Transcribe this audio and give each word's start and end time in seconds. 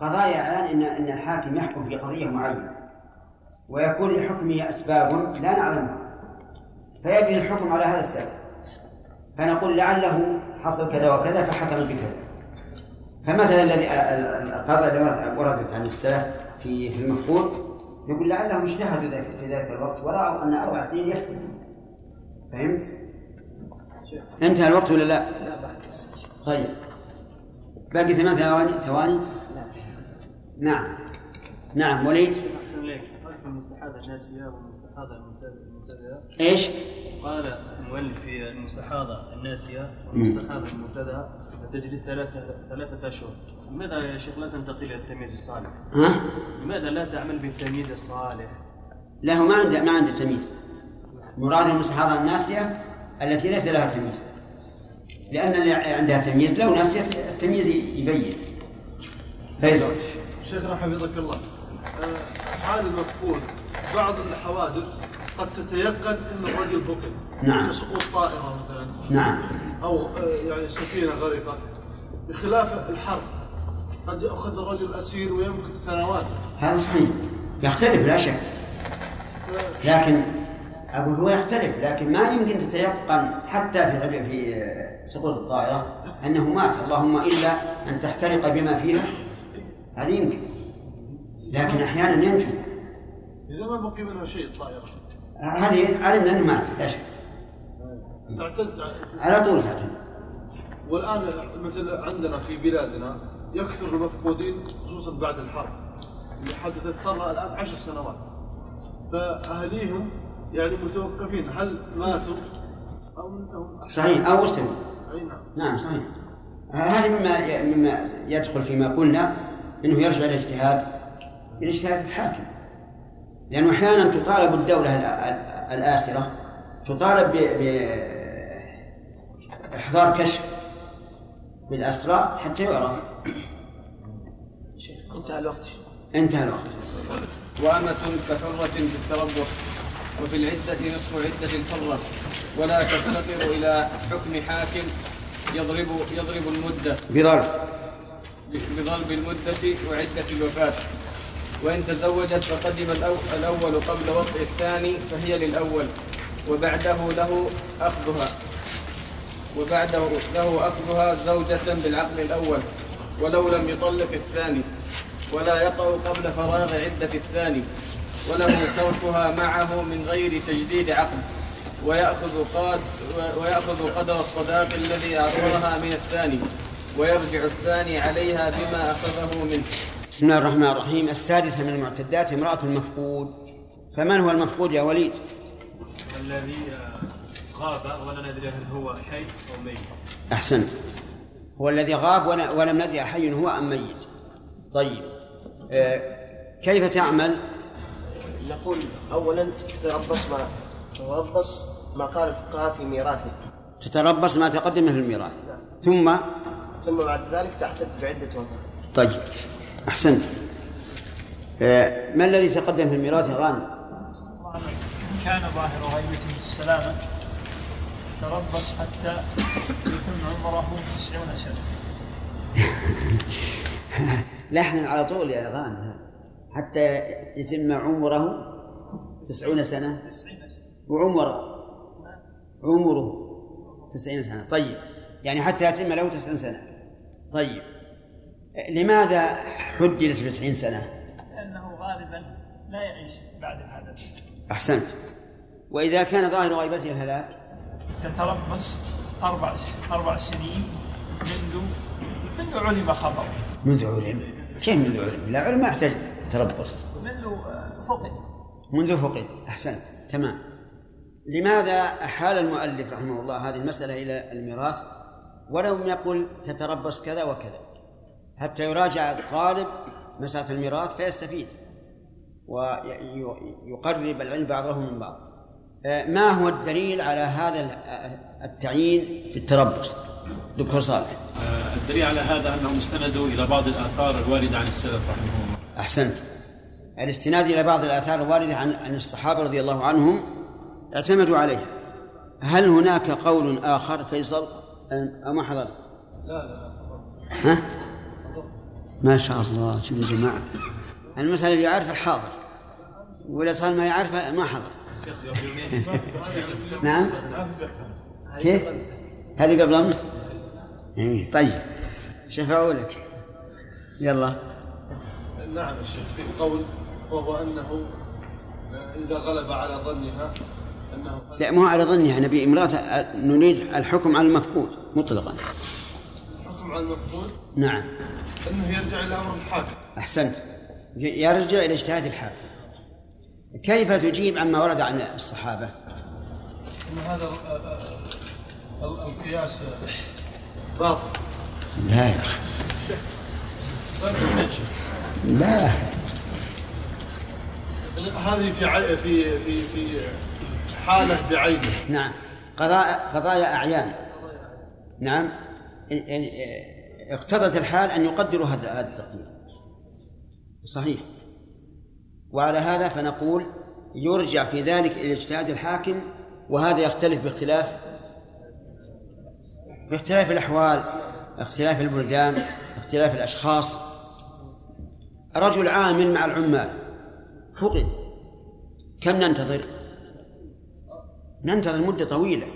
قضايا 0.00 0.64
الآن 0.64 0.64
إن 0.64 0.82
إن 0.82 1.18
الحاكم 1.18 1.56
يحكم 1.56 1.84
في 1.88 1.96
قضية 1.96 2.26
معينة 2.26 2.70
ويكون 3.68 4.10
لحكمه 4.10 4.70
أسباب 4.70 5.12
لا 5.42 5.52
نعلمها 5.52 5.98
فيجري 7.02 7.38
الحكم 7.38 7.72
على 7.72 7.84
هذا 7.84 8.00
السبب. 8.00 8.28
فنقول 9.38 9.76
لعله 9.76 10.40
حصل 10.64 10.92
كذا 10.92 11.14
وكذا 11.14 11.44
فحكم 11.44 11.84
بكذا. 11.84 12.16
فمثلا 13.26 13.62
الذي 13.62 13.90
القضاء 14.52 14.96
التي 14.96 15.38
وردت 15.38 15.72
عن 15.72 15.82
السلف 15.82 16.24
في 16.62 16.90
في 16.90 17.04
المفقود 17.04 17.50
يقول 18.08 18.28
لعلهم 18.28 18.62
اجتهدوا 18.62 19.20
في 19.20 19.54
ذلك 19.54 19.70
الوقت 19.70 20.04
ورأوا 20.04 20.42
أن 20.42 20.54
أربع 20.54 20.82
سنين 20.82 21.08
يكفي 21.08 21.38
فهمت؟ 22.52 22.80
انتهى 24.42 24.68
الوقت 24.68 24.90
ولا 24.90 25.04
لا؟ 25.04 25.30
لا 25.30 25.62
بعد 25.62 25.76
طيب. 26.46 26.66
باقي 27.94 28.14
ثمان 28.14 28.34
ثواني 28.34 28.72
ثواني. 28.72 29.20
نعم. 30.58 30.98
نعم 31.74 32.06
وليد؟ 32.06 32.28
أحسن 32.28 32.84
إليك 32.84 33.02
المستحاضة 33.44 33.98
الناسية 33.98 34.44
والمستحاضة 34.44 35.16
المبتدئة 35.16 36.22
إيش؟ 36.40 36.68
قال 37.22 37.46
المؤلف 37.80 38.20
في 38.20 38.48
المستحاضة 38.48 39.32
الناسية 39.32 39.90
والمستحاضة 40.12 40.66
المبتدئة 40.68 41.28
تجري 41.72 42.02
ثلاثة 42.06 42.54
ثلاثة 42.68 43.08
أشهر. 43.08 43.30
لماذا 43.70 43.98
يا 43.98 44.18
شيخ 44.18 44.38
لا 44.38 44.48
تنتقل 44.48 44.82
إلى 44.82 44.94
التمييز 44.94 45.32
الصالح؟ 45.32 45.70
ها؟ 45.94 46.20
لماذا 46.62 46.90
لا 46.90 47.04
تعمل 47.04 47.38
بالتمييز 47.38 47.90
الصالح؟ 47.90 48.50
له 49.22 49.46
ما 49.46 49.54
عنده 49.54 49.84
ما 49.84 49.92
عنده 49.92 50.12
تمييز. 50.12 50.52
مراد 51.38 51.66
المستحاضة 51.66 52.20
الناسية 52.20 52.82
التي 53.22 53.50
ليس 53.50 53.68
لها 53.68 53.90
تمييز. 53.90 54.22
لأن 55.32 55.62
اللي 55.62 55.72
عندها 55.72 56.32
تمييز 56.32 56.60
لو 56.60 56.74
ناسية 56.74 57.20
التمييز 57.30 57.66
يبين. 57.66 58.32
فيصل 59.60 59.92
شيخنا 60.50 60.76
حفظك 60.76 61.18
الله. 61.18 61.36
آه، 62.02 62.38
حال 62.44 62.86
المفقود 62.86 63.40
بعض 63.94 64.14
الحوادث 64.30 64.84
قد 65.38 65.48
تتيقن 65.56 66.18
إن 66.32 66.44
الرجل 66.44 66.80
بقي. 66.80 67.10
نعم. 67.42 67.68
كسقوط 67.68 68.02
طائرة 68.14 68.64
مثلا. 68.64 68.86
نعم. 69.10 69.42
أو 69.82 70.06
آه، 70.06 70.20
يعني 70.20 70.68
سفينة 70.68 71.12
غرقت 71.12 71.58
بخلاف 72.28 72.90
الحرب 72.90 73.22
قد 74.06 74.22
ياخذ 74.22 74.58
الرجل 74.58 74.94
أسير 74.94 75.32
ويمكث 75.32 75.84
سنوات. 75.84 76.26
هذا 76.58 76.78
صحيح. 76.78 77.08
يختلف 77.62 78.06
لا 78.06 78.16
شك. 78.16 78.40
لكن 79.84 80.22
أقول 80.90 81.14
هو 81.14 81.28
يختلف. 81.28 81.84
لكن 81.84 82.12
ما 82.12 82.28
يمكن 82.30 82.58
تتيقن 82.58 83.30
حتى 83.46 83.86
في 83.86 84.24
في 84.24 84.64
سقوط 85.08 85.36
الطائرة 85.36 86.02
أنه 86.24 86.44
مات. 86.44 86.76
اللهم 86.84 87.16
إلا 87.16 87.52
أن 87.88 88.00
تحترق 88.00 88.48
بما 88.48 88.78
فيها. 88.78 89.02
هذه 89.96 90.14
يمكن. 90.14 90.38
لكن 91.52 91.82
أحيانا 91.82 92.22
ينجو. 92.22 92.46
إذا 93.50 93.66
ما 93.66 93.88
بقي 93.88 94.02
منها 94.02 94.24
شيء 94.24 94.46
الطائره 94.46 94.82
هذه 95.40 96.04
علمنا 96.04 96.30
أنه 96.30 96.46
مات 96.46 96.78
لا 96.78 96.86
شك. 96.86 97.00
تعتد 98.38 98.80
على 99.18 99.44
طول 99.44 99.62
تعتمد 99.62 99.90
والآن 100.90 101.22
مثل 101.62 101.90
عندنا 101.90 102.40
في 102.40 102.56
بلادنا 102.56 103.16
يكثر 103.54 103.86
المفقودين 103.86 104.66
خصوصا 104.66 105.10
بعد 105.10 105.38
الحرب 105.38 105.68
اللي 106.42 106.54
حدثت 106.54 107.00
صار 107.00 107.16
لها 107.16 107.30
الآن 107.30 107.58
عشر 107.58 107.74
سنوات. 107.74 108.16
فأهليهم 109.12 110.10
يعني 110.52 110.76
متوقفين 110.76 111.48
هل 111.48 111.78
ماتوا 111.96 112.36
أو 113.18 113.28
انهم 113.28 113.88
صحيح 113.88 114.28
أو 114.28 114.44
أي 114.44 115.24
نعم. 115.24 115.38
نعم 115.56 115.78
صحيح. 115.78 116.02
هذه 116.70 117.08
مما 117.08 117.62
مما 117.62 118.10
يدخل 118.28 118.64
فيما 118.64 118.96
قلنا. 118.96 119.45
إنه 119.84 120.02
يرجع 120.02 120.24
إلى 120.24 120.34
اجتهاد 120.34 120.84
إلى 121.62 121.70
اجتهاد 121.70 122.04
الحاكم. 122.04 122.44
لأنه 123.50 123.70
أحيانا 123.70 124.10
تطالب 124.20 124.54
الدولة 124.54 124.94
ال- 124.94 125.04
ال- 125.04 125.78
الآسرة 125.78 126.30
تطالب 126.86 127.32
ب 127.32 127.36
ب- 127.36 128.16
احضار 129.74 130.18
كشف 130.18 130.40
بالأسرى 131.70 132.38
حتى 132.44 132.62
يعرف. 132.64 132.90
انتهى 135.16 135.38
الوقت. 135.38 135.66
انتهى 136.14 136.44
الوقت. 136.44 136.60
وأمة 137.62 137.94
كحرة 138.28 138.64
في 138.66 138.80
التربص 138.80 139.50
وفي 140.22 140.36
العدة 140.36 140.94
نصف 140.94 141.16
عدة 141.16 141.50
الحرة 141.56 141.98
ولا 142.58 142.82
تفتقر 142.82 143.54
إلى 143.58 143.88
حكم 144.10 144.40
حاكم 144.48 144.86
يضرب 145.54 145.86
يضرب 146.16 146.54
المدة. 146.54 146.96
بضرب. 147.10 147.44
بضرب 148.52 149.12
المدة 149.12 149.62
وعدة 149.90 150.28
الوفاة. 150.32 150.72
وإن 151.62 151.84
تزوجت 151.84 152.44
فقدم 152.44 152.86
الأو- 152.86 153.34
الأول 153.34 153.80
قبل 153.80 154.10
وضع 154.10 154.40
الثاني 154.40 154.94
فهي 155.10 155.38
للأول 155.38 155.86
وبعده 156.48 156.96
له 157.16 157.50
أخذها. 157.80 158.28
وبعده 159.58 160.08
له 160.34 160.68
أخذها 160.68 161.14
زوجة 161.26 161.74
بالعقل 161.84 162.20
الأول 162.20 162.58
ولو 163.20 163.48
لم 163.48 163.68
يطلق 163.68 164.08
الثاني 164.12 164.60
ولا 165.32 165.62
يطأ 165.62 165.84
قبل 165.84 166.32
فراغ 166.32 166.74
عدة 166.74 167.14
الثاني 167.14 167.62
وله 168.30 168.58
تركها 168.76 169.30
معه 169.30 169.82
من 169.82 170.06
غير 170.08 170.40
تجديد 170.46 170.90
عقد 170.90 171.18
ويأخذ 171.84 172.44
ويأخذ 173.38 173.90
قدر 173.96 174.20
الصداق 174.20 174.68
الذي 174.74 175.18
أعطاها 175.18 175.78
من 175.78 175.92
الثاني. 175.92 176.38
ويرجع 176.98 177.44
الثاني 177.44 177.98
عليها 177.98 178.50
بما 178.50 178.90
أخذه 178.90 179.44
منه. 179.44 179.62
بسم 180.12 180.26
الله 180.26 180.38
الرحمن 180.38 180.62
الرحيم. 180.66 181.08
السادسة 181.08 181.62
من 181.62 181.74
المعتدات 181.74 182.32
امرأة 182.32 182.58
المفقود. 182.62 183.28
فمن 183.96 184.20
هو 184.20 184.30
المفقود 184.30 184.72
يا 184.72 184.82
وليد؟ 184.82 185.12
الذي 186.20 186.56
آه، 186.72 187.58
غاب 187.60 188.06
ولا 188.08 188.32
ندري 188.32 188.48
هل 188.48 188.64
هو 188.72 188.94
حي 188.94 189.22
أو 189.22 189.62
ميت. 189.64 189.78
أحسنت 190.32 190.68
هو 191.60 191.68
الذي 191.68 191.94
غاب 191.94 192.26
ول- 192.26 192.48
ولم 192.58 192.76
ندري 192.82 193.00
حي 193.00 193.32
هو 193.32 193.48
أم 193.48 193.70
ميت. 193.70 193.96
طيب 194.74 195.02
آه 195.70 196.16
كيف 196.62 196.94
تعمل؟ 196.94 197.36
نقول 198.48 198.78
اولا 199.12 199.50
تتربص 199.68 200.30
ما 200.30 200.38
تتربص 200.94 201.66
ما 201.96 202.04
قال 202.06 202.28
الفقهاء 202.28 202.72
في 202.72 202.84
ميراثه 202.84 203.30
تتربص 203.80 204.36
ما 204.36 204.48
تقدم 204.48 204.84
في 204.86 204.98
الميراث. 204.98 205.32
ثم؟ 205.84 206.16
ثم 206.86 207.04
بعد 207.04 207.20
ذلك 207.34 207.52
تعتد 207.60 207.88
بعدة 208.02 208.28
وفاه 208.28 208.58
طيب 208.94 209.20
أحسنت. 209.88 210.22
آه 211.62 212.16
ما 212.16 212.24
الذي 212.24 212.48
تقدم 212.48 212.88
في 212.88 212.94
الميراث 212.94 213.30
يا 213.30 213.36
غانم؟ 213.36 213.66
كان 215.24 215.40
ظاهر 215.54 215.94
غيبته 215.94 216.36
السلامة 216.38 216.94
تربص 218.20 218.72
حتى 218.72 219.16
يتم 219.86 220.46
عمره 220.46 220.64
تسعون 220.96 221.36
سنة. 221.36 221.54
لحنا 224.52 224.88
على 224.88 225.04
طول 225.04 225.30
يا 225.30 225.48
غانم. 225.48 225.94
حتى 226.56 227.02
يتم 227.36 227.72
عمره 227.72 228.24
تسعون 229.28 229.64
سنة. 229.64 230.02
وعمره. 230.88 231.56
عمره 232.62 233.12
تسعين 233.94 234.22
سنة. 234.22 234.46
طيب 234.50 234.76
يعني 235.24 235.42
حتى 235.42 235.68
يتم 235.68 235.92
له 235.92 236.08
تسعين 236.08 236.36
سنة. 236.36 236.65
طيب. 237.32 237.62
لماذا 238.70 239.34
حددت 239.58 240.22
بتسعين 240.22 240.54
سنة؟ 240.54 240.82
لأنه 241.34 241.74
غالبا 241.78 242.26
لا 242.70 242.82
يعيش 242.82 243.12
بعد 243.40 243.56
هذا 243.56 243.94
أحسنت. 244.50 244.86
وإذا 245.70 246.02
كان 246.02 246.30
ظاهر 246.30 246.54
غيبته 246.54 246.92
الهلاك؟ 246.92 247.28
تتربص 248.04 248.78
أربع 249.22 249.54
أربع 249.92 250.16
سنين 250.16 250.64
منذ 251.20 251.62
منذ 252.38 252.56
علم 252.56 252.92
خبره. 252.92 253.34
منذ 253.64 253.86
علم. 253.86 254.24
كيف 254.62 254.76
منذ 254.76 255.00
علم؟ 255.00 255.32
لا 255.32 255.40
علم 255.40 255.60
ما 255.60 255.68
يحتاج 255.68 255.92
تربص. 256.30 256.76
منذ 257.02 257.36
فقد 257.88 258.10
منذ 258.72 258.96
فقد 258.96 259.24
أحسنت. 259.48 259.82
تمام. 260.10 260.38
لماذا 261.26 261.80
أحال 261.82 262.38
المؤلف 262.38 262.92
رحمه 262.92 263.20
الله 263.20 263.48
هذه 263.48 263.54
المسألة 263.54 264.02
إلى 264.02 264.32
الميراث؟ 264.32 264.95
ولم 265.50 265.86
يقل 265.86 266.26
تتربص 266.44 267.02
كذا 267.02 267.24
وكذا. 267.24 267.60
حتى 268.36 268.64
يراجع 268.64 269.10
الطالب 269.10 269.66
مسألة 270.20 270.50
الميراث 270.50 270.96
فيستفيد 270.96 271.46
ويقرب 272.48 274.20
العلم 274.20 274.46
بعضه 274.46 274.78
من 274.78 274.98
بعض. 274.98 275.26
ما 276.08 276.30
هو 276.30 276.48
الدليل 276.48 277.00
على 277.00 277.20
هذا 277.20 277.78
التعيين 278.44 279.32
في 279.32 279.38
التربص؟ 279.38 279.96
دكتور 280.58 280.80
صالح. 280.80 281.06
الدليل 281.76 282.02
على 282.02 282.20
هذا 282.20 282.54
انهم 282.54 282.76
استندوا 282.76 283.26
إلى 283.26 283.46
بعض 283.46 283.66
الآثار 283.66 284.18
الواردة 284.18 284.58
عن 284.58 284.66
السلف 284.66 285.10
رحمهم 285.10 285.44
الله. 285.44 285.56
أحسنت. 285.78 286.14
الاستناد 286.98 287.46
إلى 287.46 287.62
بعض 287.62 287.84
الآثار 287.84 288.22
الواردة 288.22 288.56
عن 288.56 288.72
عن 288.72 288.94
الصحابة 288.94 289.42
رضي 289.42 289.60
الله 289.60 289.84
عنهم 289.84 290.22
اعتمدوا 290.96 291.38
عليها. 291.38 291.66
هل 292.42 292.68
هناك 292.68 293.10
قول 293.10 293.64
آخر 293.64 294.04
فيصل 294.04 294.46
أو 294.92 295.32
ما 295.32 295.42
حضرت؟ 295.42 295.76
لا 296.24 296.32
لا 296.32 296.72
ها؟ 297.44 297.58
ما 299.02 299.16
شاء 299.16 299.40
الله 299.40 299.80
شوف 299.80 299.98
يا 299.98 300.16
جماعة؟ 300.16 300.38
المسألة 301.18 301.52
اللي 301.52 301.64
يعرفها 301.64 301.94
حاضر. 301.94 302.32
ولا 303.28 303.52
صار 303.52 303.74
ما 303.74 303.86
يعرفها 303.86 304.30
ما 304.30 304.44
حضر. 304.44 304.70
نعم. 306.82 307.10
كيف؟ 308.38 308.62
هذه 309.36 309.62
قبل 309.62 309.74
أمس؟ 309.74 310.06
طيب. 311.32 311.60
شفعوا 312.28 312.72
لك. 312.72 313.06
يلا. 314.00 314.36
نعم 315.54 315.78
الشيخ 315.78 316.02
في 316.16 316.22
قول 316.38 316.64
وهو 317.10 317.36
أنه 317.36 317.86
إذا 319.06 319.16
غلب 319.16 319.52
على 319.52 319.84
ظنها 319.84 320.32
لا 321.40 321.50
مو 321.50 321.66
على 321.66 321.84
ظنها 321.84 322.20
نبي 322.20 322.44
امرأة 322.44 322.70
نريد 323.16 323.74
الحكم 323.74 324.16
على 324.16 324.28
المفقود 324.28 324.68
مطلقا. 324.96 325.34
حكم 326.46 326.72
على 326.72 326.80
المفقود؟ 326.80 327.30
نعم. 327.56 327.84
إنه 328.50 328.68
يرجع 328.68 329.04
إلى 329.04 329.14
أمر 329.14 329.34
الحاكم. 329.34 329.74
أحسنت. 329.98 330.34
يرجع 330.96 331.58
إلى 331.58 331.74
اجتهاد 331.74 332.06
الحاكم. 332.06 332.46
كيف 333.64 333.92
تجيب 333.92 334.38
عما 334.38 334.62
ورد 334.62 334.80
عن 334.80 335.00
الصحابة؟ 335.14 335.68
إن 336.92 336.98
هذا 336.98 337.24
آه، 337.24 337.78
آه، 338.82 339.08
القياس 339.08 339.60
باطل. 340.80 341.18
لا 341.90 342.08
يا 342.08 342.20
أخي. 342.20 342.38
لا. 345.24 345.70
هذه 348.26 348.52
في. 348.52 348.96
في 348.96 349.38
في 349.38 349.62
في 349.62 350.00
حاله 350.86 351.30
بعينه. 351.30 351.70
نعم. 351.88 352.12
قضاء 352.56 353.10
قضايا 353.14 353.54
أعيان. 353.54 353.92
نعم. 355.00 355.30
اقتضت 357.10 357.56
الحال 357.56 357.90
أن 357.90 358.04
يقدروا 358.04 358.46
هذا 358.46 358.70
هذا 358.70 358.88
التقدير. 358.88 359.26
صحيح. 360.64 361.00
وعلى 362.32 362.58
هذا 362.58 362.88
فنقول 362.88 363.46
يرجع 363.94 364.44
في 364.44 364.62
ذلك 364.62 364.92
إلى 364.92 365.12
اجتهاد 365.12 365.50
الحاكم 365.50 366.00
وهذا 366.50 366.78
يختلف 366.78 367.24
باختلاف 367.24 367.66
باختلاف 369.90 370.30
الأحوال 370.30 370.82
اختلاف 371.38 371.80
البلدان 371.80 372.34
اختلاف 372.76 373.14
الأشخاص. 373.14 373.78
رجل 375.36 375.68
عامل 375.68 376.12
مع 376.14 376.24
العمال. 376.24 376.70
فقد 377.60 377.86
كم 379.00 379.16
ننتظر؟ 379.16 379.75
ننتظر 381.44 381.86
مدة 381.86 382.04
طويلة 382.04 382.46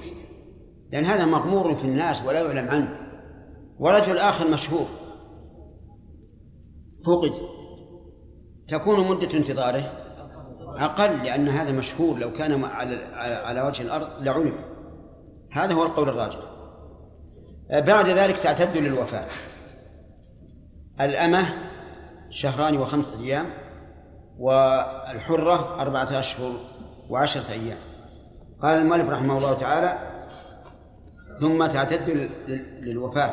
لأن 0.93 1.05
هذا 1.05 1.25
مغمور 1.25 1.77
في 1.77 1.85
الناس 1.85 2.23
ولا 2.25 2.41
يعلم 2.43 2.69
عنه. 2.69 2.97
ورجل 3.79 4.19
آخر 4.19 4.51
مشهور. 4.51 4.87
فقد 7.07 7.33
تكون 8.69 9.09
مدة 9.09 9.39
انتظاره 9.39 9.93
أقل 10.61 11.25
لأن 11.25 11.49
هذا 11.49 11.73
مشهور. 11.73 12.19
لو 12.19 12.33
كان 12.33 12.65
على 12.65 12.97
على 13.45 13.63
وجه 13.63 13.83
الأرض 13.83 14.09
لعلم. 14.23 14.65
هذا 15.53 15.75
هو 15.75 15.83
القول 15.83 16.09
الراجح. 16.09 16.39
بعد 17.71 18.09
ذلك 18.09 18.39
تعتد 18.39 18.77
للوفاة. 18.77 19.27
الأمة 21.01 21.47
شهران 22.31 22.77
وخمسة 22.77 23.21
أيام 23.21 23.51
والحرة 24.39 25.81
أربعة 25.81 26.19
أشهر 26.19 26.53
وعشرة 27.11 27.53
أيام. 27.53 27.79
قال 28.63 28.79
المؤلف 28.79 29.09
رحمه 29.09 29.39
الله 29.39 29.55
تعالى 29.55 29.99
ثم 31.41 31.67
تعتد 31.67 32.31
للوفاة 32.81 33.33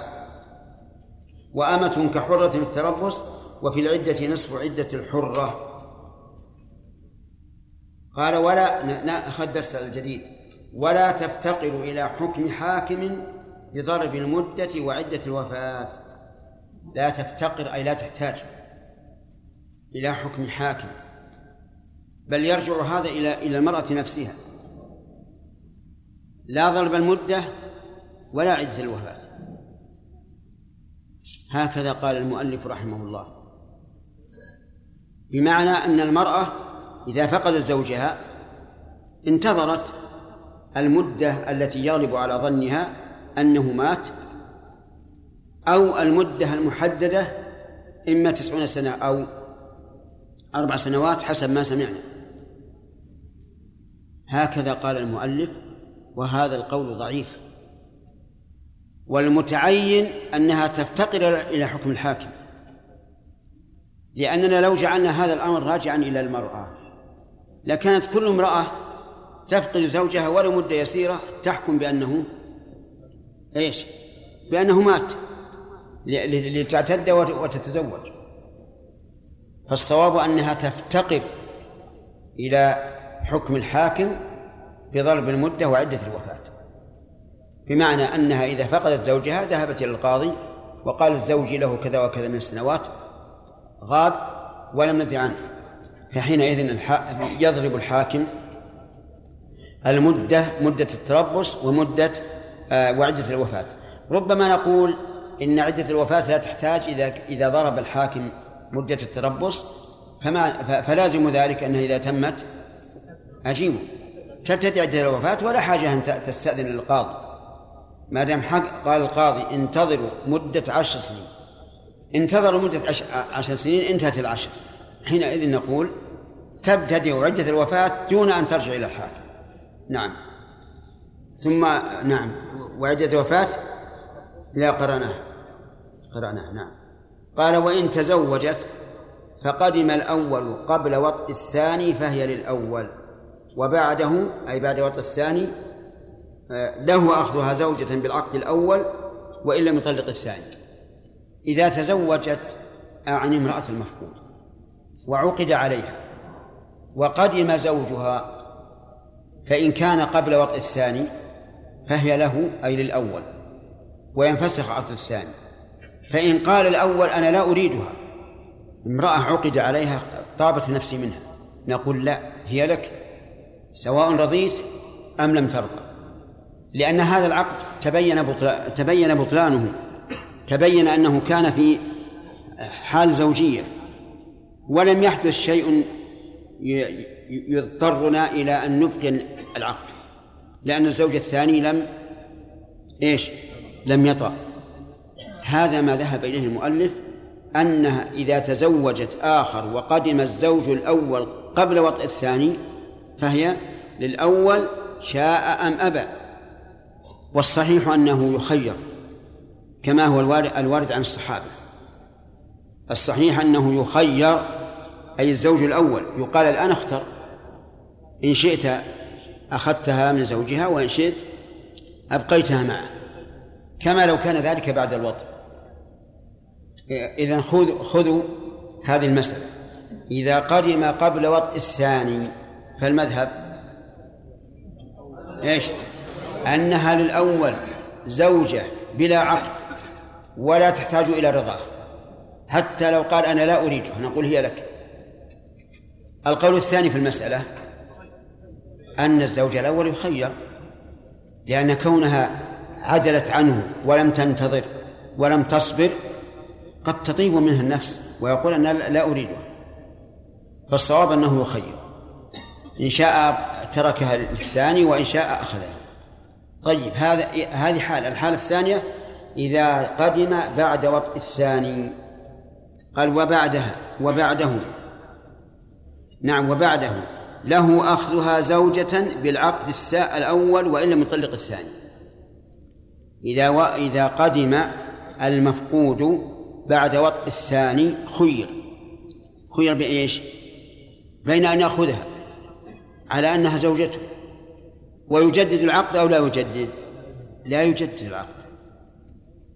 وأمة 1.53 2.11
كحرة 2.13 2.49
في 2.49 2.57
التربص 2.57 3.21
وفي 3.61 3.79
العدة 3.79 4.27
نصف 4.27 4.61
عدة 4.61 4.87
الحرة. 4.93 5.63
قال 8.15 8.35
ولا 8.35 8.85
نأخذ 9.03 9.53
درس 9.53 9.75
الجديد. 9.75 10.21
ولا 10.73 11.11
تفتقر 11.11 11.83
إلى 11.83 12.09
حكم 12.09 12.49
حاكم 12.49 13.21
بضرب 13.73 14.15
المدة 14.15 14.81
وعدة 14.81 15.19
الوفاة. 15.25 15.89
لا 16.95 17.09
تفتقر 17.09 17.73
أي 17.73 17.83
لا 17.83 17.93
تحتاج 17.93 18.43
إلى 19.95 20.13
حكم 20.13 20.47
حاكم 20.47 20.87
بل 22.27 22.45
يرجع 22.45 22.81
هذا 22.81 23.09
إلى 23.09 23.33
إلى 23.33 23.57
المرأة 23.57 23.93
نفسها. 23.93 24.33
لا 26.47 26.69
ضرب 26.69 26.93
المدة 26.93 27.43
ولا 28.33 28.53
عجز 28.53 28.79
الوفاة. 28.79 29.17
هكذا 31.51 31.91
قال 31.91 32.15
المؤلف 32.17 32.67
رحمه 32.67 33.03
الله. 33.03 33.37
بمعنى 35.31 35.69
أن 35.69 35.99
المرأة 35.99 36.47
إذا 37.07 37.27
فقدت 37.27 37.65
زوجها 37.65 38.17
انتظرت 39.27 39.93
المدة 40.77 41.51
التي 41.51 41.79
يغلب 41.79 42.15
على 42.15 42.33
ظنها 42.33 42.89
أنه 43.37 43.61
مات 43.61 44.07
أو 45.67 46.01
المدة 46.01 46.53
المحددة 46.53 47.27
إما 48.09 48.31
تسعون 48.31 48.67
سنة 48.67 48.89
أو 48.89 49.25
أربع 50.55 50.75
سنوات 50.75 51.23
حسب 51.23 51.49
ما 51.49 51.63
سمعنا. 51.63 51.99
هكذا 54.29 54.73
قال 54.73 54.97
المؤلف 54.97 55.49
وهذا 56.17 56.55
القول 56.55 56.97
ضعيف. 56.97 57.39
والمتعين 59.07 60.05
أنها 60.33 60.67
تفتقر 60.67 61.41
إلى 61.41 61.67
حكم 61.67 61.91
الحاكم. 61.91 62.29
لأننا 64.15 64.61
لو 64.61 64.75
جعلنا 64.75 65.25
هذا 65.25 65.33
الأمر 65.33 65.63
راجعا 65.63 65.95
إلى 65.95 66.19
المرأة 66.19 66.77
لكانت 67.63 68.05
كل 68.13 68.27
امرأة 68.27 68.65
تفقد 69.47 69.81
زوجها 69.81 70.27
ولو 70.27 70.51
مدة 70.51 70.75
يسيرة 70.75 71.19
تحكم 71.43 71.77
بأنه 71.77 72.23
إيش؟ 73.55 73.85
بأنه 74.51 74.81
مات 74.81 75.11
لتعتد 76.05 77.09
وتتزوج. 77.09 78.11
فالصواب 79.69 80.17
أنها 80.17 80.53
تفتقر 80.53 81.21
إلى 82.39 82.93
حكم 83.23 83.55
الحاكم 83.55 84.26
بضرب 84.93 85.29
المدة 85.29 85.69
وعدة 85.69 85.99
الوفاة. 86.07 86.39
بمعنى 87.67 88.03
أنها 88.03 88.45
إذا 88.45 88.67
فقدت 88.67 89.03
زوجها 89.03 89.45
ذهبت 89.45 89.81
إلى 89.81 89.91
القاضي 89.91 90.31
وقالت 90.85 91.23
زوجي 91.23 91.57
له 91.57 91.77
كذا 91.77 91.99
وكذا 91.99 92.27
من 92.27 92.35
السنوات 92.35 92.81
غاب 93.83 94.13
ولم 94.73 95.01
ندري 95.01 95.17
عنه. 95.17 95.35
فحينئذ 96.13 96.79
يضرب 97.39 97.75
الحاكم 97.75 98.27
المدة 99.85 100.45
مدة 100.61 100.87
التربص 100.93 101.63
ومدة 101.63 102.11
آه، 102.71 102.99
وعدة 102.99 103.29
الوفاة. 103.29 103.65
ربما 104.11 104.49
نقول 104.49 104.93
إن 105.41 105.59
عدة 105.59 105.89
الوفاة 105.89 106.29
لا 106.29 106.37
تحتاج 106.37 106.81
إذا 106.87 107.13
إذا 107.29 107.49
ضرب 107.49 107.79
الحاكم 107.79 108.29
مدة 108.71 108.97
التربص 109.03 109.65
فما 110.21 110.81
فلازم 110.81 111.29
ذلك 111.29 111.63
أنها 111.63 111.81
إذا 111.81 111.97
تمت 111.97 112.45
أجيبه. 113.45 113.79
تبتدي 114.47 114.81
عدة 114.81 115.01
الوفاة؟ 115.01 115.45
ولا 115.45 115.59
حاجة 115.59 115.93
أن 115.93 116.03
تستأذن 116.23 116.65
للقاضي 116.65 117.27
ما 118.09 118.23
دام 118.23 118.41
حق 118.41 118.83
قال 118.85 119.01
القاضي 119.01 119.55
انتظروا 119.55 120.09
مدة 120.27 120.63
عشر 120.73 120.99
سنين. 120.99 121.27
انتظروا 122.15 122.61
مدة 122.61 122.81
عشر 123.31 123.55
سنين 123.55 123.85
انتهت 123.85 124.19
العشر. 124.19 124.49
حينئذ 125.05 125.51
نقول 125.51 125.89
تبتدئ 126.63 127.25
عدة 127.25 127.49
الوفاة 127.49 127.91
دون 128.09 128.31
أن 128.31 128.47
ترجع 128.47 128.75
إلى 128.75 128.85
الحاكم 128.85 129.21
نعم. 129.89 130.11
ثم 131.39 131.65
نعم. 132.03 132.31
وعدة 132.79 133.05
الوفاة 133.05 133.47
لا 134.53 134.71
قرناه 134.71 135.13
قرأناه 136.15 136.51
نعم. 136.53 136.71
قال 137.37 137.57
وإن 137.57 137.89
تزوجت 137.89 138.69
فقدم 139.45 139.91
الأول 139.91 140.67
قبل 140.67 140.95
وطء 140.95 141.31
الثاني 141.31 141.93
فهي 141.93 142.27
للأول. 142.27 142.89
وبعده 143.57 144.11
أي 144.49 144.59
بعد 144.59 144.79
وطء 144.79 144.99
الثاني 144.99 145.47
له 146.79 147.21
أخذها 147.21 147.53
زوجة 147.53 147.95
بالعقد 147.95 148.35
الأول 148.35 148.85
وإن 149.45 149.65
لم 149.65 149.77
يطلق 149.77 150.07
الثاني. 150.07 150.57
إذا 151.47 151.69
تزوجت 151.69 152.57
عن 153.07 153.33
امرأة 153.33 153.63
المفقود 153.69 154.13
وعقد 155.07 155.51
عليها 155.51 155.95
وقدم 156.95 157.57
زوجها 157.57 158.37
فإن 159.47 159.71
كان 159.71 159.99
قبل 159.99 160.35
وطء 160.35 160.55
الثاني 160.55 161.03
فهي 161.89 162.17
له 162.17 162.49
أي 162.63 162.75
للأول 162.75 163.21
وينفسخ 164.15 164.71
عقد 164.71 164.91
الثاني. 164.91 165.33
فإن 166.11 166.39
قال 166.39 166.67
الأول 166.67 167.09
أنا 167.09 167.31
لا 167.31 167.41
أريدها 167.41 167.91
امرأة 168.87 169.19
عقد 169.19 169.57
عليها 169.57 170.01
طابت 170.39 170.69
نفسي 170.69 170.97
منها 170.97 171.19
نقول 171.67 172.05
لا 172.05 172.19
هي 172.45 172.67
لك. 172.67 173.06
سواء 173.77 174.11
رضيت 174.11 174.53
أم 175.19 175.35
لم 175.35 175.47
ترضى. 175.47 175.81
لأن 176.73 176.99
هذا 176.99 177.27
العقد 177.27 177.81
تبين 177.81 178.25
تبين 178.75 179.15
بطلانه. 179.15 179.71
تبين 180.47 180.87
أنه 180.87 181.21
كان 181.29 181.51
في 181.51 181.77
حال 182.83 183.13
زوجية. 183.13 183.61
ولم 184.69 185.03
يحدث 185.03 185.33
شيء 185.33 185.85
يضطرنا 187.29 188.31
إلى 188.31 188.65
أن 188.65 188.79
نبقي 188.79 189.21
العقد. 189.57 189.87
لأن 190.63 190.85
الزوج 190.85 191.15
الثاني 191.15 191.61
لم 191.61 191.85
إيش؟ 193.03 193.29
لم 193.85 194.05
يطأ 194.05 194.33
هذا 195.43 195.81
ما 195.81 195.95
ذهب 195.95 196.25
إليه 196.25 196.43
المؤلف 196.43 196.91
أنها 197.55 198.13
إذا 198.13 198.39
تزوجت 198.39 199.17
آخر 199.21 199.73
وقدم 199.73 200.21
الزوج 200.21 200.69
الأول 200.69 201.27
قبل 201.55 201.79
وطئ 201.79 202.03
الثاني 202.03 202.53
فهي 203.21 203.55
للأول 203.99 204.67
شاء 205.01 205.67
أم 205.67 205.73
أبى. 205.79 206.03
والصحيح 207.33 207.87
أنه 207.87 208.35
يخير 208.35 208.73
كما 209.83 210.05
هو 210.05 210.19
الوارد, 210.57 210.91
عن 210.91 211.01
الصحابة. 211.01 211.45
الصحيح 212.91 213.39
أنه 213.39 213.81
يخير 213.81 214.39
أي 215.19 215.29
الزوج 215.31 215.63
الأول. 215.63 216.01
يقال 216.17 216.45
الآن 216.45 216.71
اختر. 216.71 217.01
إن 218.23 218.33
شئت 218.33 218.81
أخذتها 219.51 220.11
من 220.11 220.23
زوجها 220.23 220.67
وإن 220.67 220.87
شئت 220.87 221.15
أبقيتها 222.11 222.63
معه. 222.63 222.89
كما 223.79 224.05
لو 224.05 224.17
كان 224.17 224.35
ذلك 224.35 224.69
بعد 224.69 224.93
الوطء 224.93 225.25
إذا 227.17 227.41
خذوا 227.41 227.83
خذوا 227.83 228.21
هذه 228.85 229.05
المسألة. 229.05 229.45
إذا 230.11 230.39
قدم 230.39 230.83
قبل 230.83 231.27
وطء 231.27 231.55
الثاني 231.55 232.27
فالمذهب 232.81 233.29
إيش؟ 235.43 235.69
أنها 236.47 236.95
للأول 236.95 237.53
زوجة 238.07 238.61
بلا 238.97 239.19
عقد 239.19 239.77
ولا 240.37 240.69
تحتاج 240.69 241.05
إلى 241.05 241.29
رضاه 241.29 241.59
حتى 242.47 242.91
لو 242.91 243.01
قال 243.01 243.25
أنا 243.25 243.45
لا 243.45 243.65
أريدها 243.65 243.99
نقول 243.99 244.25
هي 244.25 244.41
لك. 244.41 244.69
القول 246.27 246.55
الثاني 246.55 246.89
في 246.89 246.97
المسألة 246.97 247.41
أن 248.99 249.21
الزوج 249.21 249.57
الأول 249.57 249.87
يخير 249.87 250.29
لأن 251.47 251.73
كونها 251.73 252.29
عدلت 252.81 253.31
عنه 253.31 253.63
ولم 253.85 254.11
تنتظر 254.11 254.63
ولم 255.17 255.43
تصبر 255.43 255.89
قد 256.85 257.03
تطيب 257.03 257.33
منها 257.33 257.61
النفس 257.61 257.99
ويقول 258.21 258.53
أنا 258.53 258.73
لا 258.73 259.03
أريدها 259.03 259.47
فالصواب 260.71 261.11
أنه 261.11 261.41
يخير. 261.41 261.86
إن 262.81 262.89
شاء 262.89 263.45
تركها 263.73 264.15
الثاني 264.15 264.85
وإن 264.85 265.03
شاء 265.03 265.41
أخذها. 265.41 265.77
طيب 266.63 266.91
هذا 266.95 267.25
هذه 267.51 267.79
حال. 267.79 268.05
الحالة 268.05 268.35
الثانية 268.35 268.83
إذا 269.37 269.81
قدم 269.81 270.39
بعد 270.57 270.85
وطء 270.85 271.15
الثاني. 271.15 271.91
قال 272.95 273.17
وبعدها 273.17 273.75
وبعده. 274.01 274.49
نعم 276.21 276.49
وبعده. 276.49 276.91
له 277.43 277.93
أخذها 277.93 278.41
زوجة 278.41 279.21
بالعقد 279.23 279.73
الأول 279.93 280.67
وإن 280.67 280.89
لم 280.89 281.01
يطلق 281.01 281.31
الثاني. 281.31 281.69
إذا 283.25 283.49
و... 283.49 283.61
إذا 283.61 284.07
قدم 284.07 284.61
المفقود 285.21 286.21
بعد 286.67 286.95
وطء 286.95 287.27
الثاني 287.27 287.93
خير. 288.19 288.49
خير 289.57 289.73
بإيش؟ 289.73 290.21
بين 291.25 291.45
أن 291.45 291.59
يأخذها. 291.59 292.16
على 293.09 293.35
أنها 293.35 293.57
زوجته. 293.57 293.99
ويجدد 295.07 295.61
العقد 295.61 295.95
أو 295.95 296.07
لا 296.07 296.17
يجدد؟ 296.17 296.69
لا 297.45 297.63
يجدد 297.63 298.01
العقد. 298.01 298.45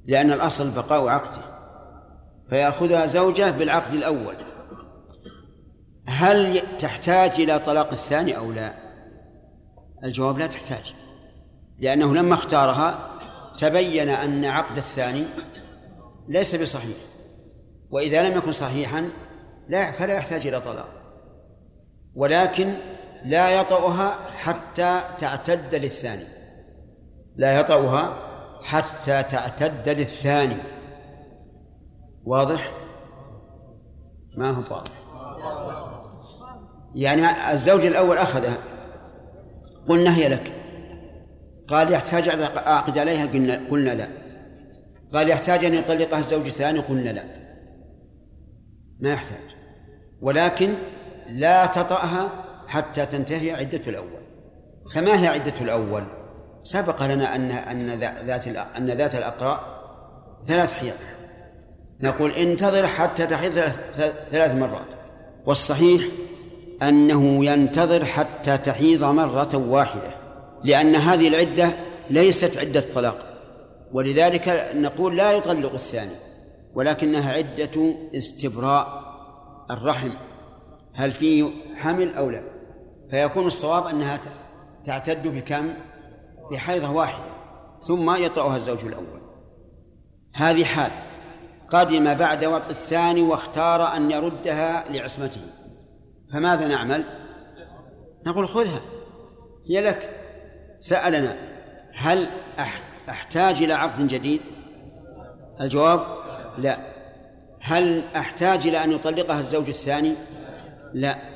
لأن 0.06 0.32
الأصل 0.32 0.72
بقاء 0.72 1.08
عقده. 1.08 1.52
فيأخذها 2.50 3.06
زوجة 3.06 3.52
بالعقد 3.52 3.94
الأول. 3.94 4.36
هل 6.08 6.62
تحتاج 6.80 7.32
إلى 7.32 7.60
طلاق 7.60 7.92
الثاني 7.92 8.38
أو 8.38 8.52
لا؟ 8.52 8.74
الجواب 10.04 10.38
لا 10.38 10.48
تحتاج. 10.48 10.94
لأنه 11.80 12.14
لما 12.16 12.34
اختارها 12.34 13.10
تبين 13.58 14.10
أن 14.10 14.46
عقد 14.46 14.78
الثاني 14.78 15.26
ليس 16.28 16.56
بصحيح. 16.56 16.98
وإذا 17.90 18.30
لم 18.30 18.38
يكن 18.38 18.52
صحيحا 18.52 19.10
لا 19.70 19.92
فلا 19.92 20.14
يحتاج 20.14 20.48
إلى 20.48 20.62
طلاق. 20.62 20.90
ولكن 22.16 22.74
لا 23.26 23.62
يطأها 23.62 24.12
حتى 24.38 25.02
تعتد 25.20 25.76
للثاني. 25.76 26.24
لا 27.36 27.60
يطأها 27.60 28.18
حتى 28.64 29.24
تعتد 29.24 29.90
للثاني. 29.90 30.58
واضح؟ 32.24 32.72
ما 34.38 34.50
هو 34.50 34.62
واضح. 34.76 34.92
يعني 36.96 37.52
الزوج 37.52 37.86
الأول 37.86 38.18
أخذها. 38.18 38.58
قلنا 39.90 40.16
هي 40.16 40.30
لك. 40.30 40.54
قال 41.68 41.94
يحتاج 41.94 42.30
أعقد 42.58 42.98
عليها؟ 42.98 43.26
قلنا, 43.26 43.70
قلنا 43.70 43.92
لا. 43.92 44.08
قال 45.14 45.30
يحتاج 45.30 45.66
أن 45.66 45.74
يطلقها 45.74 46.20
الزوج 46.20 46.46
الثاني؟ 46.46 46.80
قلنا 46.80 47.10
لا. 47.10 47.24
ما 49.00 49.14
يحتاج. 49.14 49.56
ولكن 50.22 50.74
لا 51.28 51.66
تطأها 51.66 52.30
حتى 52.72 53.06
تنتهي 53.06 53.52
عدة 53.52 53.82
الأول. 53.88 54.22
فما 54.94 55.24
هي 55.24 55.28
عدة 55.28 55.54
الأول؟ 55.62 56.04
سبق 56.64 57.04
لنا 57.04 57.36
أن 57.36 57.52
أن 57.52 58.00
ذات 58.00 58.48
أن 58.48 58.92
ذات 58.92 59.16
الأقراء 59.16 59.60
ثلاث 60.46 60.74
حيض. 60.74 60.94
نقول 62.02 62.32
انتظر 62.32 62.88
حتى 62.88 63.26
تحيض 63.26 63.52
ثلاث 64.32 64.56
مرات. 64.56 64.88
والصحيح 65.46 66.02
أنه 66.82 67.46
ينتظر 67.46 68.06
حتى 68.06 68.58
تحيض 68.58 69.04
مرة 69.04 69.56
واحدة 69.56 70.14
لأن 70.64 70.96
هذه 70.96 71.28
العدة 71.28 71.70
ليست 72.10 72.58
عدة 72.58 72.84
طلاق. 72.96 73.18
ولذلك 73.92 74.72
نقول 74.76 75.18
لا 75.18 75.32
يطلق 75.32 75.74
الثاني 75.74 76.16
ولكنها 76.74 77.34
عدة 77.34 77.96
استبراء 78.16 79.04
الرحم. 79.72 80.12
هل 80.94 81.12
فيه 81.12 81.50
حمل 81.76 82.14
أو 82.14 82.30
لا؟ 82.30 82.51
فيكون 83.12 83.48
الصواب 83.48 83.88
أنها 83.88 84.20
تعتد 84.86 85.28
بكم 85.28 85.74
بحيضة 86.52 86.92
واحدة 86.92 87.26
ثم 87.88 88.16
يطأها 88.16 88.58
الزوج 88.58 88.86
الأول. 88.86 89.22
هذه 90.36 90.64
حال. 90.64 90.92
قدم 91.70 92.14
بعد 92.14 92.46
وطء 92.46 92.70
الثاني 92.70 93.22
واختار 93.22 93.96
أن 93.96 94.12
يردها 94.12 94.92
لعصمته. 94.92 95.42
فماذا 96.34 96.68
نعمل؟ 96.68 97.06
نقول 98.26 98.48
خذها. 98.48 98.82
هي 99.70 99.82
لك. 99.82 100.10
سألنا 100.80 101.36
هل 101.96 102.28
أحتاج 103.10 103.64
إلى 103.64 103.74
عقد 103.74 104.08
جديد؟ 104.08 104.42
الجواب 105.62 106.00
لا. 106.58 106.78
هل 107.62 108.04
أحتاج 108.16 108.68
إلى 108.68 108.84
أن 108.84 108.92
يطلقها 108.92 109.40
الزوج 109.40 109.68
الثاني؟ 109.68 110.16
لا. 110.94 111.31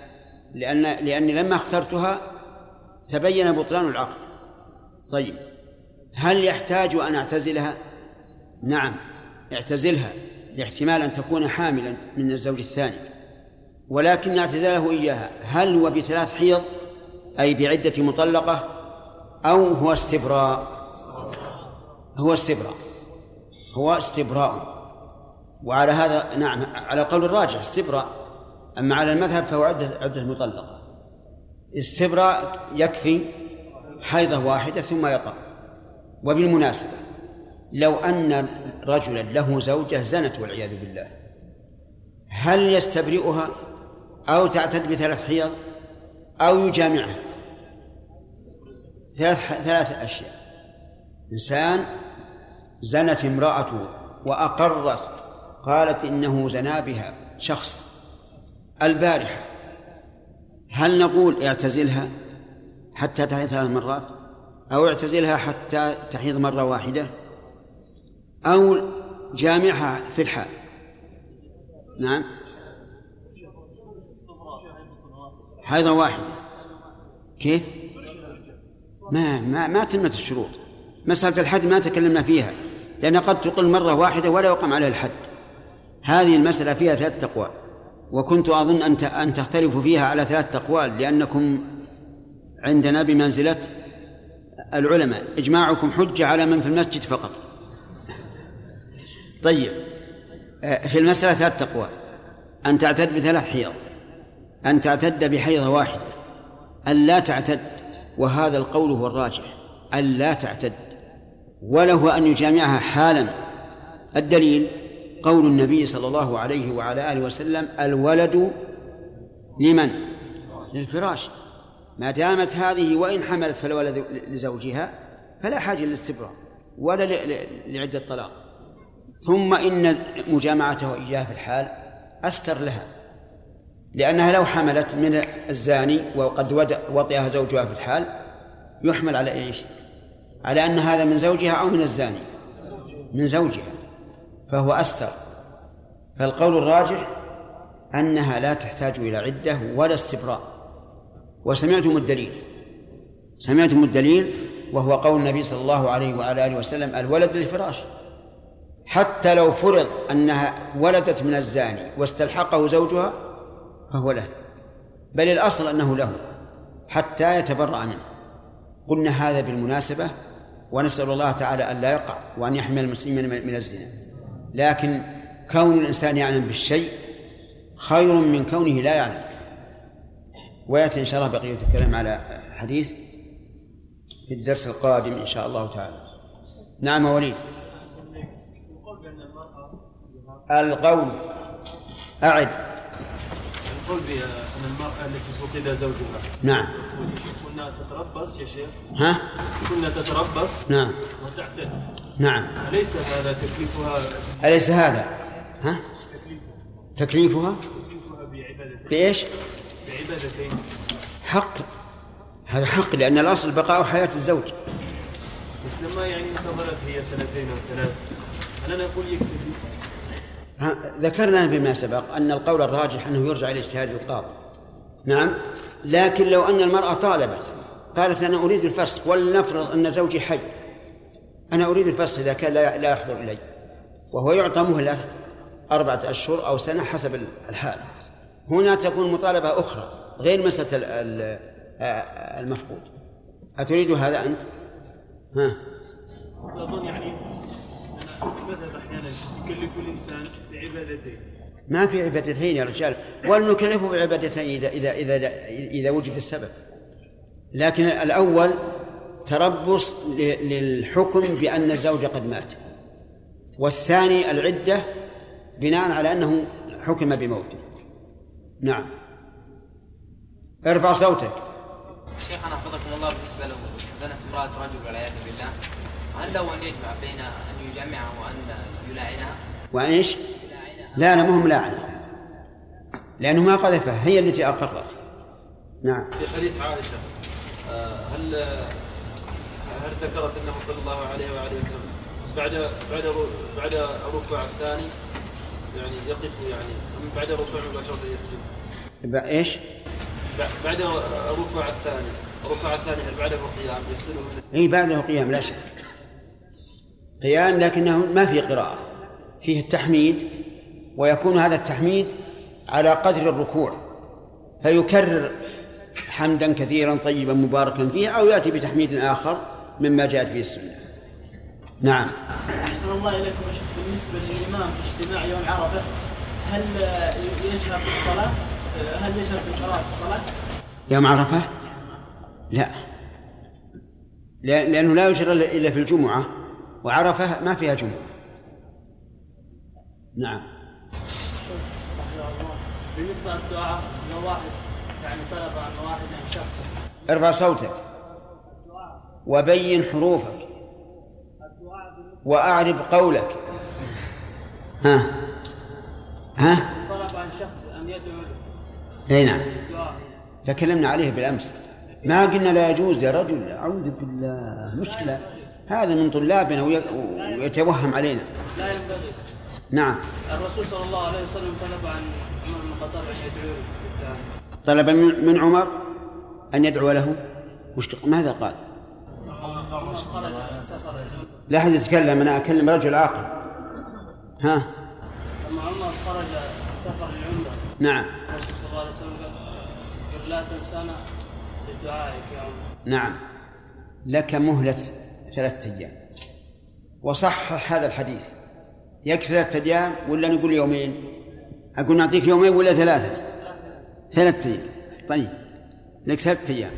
لأن 0.55 0.81
لأني 0.81 1.33
لما 1.33 1.55
اخترتها 1.55 2.21
تبين 3.09 3.51
بطلان 3.51 3.87
العقد. 3.87 4.17
طيب 5.11 5.35
هل 6.15 6.43
يحتاج 6.43 6.95
أن 6.95 7.15
أعتزلها؟ 7.15 7.73
نعم 8.63 8.95
اعتزلها 9.53 10.09
لاحتمال 10.55 11.01
أن 11.01 11.11
تكون 11.11 11.47
حاملا 11.47 11.97
من 12.17 12.31
الزوج 12.31 12.59
الثاني. 12.59 12.95
ولكن 13.89 14.39
اعتزاله 14.39 14.91
إياها 14.91 15.29
هل 15.43 15.79
هو 15.79 15.89
بثلاث 15.89 16.35
حيض؟ 16.35 16.61
أي 17.39 17.53
بعدة 17.53 18.03
مطلقة؟ 18.03 18.69
أو 19.45 19.67
هو 19.67 19.93
استبراء؟ 19.93 20.67
هو 22.17 22.33
استبراء. 22.33 22.73
هو 23.73 23.97
استبراء. 23.97 24.75
وعلى 25.63 25.91
هذا 25.91 26.35
نعم 26.35 26.65
على 26.75 27.01
القول 27.01 27.25
الراجح 27.25 27.59
استبراء. 27.59 28.24
أما 28.77 28.95
على 28.95 29.13
المذهب 29.13 29.43
فهو 29.43 29.63
عدة 29.63 29.89
عدة 30.01 30.23
مطلقة. 30.23 30.81
استبراء 31.77 32.59
يكفي 32.75 33.21
حيضة 34.01 34.45
واحدة 34.45 34.81
ثم 34.81 35.05
يطأ 35.05 35.33
وبالمناسبة 36.23 36.89
لو 37.73 37.95
أن 37.95 38.47
رجلا 38.87 39.21
له 39.21 39.59
زوجة 39.59 40.01
زنت 40.01 40.39
والعياذ 40.39 40.69
بالله 40.69 41.07
هل 42.29 42.73
يستبرئها 42.73 43.49
أو 44.29 44.47
تعتد 44.47 44.91
بثلاث 44.91 45.27
حيض 45.27 45.51
أو 46.41 46.67
يجامعها؟ 46.67 47.15
ثلاث 49.17 49.37
ثلاث 49.65 49.91
أشياء. 49.91 50.45
إنسان 51.33 51.85
زنت 52.81 53.25
امرأته 53.25 53.87
وأقرت 54.25 55.09
قالت 55.63 56.05
إنه 56.05 56.49
زنا 56.49 56.79
بها 56.79 57.13
شخص 57.37 57.84
البارحة. 58.83 59.45
هل 60.71 60.99
نقول 60.99 61.43
اعتزلها 61.43 62.09
حتى 62.93 63.25
تحيض 63.25 63.47
ثلاث 63.47 63.69
مرات؟ 63.69 64.07
أو 64.71 64.87
اعتزلها 64.87 65.37
حتى 65.37 65.95
تحيض 66.11 66.37
مرة 66.37 66.63
واحدة؟ 66.63 67.07
أو 68.45 68.77
جامعها 69.33 70.01
في 70.15 70.21
الحال؟ 70.21 70.47
نعم. 71.99 72.23
حيضة 75.63 75.91
واحدة. 75.91 76.23
كيف؟ 77.39 77.67
ما 79.11 79.41
ما 79.41 79.67
ما 79.67 79.83
تمت 79.83 80.13
الشروط. 80.13 80.49
مسألة 81.05 81.41
الحد 81.41 81.65
ما 81.65 81.79
تكلمنا 81.79 82.21
فيها 82.21 82.53
لأن 83.01 83.17
قد 83.17 83.41
تقل 83.41 83.69
مرة 83.69 83.93
واحدة 83.93 84.29
ولا 84.29 84.47
يقام 84.47 84.73
عليها 84.73 84.87
الحد. 84.87 85.11
هذه 86.03 86.35
المسألة 86.35 86.73
فيها 86.73 86.95
ثلاث 86.95 87.21
تقوى. 87.21 87.64
وكنت 88.11 88.49
أظن 88.49 88.81
أن 88.81 88.95
أن 89.05 89.33
تختلفوا 89.33 89.81
فيها 89.81 90.05
على 90.05 90.25
ثلاث 90.25 90.55
أقوال 90.55 90.97
لأنكم 90.97 91.63
عندنا 92.63 93.03
بمنزلة 93.03 93.57
العلماء. 94.73 95.23
إجماعكم 95.37 95.91
حجة 95.91 96.27
على 96.27 96.45
من 96.45 96.61
في 96.61 96.67
المسجد 96.67 97.01
فقط. 97.01 97.31
طيب 99.43 99.71
في 100.61 100.99
المسألة 100.99 101.33
ثلاث 101.33 101.59
تقوى 101.59 101.87
أن 102.65 102.77
تعتد 102.77 103.15
بثلاث 103.15 103.51
حيض. 103.51 103.73
أن 104.65 104.81
تعتد 104.81 105.31
بحيضة 105.31 105.69
واحدة. 105.69 106.01
أن 106.87 107.05
لا 107.05 107.19
تعتد 107.19 107.59
وهذا 108.17 108.57
القول 108.57 108.91
هو 108.91 109.07
الراجح. 109.07 109.43
أن 109.93 110.03
لا 110.03 110.33
تعتد 110.33 110.73
وله 111.61 112.17
أن 112.17 112.27
يجامعها 112.27 112.79
حالا. 112.79 113.27
الدليل 114.15 114.67
قول 115.25 115.45
النبي 115.45 115.85
صلى 115.85 116.07
الله 116.07 116.39
عليه 116.39 116.73
وعلى 116.73 117.11
آله 117.11 117.25
وسلم 117.25 117.67
الولد 117.79 118.51
لمن؟ 119.59 119.89
للفراش 120.73 121.29
ما 121.97 122.11
دامت 122.11 122.55
هذه 122.55 122.95
وإن 122.95 123.23
حملت 123.23 123.55
فالولد 123.55 124.05
لزوجها 124.27 124.91
فلا 125.43 125.59
حاجة 125.59 125.85
للاستبراء 125.85 126.31
ولا 126.77 127.03
لعدة 127.67 128.01
طلاق 128.09 128.31
ثم 129.19 129.53
إن 129.53 129.97
مجامعته 130.27 130.93
إياه 130.93 131.23
في 131.23 131.31
الحال 131.31 131.67
أستر 132.23 132.57
لها 132.59 132.83
لأنها 133.95 134.31
لو 134.31 134.45
حملت 134.45 134.95
من 134.95 135.21
الزاني 135.49 135.99
وقد 136.15 136.53
وطئها 136.93 137.29
زوجها 137.29 137.65
في 137.65 137.71
الحال 137.71 138.05
يحمل 138.83 139.15
على 139.15 139.31
إيش؟ 139.31 139.63
على 140.43 140.65
أن 140.65 140.79
هذا 140.79 141.03
من 141.03 141.17
زوجها 141.17 141.51
أو 141.51 141.69
من 141.69 141.81
الزاني 141.81 142.19
من 143.13 143.27
زوجها 143.27 143.75
فهو 144.51 144.73
أستر. 144.73 145.07
فالقول 146.19 146.57
الراجح 146.57 147.07
أنها 147.95 148.39
لا 148.39 148.53
تحتاج 148.53 148.99
إلى 148.99 149.17
عدة 149.17 149.59
ولا 149.75 149.93
استبراء. 149.93 150.41
وسمعتم 151.45 151.97
الدليل. 151.97 152.31
سمعتم 153.39 153.83
الدليل 153.83 154.33
وهو 154.73 154.95
قول 154.95 155.19
النبي 155.19 155.43
صلى 155.43 155.61
الله 155.61 155.89
عليه 155.89 156.15
وعلى 156.15 156.45
آله 156.45 156.57
وسلم 156.57 156.95
الولد 156.95 157.35
للفراش. 157.35 157.83
حتى 158.85 159.33
لو 159.33 159.51
فرض 159.51 159.87
أنها 160.11 160.53
ولدت 160.79 161.23
من 161.23 161.35
الزاني 161.35 161.81
واستلحقه 161.97 162.67
زوجها 162.67 163.13
فهو 163.93 164.11
له. 164.11 164.27
بل 165.13 165.27
الأصل 165.27 165.67
أنه 165.67 165.97
له 165.97 166.11
حتى 166.87 167.39
يتبرأ 167.39 167.85
منه. 167.85 168.05
قلنا 168.87 169.09
هذا 169.09 169.41
بالمناسبة 169.41 170.09
ونسأل 170.71 171.11
الله 171.11 171.31
تعالى 171.31 171.71
أن 171.71 171.81
لا 171.81 171.91
يقع 171.91 172.17
وأن 172.37 172.55
يحمي 172.55 172.81
المسلمين 172.81 173.29
من 173.47 173.55
الزنا. 173.55 173.85
لكن 174.55 175.01
كون 175.51 175.77
الإنسان 175.77 176.17
يعلم 176.17 176.45
بالشيء 176.45 176.89
خير 177.75 178.13
من 178.13 178.45
كونه 178.45 178.81
لا 178.81 178.95
يعلم. 178.95 179.23
ويأتي 180.67 180.99
إن 180.99 181.05
شاء 181.05 181.25
الله 181.25 181.39
بقية 181.39 181.57
الكلام 181.67 181.95
على 181.95 182.41
حديث 182.55 182.93
في 184.27 184.33
الدرس 184.33 184.67
القادم 184.67 185.13
إن 185.13 185.25
شاء 185.25 185.47
الله 185.47 185.67
تعالى. 185.67 186.01
نعم 186.81 187.05
وليد. 187.05 187.35
القول. 190.51 191.07
أعد. 192.23 192.49
القول 193.81 193.99
بأن 194.07 194.65
المرأة 194.71 195.05
التي 195.05 195.31
فقد 195.41 195.73
زوجها. 195.73 196.19
نعم. 196.43 196.67
كنا 197.45 197.71
تتربص 197.79 198.39
يا 198.39 198.45
شيخ. 198.45 198.69
ها؟ 198.95 199.17
كنا 199.69 199.89
تتربص. 199.89 200.71
نعم. 200.71 200.91
وتعتد. 201.25 201.69
نعم. 202.19 202.47
أليس 202.69 202.95
هذا 202.95 203.33
تكليفها؟ 203.33 204.01
أليس 204.43 204.69
هذا؟ 204.69 205.05
ها؟ 205.63 205.79
تكليفها؟ 206.97 207.55
تكليفها 207.61 208.25
بعبادتين. 208.31 208.89
بإيش؟ 208.89 209.25
بعبادتين. 209.87 210.49
حق. 211.23 211.57
هذا 212.45 212.65
حق 212.65 212.95
لأن 212.95 213.17
الأصل 213.17 213.51
بقاء 213.51 213.83
حياة 213.83 214.09
الزوج. 214.15 214.43
بس 215.65 215.73
لما 215.81 216.07
يعني 216.07 216.23
انتظرت 216.29 216.77
هي 216.87 217.03
سنتين 217.03 217.49
أو 217.49 217.75
ثلاث 217.75 217.91
أنا 218.67 218.75
نقول 218.75 219.05
يكتفي؟ 219.07 219.55
ذكرنا 221.01 221.45
بما 221.45 221.73
سبق 221.73 222.15
أن 222.15 222.31
القول 222.31 222.61
الراجح 222.61 223.07
أنه 223.07 223.27
يرجع 223.27 223.51
إلى 223.51 223.59
اجتهاد 223.59 223.89
القاضي. 223.89 224.27
نعم. 225.05 225.33
لكن 225.85 226.27
لو 226.27 226.43
أن 226.43 226.61
المرأة 226.61 226.93
طالبت 226.93 227.53
قالت 227.97 228.23
أنا 228.23 228.37
أريد 228.37 228.65
الفسخ 228.65 229.07
ولنفرض 229.07 229.71
أن 229.71 229.91
زوجي 229.91 230.19
حي. 230.19 230.39
أنا 231.53 231.65
أريد 231.65 231.87
الفسخ 231.87 232.19
إذا 232.19 232.33
كان 232.33 232.53
لا 232.53 232.91
يحضر 232.91 233.17
إلي. 233.21 233.37
وهو 234.13 234.31
يعطى 234.31 234.61
مهلة 234.61 235.05
أربعة 235.71 236.09
أشهر 236.09 236.47
أو 236.47 236.57
سنة 236.57 236.83
حسب 236.83 237.19
الحال. 237.49 237.79
هنا 238.49 238.75
تكون 238.75 239.11
مطالبة 239.11 239.59
أخرى 239.59 240.15
غير 240.19 240.45
مسألة 240.47 240.69
ال- 240.77 240.83
ال- 240.83 241.39
المفقود. 242.43 242.81
أتريد 243.59 243.91
هذا 243.91 244.25
أنت؟ 244.25 244.37
ها. 245.37 245.51
أظن 246.43 246.85
يعني 246.85 247.05
المذهب 248.23 248.75
أحيانا 248.75 249.09
يكلف 249.45 249.71
الإنسان 249.77 250.23
بعبادتين 250.51 251.19
ما 251.69 251.87
في 251.87 252.03
عبادتين 252.03 252.55
يا 252.55 252.63
رجال. 252.63 252.95
ولنكلفه 253.27 253.91
بعبادتين 253.91 254.49
إذا 254.63 254.69
إذا 254.69 254.91
إذا 254.91 255.15
إذا 255.49 255.89
وجد 255.89 256.15
السبب. 256.15 256.49
لكن 257.53 257.83
الأول 257.83 258.53
تربص 259.25 259.95
للحكم 260.19 261.19
بأن 261.19 261.71
الزوج 261.71 262.05
قد 262.05 262.25
مات. 262.25 262.53
والثاني 263.59 264.31
العدة 264.31 264.81
بناء 265.59 265.91
على 265.91 266.11
أنه 266.11 266.45
حكم 266.85 267.15
بموته. 267.15 267.57
نعم. 268.61 268.85
ارفع 270.67 270.93
صوتك. 270.93 271.31
شيخنا 272.29 272.55
حفظكم 272.55 272.93
الله 272.95 273.09
بالنسبة 273.09 273.47
له 273.47 273.55
زنت 274.01 274.19
امرأة 274.31 274.65
رجل 274.65 274.85
والعياذ 274.85 275.11
بالله. 275.25 275.49
هل 276.15 276.33
له 276.33 276.53
أن 276.53 276.63
يجمع 276.63 276.95
بين 277.01 277.19
أن 277.19 277.69
يجمعها 277.71 278.19
وأن 278.21 278.35
يلاعنها؟ 278.91 279.35
وأن 279.73 279.85
إيش؟ 279.85 280.17
لا 280.97 281.15
لا 281.15 281.23
مهم 281.23 281.47
لاعنة. 281.47 281.89
لأنه 283.19 283.41
ما 283.41 283.55
قذفها 283.55 284.07
هي 284.07 284.19
التي 284.19 284.47
أقرت. 284.47 284.85
نعم. 285.83 286.11
في 286.11 286.27
حديث 286.35 286.51
عائشة 286.61 286.97
آه، 287.71 288.07
هل 288.07 288.35
هل 289.85 289.91
ذكرت 290.01 290.31
أنه 290.43 290.53
صلى 290.67 290.79
الله 290.81 290.99
عليه 291.07 291.25
وآله 291.25 291.57
وسلم 291.59 291.85
بعد 292.37 292.51
بعد 292.91 293.03
بعد 293.57 293.73
الركوع 293.73 294.41
الثاني 294.43 294.83
يعني 295.77 296.09
يقف 296.09 296.31
يعني 296.49 296.69
بعد 297.15 297.29
الركوع 297.31 297.61
مباشرة 297.71 297.97
يسجد؟ 298.13 298.39
بع- 300.39 300.65
بعد 300.65 300.81
الركوع 300.81 301.67
الثاني 301.69 302.07
الركوع 302.45 302.73
الثاني 302.73 303.01
هل 303.01 303.15
بعده 303.19 303.35
قيام؟ 303.37 303.81
يغسله 303.91 304.21
إي 304.53 304.67
بعده 304.67 305.01
قيام 305.01 305.31
لا 305.31 305.41
شك. 305.41 305.53
قيام 307.23 307.59
لكنه 307.59 307.97
ما 307.97 308.25
في 308.25 308.41
قراءة 308.41 308.77
فيه 309.43 309.59
التحميد 309.59 310.29
ويكون 310.97 311.37
هذا 311.37 311.55
التحميد 311.55 312.07
على 312.69 312.89
قدر 312.89 313.29
الركوع. 313.29 313.75
فيكرر 314.63 315.31
حمدا 316.09 316.53
كثيرا 316.53 316.95
طيبا 316.95 317.33
مباركا 317.33 317.89
فيه 317.89 318.09
أو 318.09 318.27
يأتي 318.27 318.51
بتحميد 318.51 318.93
آخر. 318.93 319.37
مما 319.79 320.05
جاءت 320.05 320.27
به 320.27 320.39
السنة. 320.39 320.71
نعم. 321.81 322.07
أحسن 322.63 322.91
الله 322.91 323.15
إليكم 323.15 323.47
يا 323.47 323.53
شيخ. 323.53 323.63
بالنسبة 323.85 324.19
للإمام 324.19 324.69
في 324.69 324.99
اجتماع 325.01 325.25
يوم 325.25 325.41
عرفة 325.47 325.81
هل 326.51 326.61
يجهر 327.45 327.79
في 327.79 327.87
الصلاة؟ 327.87 328.29
هل 329.01 329.17
يجهر 329.17 329.39
في 329.39 329.47
القراءة 329.47 329.81
في 329.81 329.87
الصلاة؟ 329.87 330.19
يوم 330.91 331.07
عرفة؟ 331.07 331.41
لا. 332.51 332.65
لأ- 334.43 334.69
لأنه 334.69 334.95
لا 334.95 335.07
يجرى 335.09 335.31
إلا 335.33 335.71
في 335.71 335.79
الجمعة 335.79 336.25
وعرفة 336.83 337.43
ما 337.43 337.55
فيها 337.55 337.73
جمعة. 337.73 337.91
نعم. 340.17 340.41
بالنسبة 342.97 343.33
للدعاء 343.35 343.83
لو 344.11 344.27
واحد 344.27 344.49
يعني 345.03 345.21
طلب 345.31 345.57
عن 345.57 345.85
واحد 345.85 346.01
عن 346.01 346.31
شخص. 346.31 346.63
ارفع 347.09 347.31
صوتك. 347.31 347.69
وبين 349.27 349.83
حروفك. 349.83 350.47
وأعرب 352.25 352.75
قولك. 352.91 353.37
ها؟ 354.85 355.03
ها؟ 356.37 356.55
طلب 356.89 357.15
عن 357.15 357.27
شخص 357.39 357.65
أن 357.81 357.89
يدعو 357.89 358.21
إي 359.11 359.25
نعم. 359.25 359.39
تكلمنا 360.45 360.87
عليه 360.89 361.11
بالأمس. 361.11 361.53
ما 362.05 362.25
قلنا 362.25 362.49
لا 362.53 362.69
يجوز 362.69 363.03
يا 363.03 363.11
رجل. 363.21 363.51
أعوذ 363.51 363.91
بالله. 363.91 364.75
مشكلة. 364.75 365.19
هذا 365.67 365.95
من 365.95 366.09
طلابنا 366.09 366.63
وي- 366.63 366.81
ويتوهم 367.39 367.93
علينا. 367.93 368.21
لا 368.57 368.71
ينبغي 368.73 369.11
نعم. 369.71 369.95
الرسول 370.31 370.65
صلى 370.65 370.83
الله 370.83 371.07
عليه 371.07 371.21
وسلم 371.21 371.53
طلب 371.61 371.85
عن 371.85 372.01
عمر 372.47 372.57
بن 372.63 372.71
الخطاب 372.71 373.03
أن 373.03 373.15
يدعو 373.15 373.53
له. 374.01 374.15
طلب 374.65 374.89
من 374.89 375.25
من 375.25 375.39
عمر 375.39 375.67
أن 376.53 376.65
يدعو 376.65 376.91
له. 376.91 377.15
وش 377.77 378.05
ماذا 378.05 378.31
قال؟ 378.31 378.53
عمر 379.27 379.35
خرج 379.35 379.43
على 379.45 379.61
السفر 379.61 379.64
لا 381.49 381.57
أحد 381.57 381.71
يتكلم 381.71 382.21
أنا 382.21 382.37
أكلم 382.37 382.69
رجل 382.69 382.95
عاقل. 382.95 383.45
ها؟ 384.41 384.67
لما 385.49 385.61
عمر 385.61 385.91
خرج 386.05 386.25
سفر 386.75 387.05
العمره 387.05 387.51
نعم. 387.79 388.05
الرسول 388.29 388.55
صلى 388.55 388.69
الله 388.69 388.79
عليه 388.79 388.91
وسلم 388.91 389.11
قال 390.13 390.29
لا 390.29 390.43
تنسانا 390.43 390.93
بدعائك 391.67 392.23
يا 392.35 392.41
عمر 392.41 392.53
نعم. 392.85 393.15
لك 394.05 394.35
مهلة 394.35 394.75
ثلاثة 395.35 395.77
أيام. 395.77 395.91
وصحح 397.03 397.73
هذا 397.73 397.87
الحديث. 397.87 398.27
يكفي 399.05 399.27
ثلاثة 399.27 399.63
أيام 399.63 399.91
ولا 400.09 400.27
نقول 400.27 400.53
يومين؟ 400.53 401.03
أقول 401.77 401.97
نعطيك 401.97 402.27
يومين 402.27 402.55
ولا 402.55 402.73
ثلاثة؟ 402.73 403.17
ثلاثة 404.13 404.49
أيام. 404.49 404.67
طيب. 405.09 405.29
لك 406.07 406.19
ثلاثة 406.19 406.53
أيام. 406.53 406.71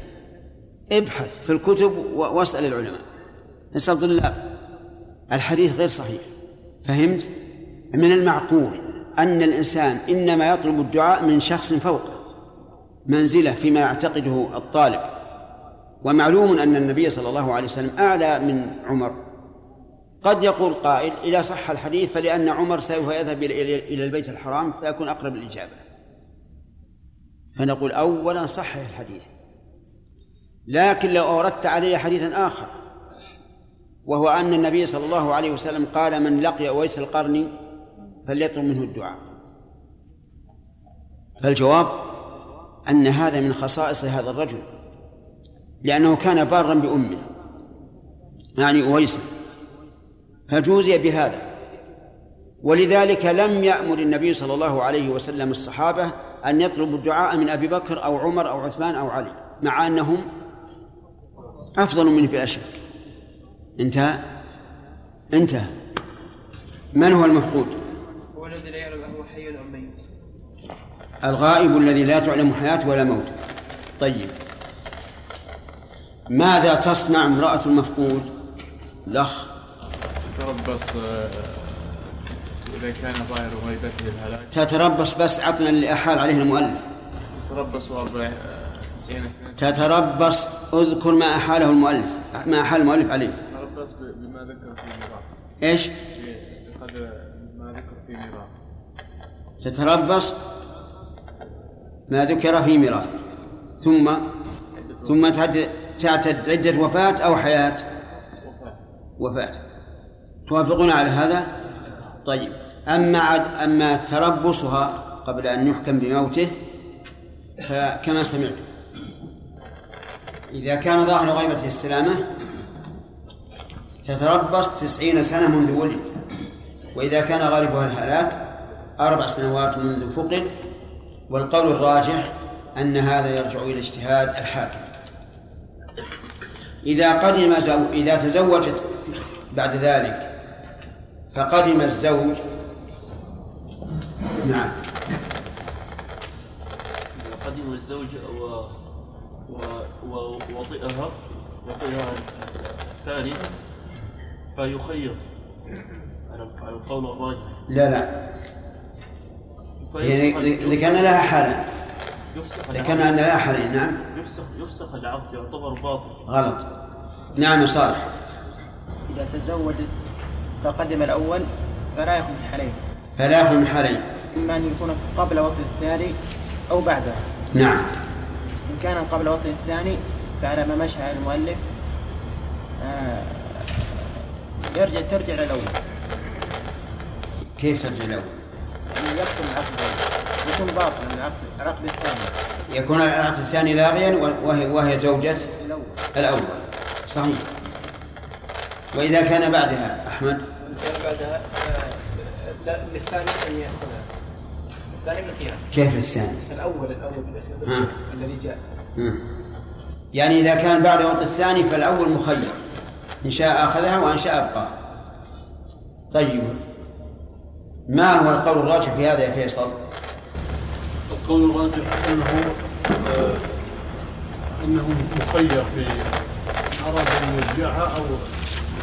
ابحث 0.91 1.45
في 1.45 1.51
الكتب 1.51 1.91
واسأل 2.15 2.65
العلماء. 2.65 3.01
اسأل 3.75 3.99
طلاب 3.99 4.57
الحديث 5.31 5.75
غير 5.77 5.89
صحيح. 5.89 6.21
فهمت؟ 6.85 7.29
من 7.93 8.11
المعقول 8.11 8.81
أن 9.19 9.41
الإنسان 9.43 9.97
إنما 10.09 10.49
يطلب 10.53 10.79
الدعاء 10.79 11.25
من 11.25 11.39
شخص 11.39 11.73
فوقه. 11.73 12.13
منزلة 13.05 13.51
فيما 13.51 13.79
يعتقده 13.79 14.57
الطالب. 14.57 14.99
ومعلوم 16.03 16.59
أن 16.59 16.75
النبي 16.75 17.09
صلى 17.09 17.29
الله 17.29 17.53
عليه 17.53 17.65
وسلم 17.65 17.91
أعلى 17.99 18.39
من 18.39 18.67
عمر. 18.85 19.27
قد 20.23 20.43
يقول 20.43 20.73
قائل 20.73 21.13
إذا 21.23 21.41
صح 21.41 21.69
الحديث 21.69 22.11
فلأن 22.11 22.49
عمر 22.49 22.79
سوف 22.79 23.11
يذهب 23.11 23.43
إلى 23.43 24.03
البيت 24.03 24.29
الحرام 24.29 24.73
فيكون 24.81 25.09
أقرب 25.09 25.35
الإجابة 25.35 25.71
فنقول 27.59 27.91
أولا 27.91 28.45
صحح 28.45 28.75
الحديث. 28.77 29.23
لكن 30.67 31.13
لو 31.13 31.23
أوردت 31.23 31.65
عليه 31.65 31.97
حديثا 31.97 32.47
آخر 32.47 32.65
وهو 34.05 34.29
أن 34.29 34.53
النبي 34.53 34.85
صلى 34.85 35.05
الله 35.05 35.33
عليه 35.33 35.51
وسلم 35.51 35.85
قال 35.95 36.23
من 36.23 36.41
لقي 36.41 36.69
أويس 36.69 36.99
القرن 36.99 37.47
فليطلب 38.27 38.63
منه 38.63 38.83
الدعاء. 38.83 39.17
فالجواب 41.43 41.87
أن 42.89 43.07
هذا 43.07 43.39
من 43.39 43.53
خصائص 43.53 44.05
هذا 44.05 44.29
الرجل 44.29 44.57
لأنه 45.83 46.15
كان 46.15 46.43
بارا 46.43 46.73
بأمه 46.73 47.17
يعني 48.57 48.83
أويس 48.83 49.19
فجوزي 50.49 50.97
بهذا. 50.97 51.41
ولذلك 52.63 53.25
لم 53.25 53.63
يأمر 53.63 53.99
النبي 53.99 54.33
صلى 54.33 54.53
الله 54.53 54.83
عليه 54.83 55.09
وسلم 55.09 55.51
الصحابة 55.51 56.11
أن 56.45 56.61
يطلبوا 56.61 56.97
الدعاء 56.97 57.37
من 57.37 57.49
أبي 57.49 57.67
بكر 57.67 58.03
أو 58.03 58.17
عمر 58.17 58.49
أو 58.49 58.59
عثمان 58.59 58.95
أو 58.95 59.09
علي 59.09 59.31
مع 59.61 59.87
أنهم 59.87 60.17
أفضل 61.77 62.05
منه 62.05 62.27
بلا 62.27 62.45
شك. 62.45 62.61
انتهى 63.79 64.19
انتهى 65.33 65.65
من 66.93 67.13
هو 67.13 67.25
المفقود؟ 67.25 67.67
هو 68.37 68.47
الذي 68.47 68.69
لا 68.71 68.77
يعلم 68.77 69.03
هو 69.17 69.23
حي 69.23 69.49
ام 69.49 69.71
ميت. 69.71 70.07
الغائب 71.23 71.77
الذي 71.77 72.03
لا 72.03 72.19
تعلم 72.19 72.53
حياته 72.53 72.89
ولا 72.89 73.03
موته 73.03 73.31
طيب. 73.99 74.29
ماذا 76.29 76.75
تصنع 76.75 77.25
امرأة 77.25 77.65
المفقود؟ 77.65 78.23
الأخ. 79.07 79.45
تربص 80.39 80.83
آه، 80.89 81.29
إذا 82.77 82.91
كان 83.01 83.13
ظاهر 83.13 83.49
غيبته 83.67 84.07
الهلاك 84.07 84.47
تتربص 84.51 85.13
بس 85.13 85.39
عطنا 85.39 85.69
اللي 85.69 85.93
أحال 85.93 86.19
عليه 86.19 86.37
المؤلف. 86.37 86.79
تربص 87.49 87.91
أربع 87.91 88.11
سنة 88.13 88.56
تتربص 89.57 90.47
اذكر 90.73 91.11
ما 91.11 91.25
أحاله 91.25 91.69
المؤلف 91.69 92.05
ما 92.45 92.61
أحال 92.61 92.81
المؤلف 92.81 93.11
عليه. 93.11 93.29
تربص 93.53 93.91
ب- 93.91 94.21
بما 94.21 94.39
ذكر 94.43 94.75
في 94.75 94.87
ميراث 94.99 95.23
إيش؟ 95.63 95.87
بقدر 96.79 97.09
ما 97.57 97.71
ذكر 97.71 97.95
في 98.07 98.13
ميراث 98.13 98.47
تتربص 99.65 100.33
ما 102.09 102.25
ذكر 102.25 102.61
في 102.63 102.77
ميراث 102.77 103.07
ثم 103.81 104.11
ثم 105.07 105.29
تعتد 105.99 106.49
عدة 106.49 106.79
وفاة 106.79 107.15
أو 107.21 107.35
حياة؟ 107.35 107.77
وفاة. 109.19 109.51
توافقون 110.49 110.89
على 110.89 111.09
هذا؟ 111.09 111.47
طيب. 112.25 112.51
أما 112.87 113.19
أما 113.63 113.97
تربصها 113.97 114.85
قبل 115.27 115.47
أن 115.47 115.67
يحكم 115.67 115.99
بموته 115.99 116.47
فكما 117.69 118.23
سمعت 118.23 118.51
إذا 120.51 120.75
كان 120.75 121.05
ظاهر 121.05 121.29
غيبته 121.29 121.67
السلامة 121.67 122.15
تتربص 124.07 124.67
تسعين 124.69 125.23
سنة 125.23 125.47
منذ 125.47 125.71
ولد. 125.71 125.99
وإذا 126.95 127.21
كان 127.21 127.41
غالبها 127.41 127.85
الهلاك 127.85 128.47
أربع 128.99 129.27
سنوات 129.27 129.77
منذ 129.77 130.15
فقد. 130.15 130.43
والقول 131.29 131.71
الراجح 131.71 132.33
أن 132.77 132.97
هذا 132.97 133.35
يرجع 133.35 133.61
إلى 133.61 133.79
اجتهاد 133.79 134.29
الحاكم. 134.29 134.79
إذا 136.85 137.19
قدم 137.19 137.59
زو... 137.59 137.79
إذا 137.93 138.15
تزوجت 138.15 138.83
بعد 139.53 139.75
ذلك 139.75 140.41
فقدم 141.35 141.81
الزوج. 141.81 142.35
نعم. 144.45 144.71
قدم 147.45 147.73
الزوج 147.73 148.07
و... 148.41 148.86
و... 149.49 149.59
ووطئها 150.09 151.09
وطئها 151.67 152.13
الثاني 152.91 153.33
فيخير. 154.55 155.15
على 156.31 156.49
على 156.61 156.69
القول 156.69 157.05
الراجح. 157.05 157.51
لا 157.69 157.89
لا. 157.89 158.29
يعني 159.95 160.31
ذكرنا 160.75 161.01
لها 161.01 161.21
حالة 161.21 161.65
يفسخ 162.35 162.71
ذكرنا 162.71 163.09
أن 163.09 163.15
لها 163.15 163.37
حالين 163.37 163.71
نعم. 163.73 163.97
يفسخ 164.17 164.43
يفسخ 164.59 164.95
العقد 164.95 165.33
يعتبر 165.33 165.81
باطل. 165.81 166.09
غلط. 166.27 166.65
نعم 167.35 167.61
يا 167.61 167.65
صالح. 167.65 168.07
إذا 169.09 169.27
تزوجت 169.33 169.87
فقدم 170.63 171.01
الأول 171.03 171.41
فلا 171.97 172.17
يخرج 172.17 172.31
من 172.31 172.47
حالين 172.51 172.73
فلا 173.17 173.41
يخلو 173.41 173.59
من 173.59 173.65
حالين 173.65 174.01
إما 174.35 174.57
أن 174.57 174.67
يكون 174.67 174.89
قبل 175.17 175.39
وطئ 175.39 175.61
الثاني 175.61 176.11
أو 176.71 176.81
بعدها. 176.81 177.21
نعم. 177.53 177.77
إن 178.77 178.83
كان 178.83 179.05
قبل 179.05 179.29
وطئ 179.29 179.49
الثاني 179.49 179.97
فعلى 180.41 180.65
ما 180.65 180.75
مشى 180.75 181.03
على 181.03 181.11
المؤلف 181.11 181.57
آه 182.83 183.23
يرجع 184.75 185.01
ترجع 185.01 185.33
إلى 185.33 185.43
الأول. 185.43 185.61
كيف 187.57 187.83
ترجع 187.83 188.05
الأول؟ 188.05 188.23
يعني 188.95 189.07
يبطل 189.07 189.51
العقد 189.51 189.73
يكون 190.53 190.67
باطلا 190.67 191.31
العقد 191.59 191.85
الثاني. 191.85 192.19
يكون 192.69 193.01
العقد 193.01 193.37
الثاني 193.39 193.73
لاغيا 193.73 194.15
وهي 194.43 194.65
وهي 194.65 194.99
زوجة 194.99 195.37
الأول. 195.65 195.83
الأول. 196.17 196.41
صحيح. 197.07 197.37
وإذا 198.95 199.21
كان 199.21 199.51
بعدها 199.51 200.07
أحمد؟ 200.07 200.41
كان 200.81 201.01
بعدها 201.03 201.41
آه، 202.67 202.85
للثاني 202.93 203.31
أن 203.31 203.59
يأخذها. 203.59 204.06
كيف 205.71 205.97
الثاني؟ 205.97 206.37
الأول 206.51 206.91
الأول 206.91 207.23
بالاسم 207.23 207.53
ها. 207.67 207.87
الذي 208.13 208.37
جاء. 208.43 208.57
يعني 210.13 210.39
إذا 210.39 210.55
كان 210.55 210.83
بعد 210.83 211.01
وقت 211.01 211.21
الثاني 211.21 211.63
فالأول 211.63 212.09
مخير 212.09 212.47
إن 213.25 213.29
شاء 213.29 213.63
أخذها 213.63 213.99
وإن 213.99 214.17
شاء 214.17 214.37
أبقاها 214.37 214.71
طيب 216.13 216.43
ما 217.89 218.11
هو 218.13 218.31
القول 218.31 218.57
الراجح 218.57 218.93
في 218.93 219.07
هذا 219.07 219.23
يا 219.23 219.31
فيصل؟ 219.31 219.67
القول 221.11 221.49
الراجح 221.49 222.07
أنه 222.07 222.25
آه، 223.07 223.37
أنه 224.63 224.87
مخير 225.21 225.63
في 225.63 225.85
اراد 226.87 227.07
ان 227.07 227.33
يرجعها 227.37 227.97
أو 227.97 228.03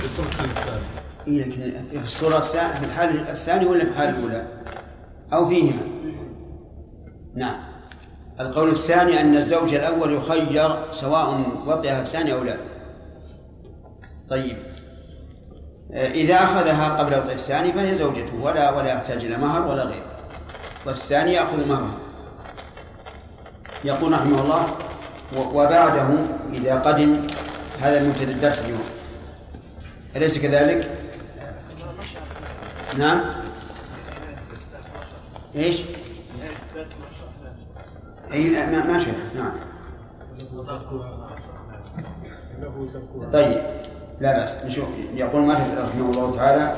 يتركها 0.05 0.47
للثاني 0.47 0.85
إيه 1.27 1.43
لكن 1.45 1.99
في 1.99 2.05
الصورة 2.05 2.39
الثانية 2.39 2.79
في 2.79 2.85
الحال 2.85 3.29
الثاني 3.29 3.67
ولا 3.67 3.85
في 3.85 3.91
الحال 3.91 4.09
الأولى؟ 4.09 4.47
أو 5.33 5.49
فيهما؟ 5.49 5.83
نعم. 7.37 7.61
القول 8.41 8.69
الثاني 8.69 9.21
أن 9.21 9.37
الزوج 9.37 9.75
الأول 9.75 10.13
يخير 10.13 10.93
سواء 10.93 11.45
وطئها 11.67 12.01
الثاني 12.01 12.33
أو 12.33 12.45
لا. 12.45 12.57
طيب. 14.31 14.57
آه، 15.93 16.11
إذا 16.11 16.35
أخذها 16.35 16.89
قبل 16.99 17.15
وطئ 17.15 17.33
الثاني 17.33 17.73
فهي 17.73 17.97
زوجته 17.97 18.43
ولا 18.43 18.71
ولا 18.71 18.89
يحتاج 18.93 19.25
إلى 19.25 19.37
مهر 19.37 19.69
ولا 19.69 19.85
غيره. 19.85 20.05
والثاني 20.87 21.33
يأخذ 21.33 21.69
مهرها 21.69 21.99
يقول 23.85 24.13
رحمه 24.13 24.43
الله 24.43 24.75
وبعده 25.37 26.09
إذا 26.53 26.75
قدم 26.81 27.27
هذا 27.81 28.03
منتدى 28.03 28.33
الدرس 28.33 28.65
اليوم. 28.65 28.85
أليس 30.17 30.39
كذلك؟ 30.39 30.91
نعم. 32.99 33.21
إيش؟ 35.57 35.83
أي 38.35 38.51
ما 38.51 38.85
ما 38.85 38.99
شرحت 38.99 39.37
نعم. 39.37 39.53
طيب 43.33 43.63
لا 44.21 44.33
بأس. 44.39 44.65
نشوف. 44.65 44.89
يقول 45.15 45.43
مالك 45.43 45.79
رحمه 45.79 46.11
الله 46.11 46.37
تعالى 46.37 46.75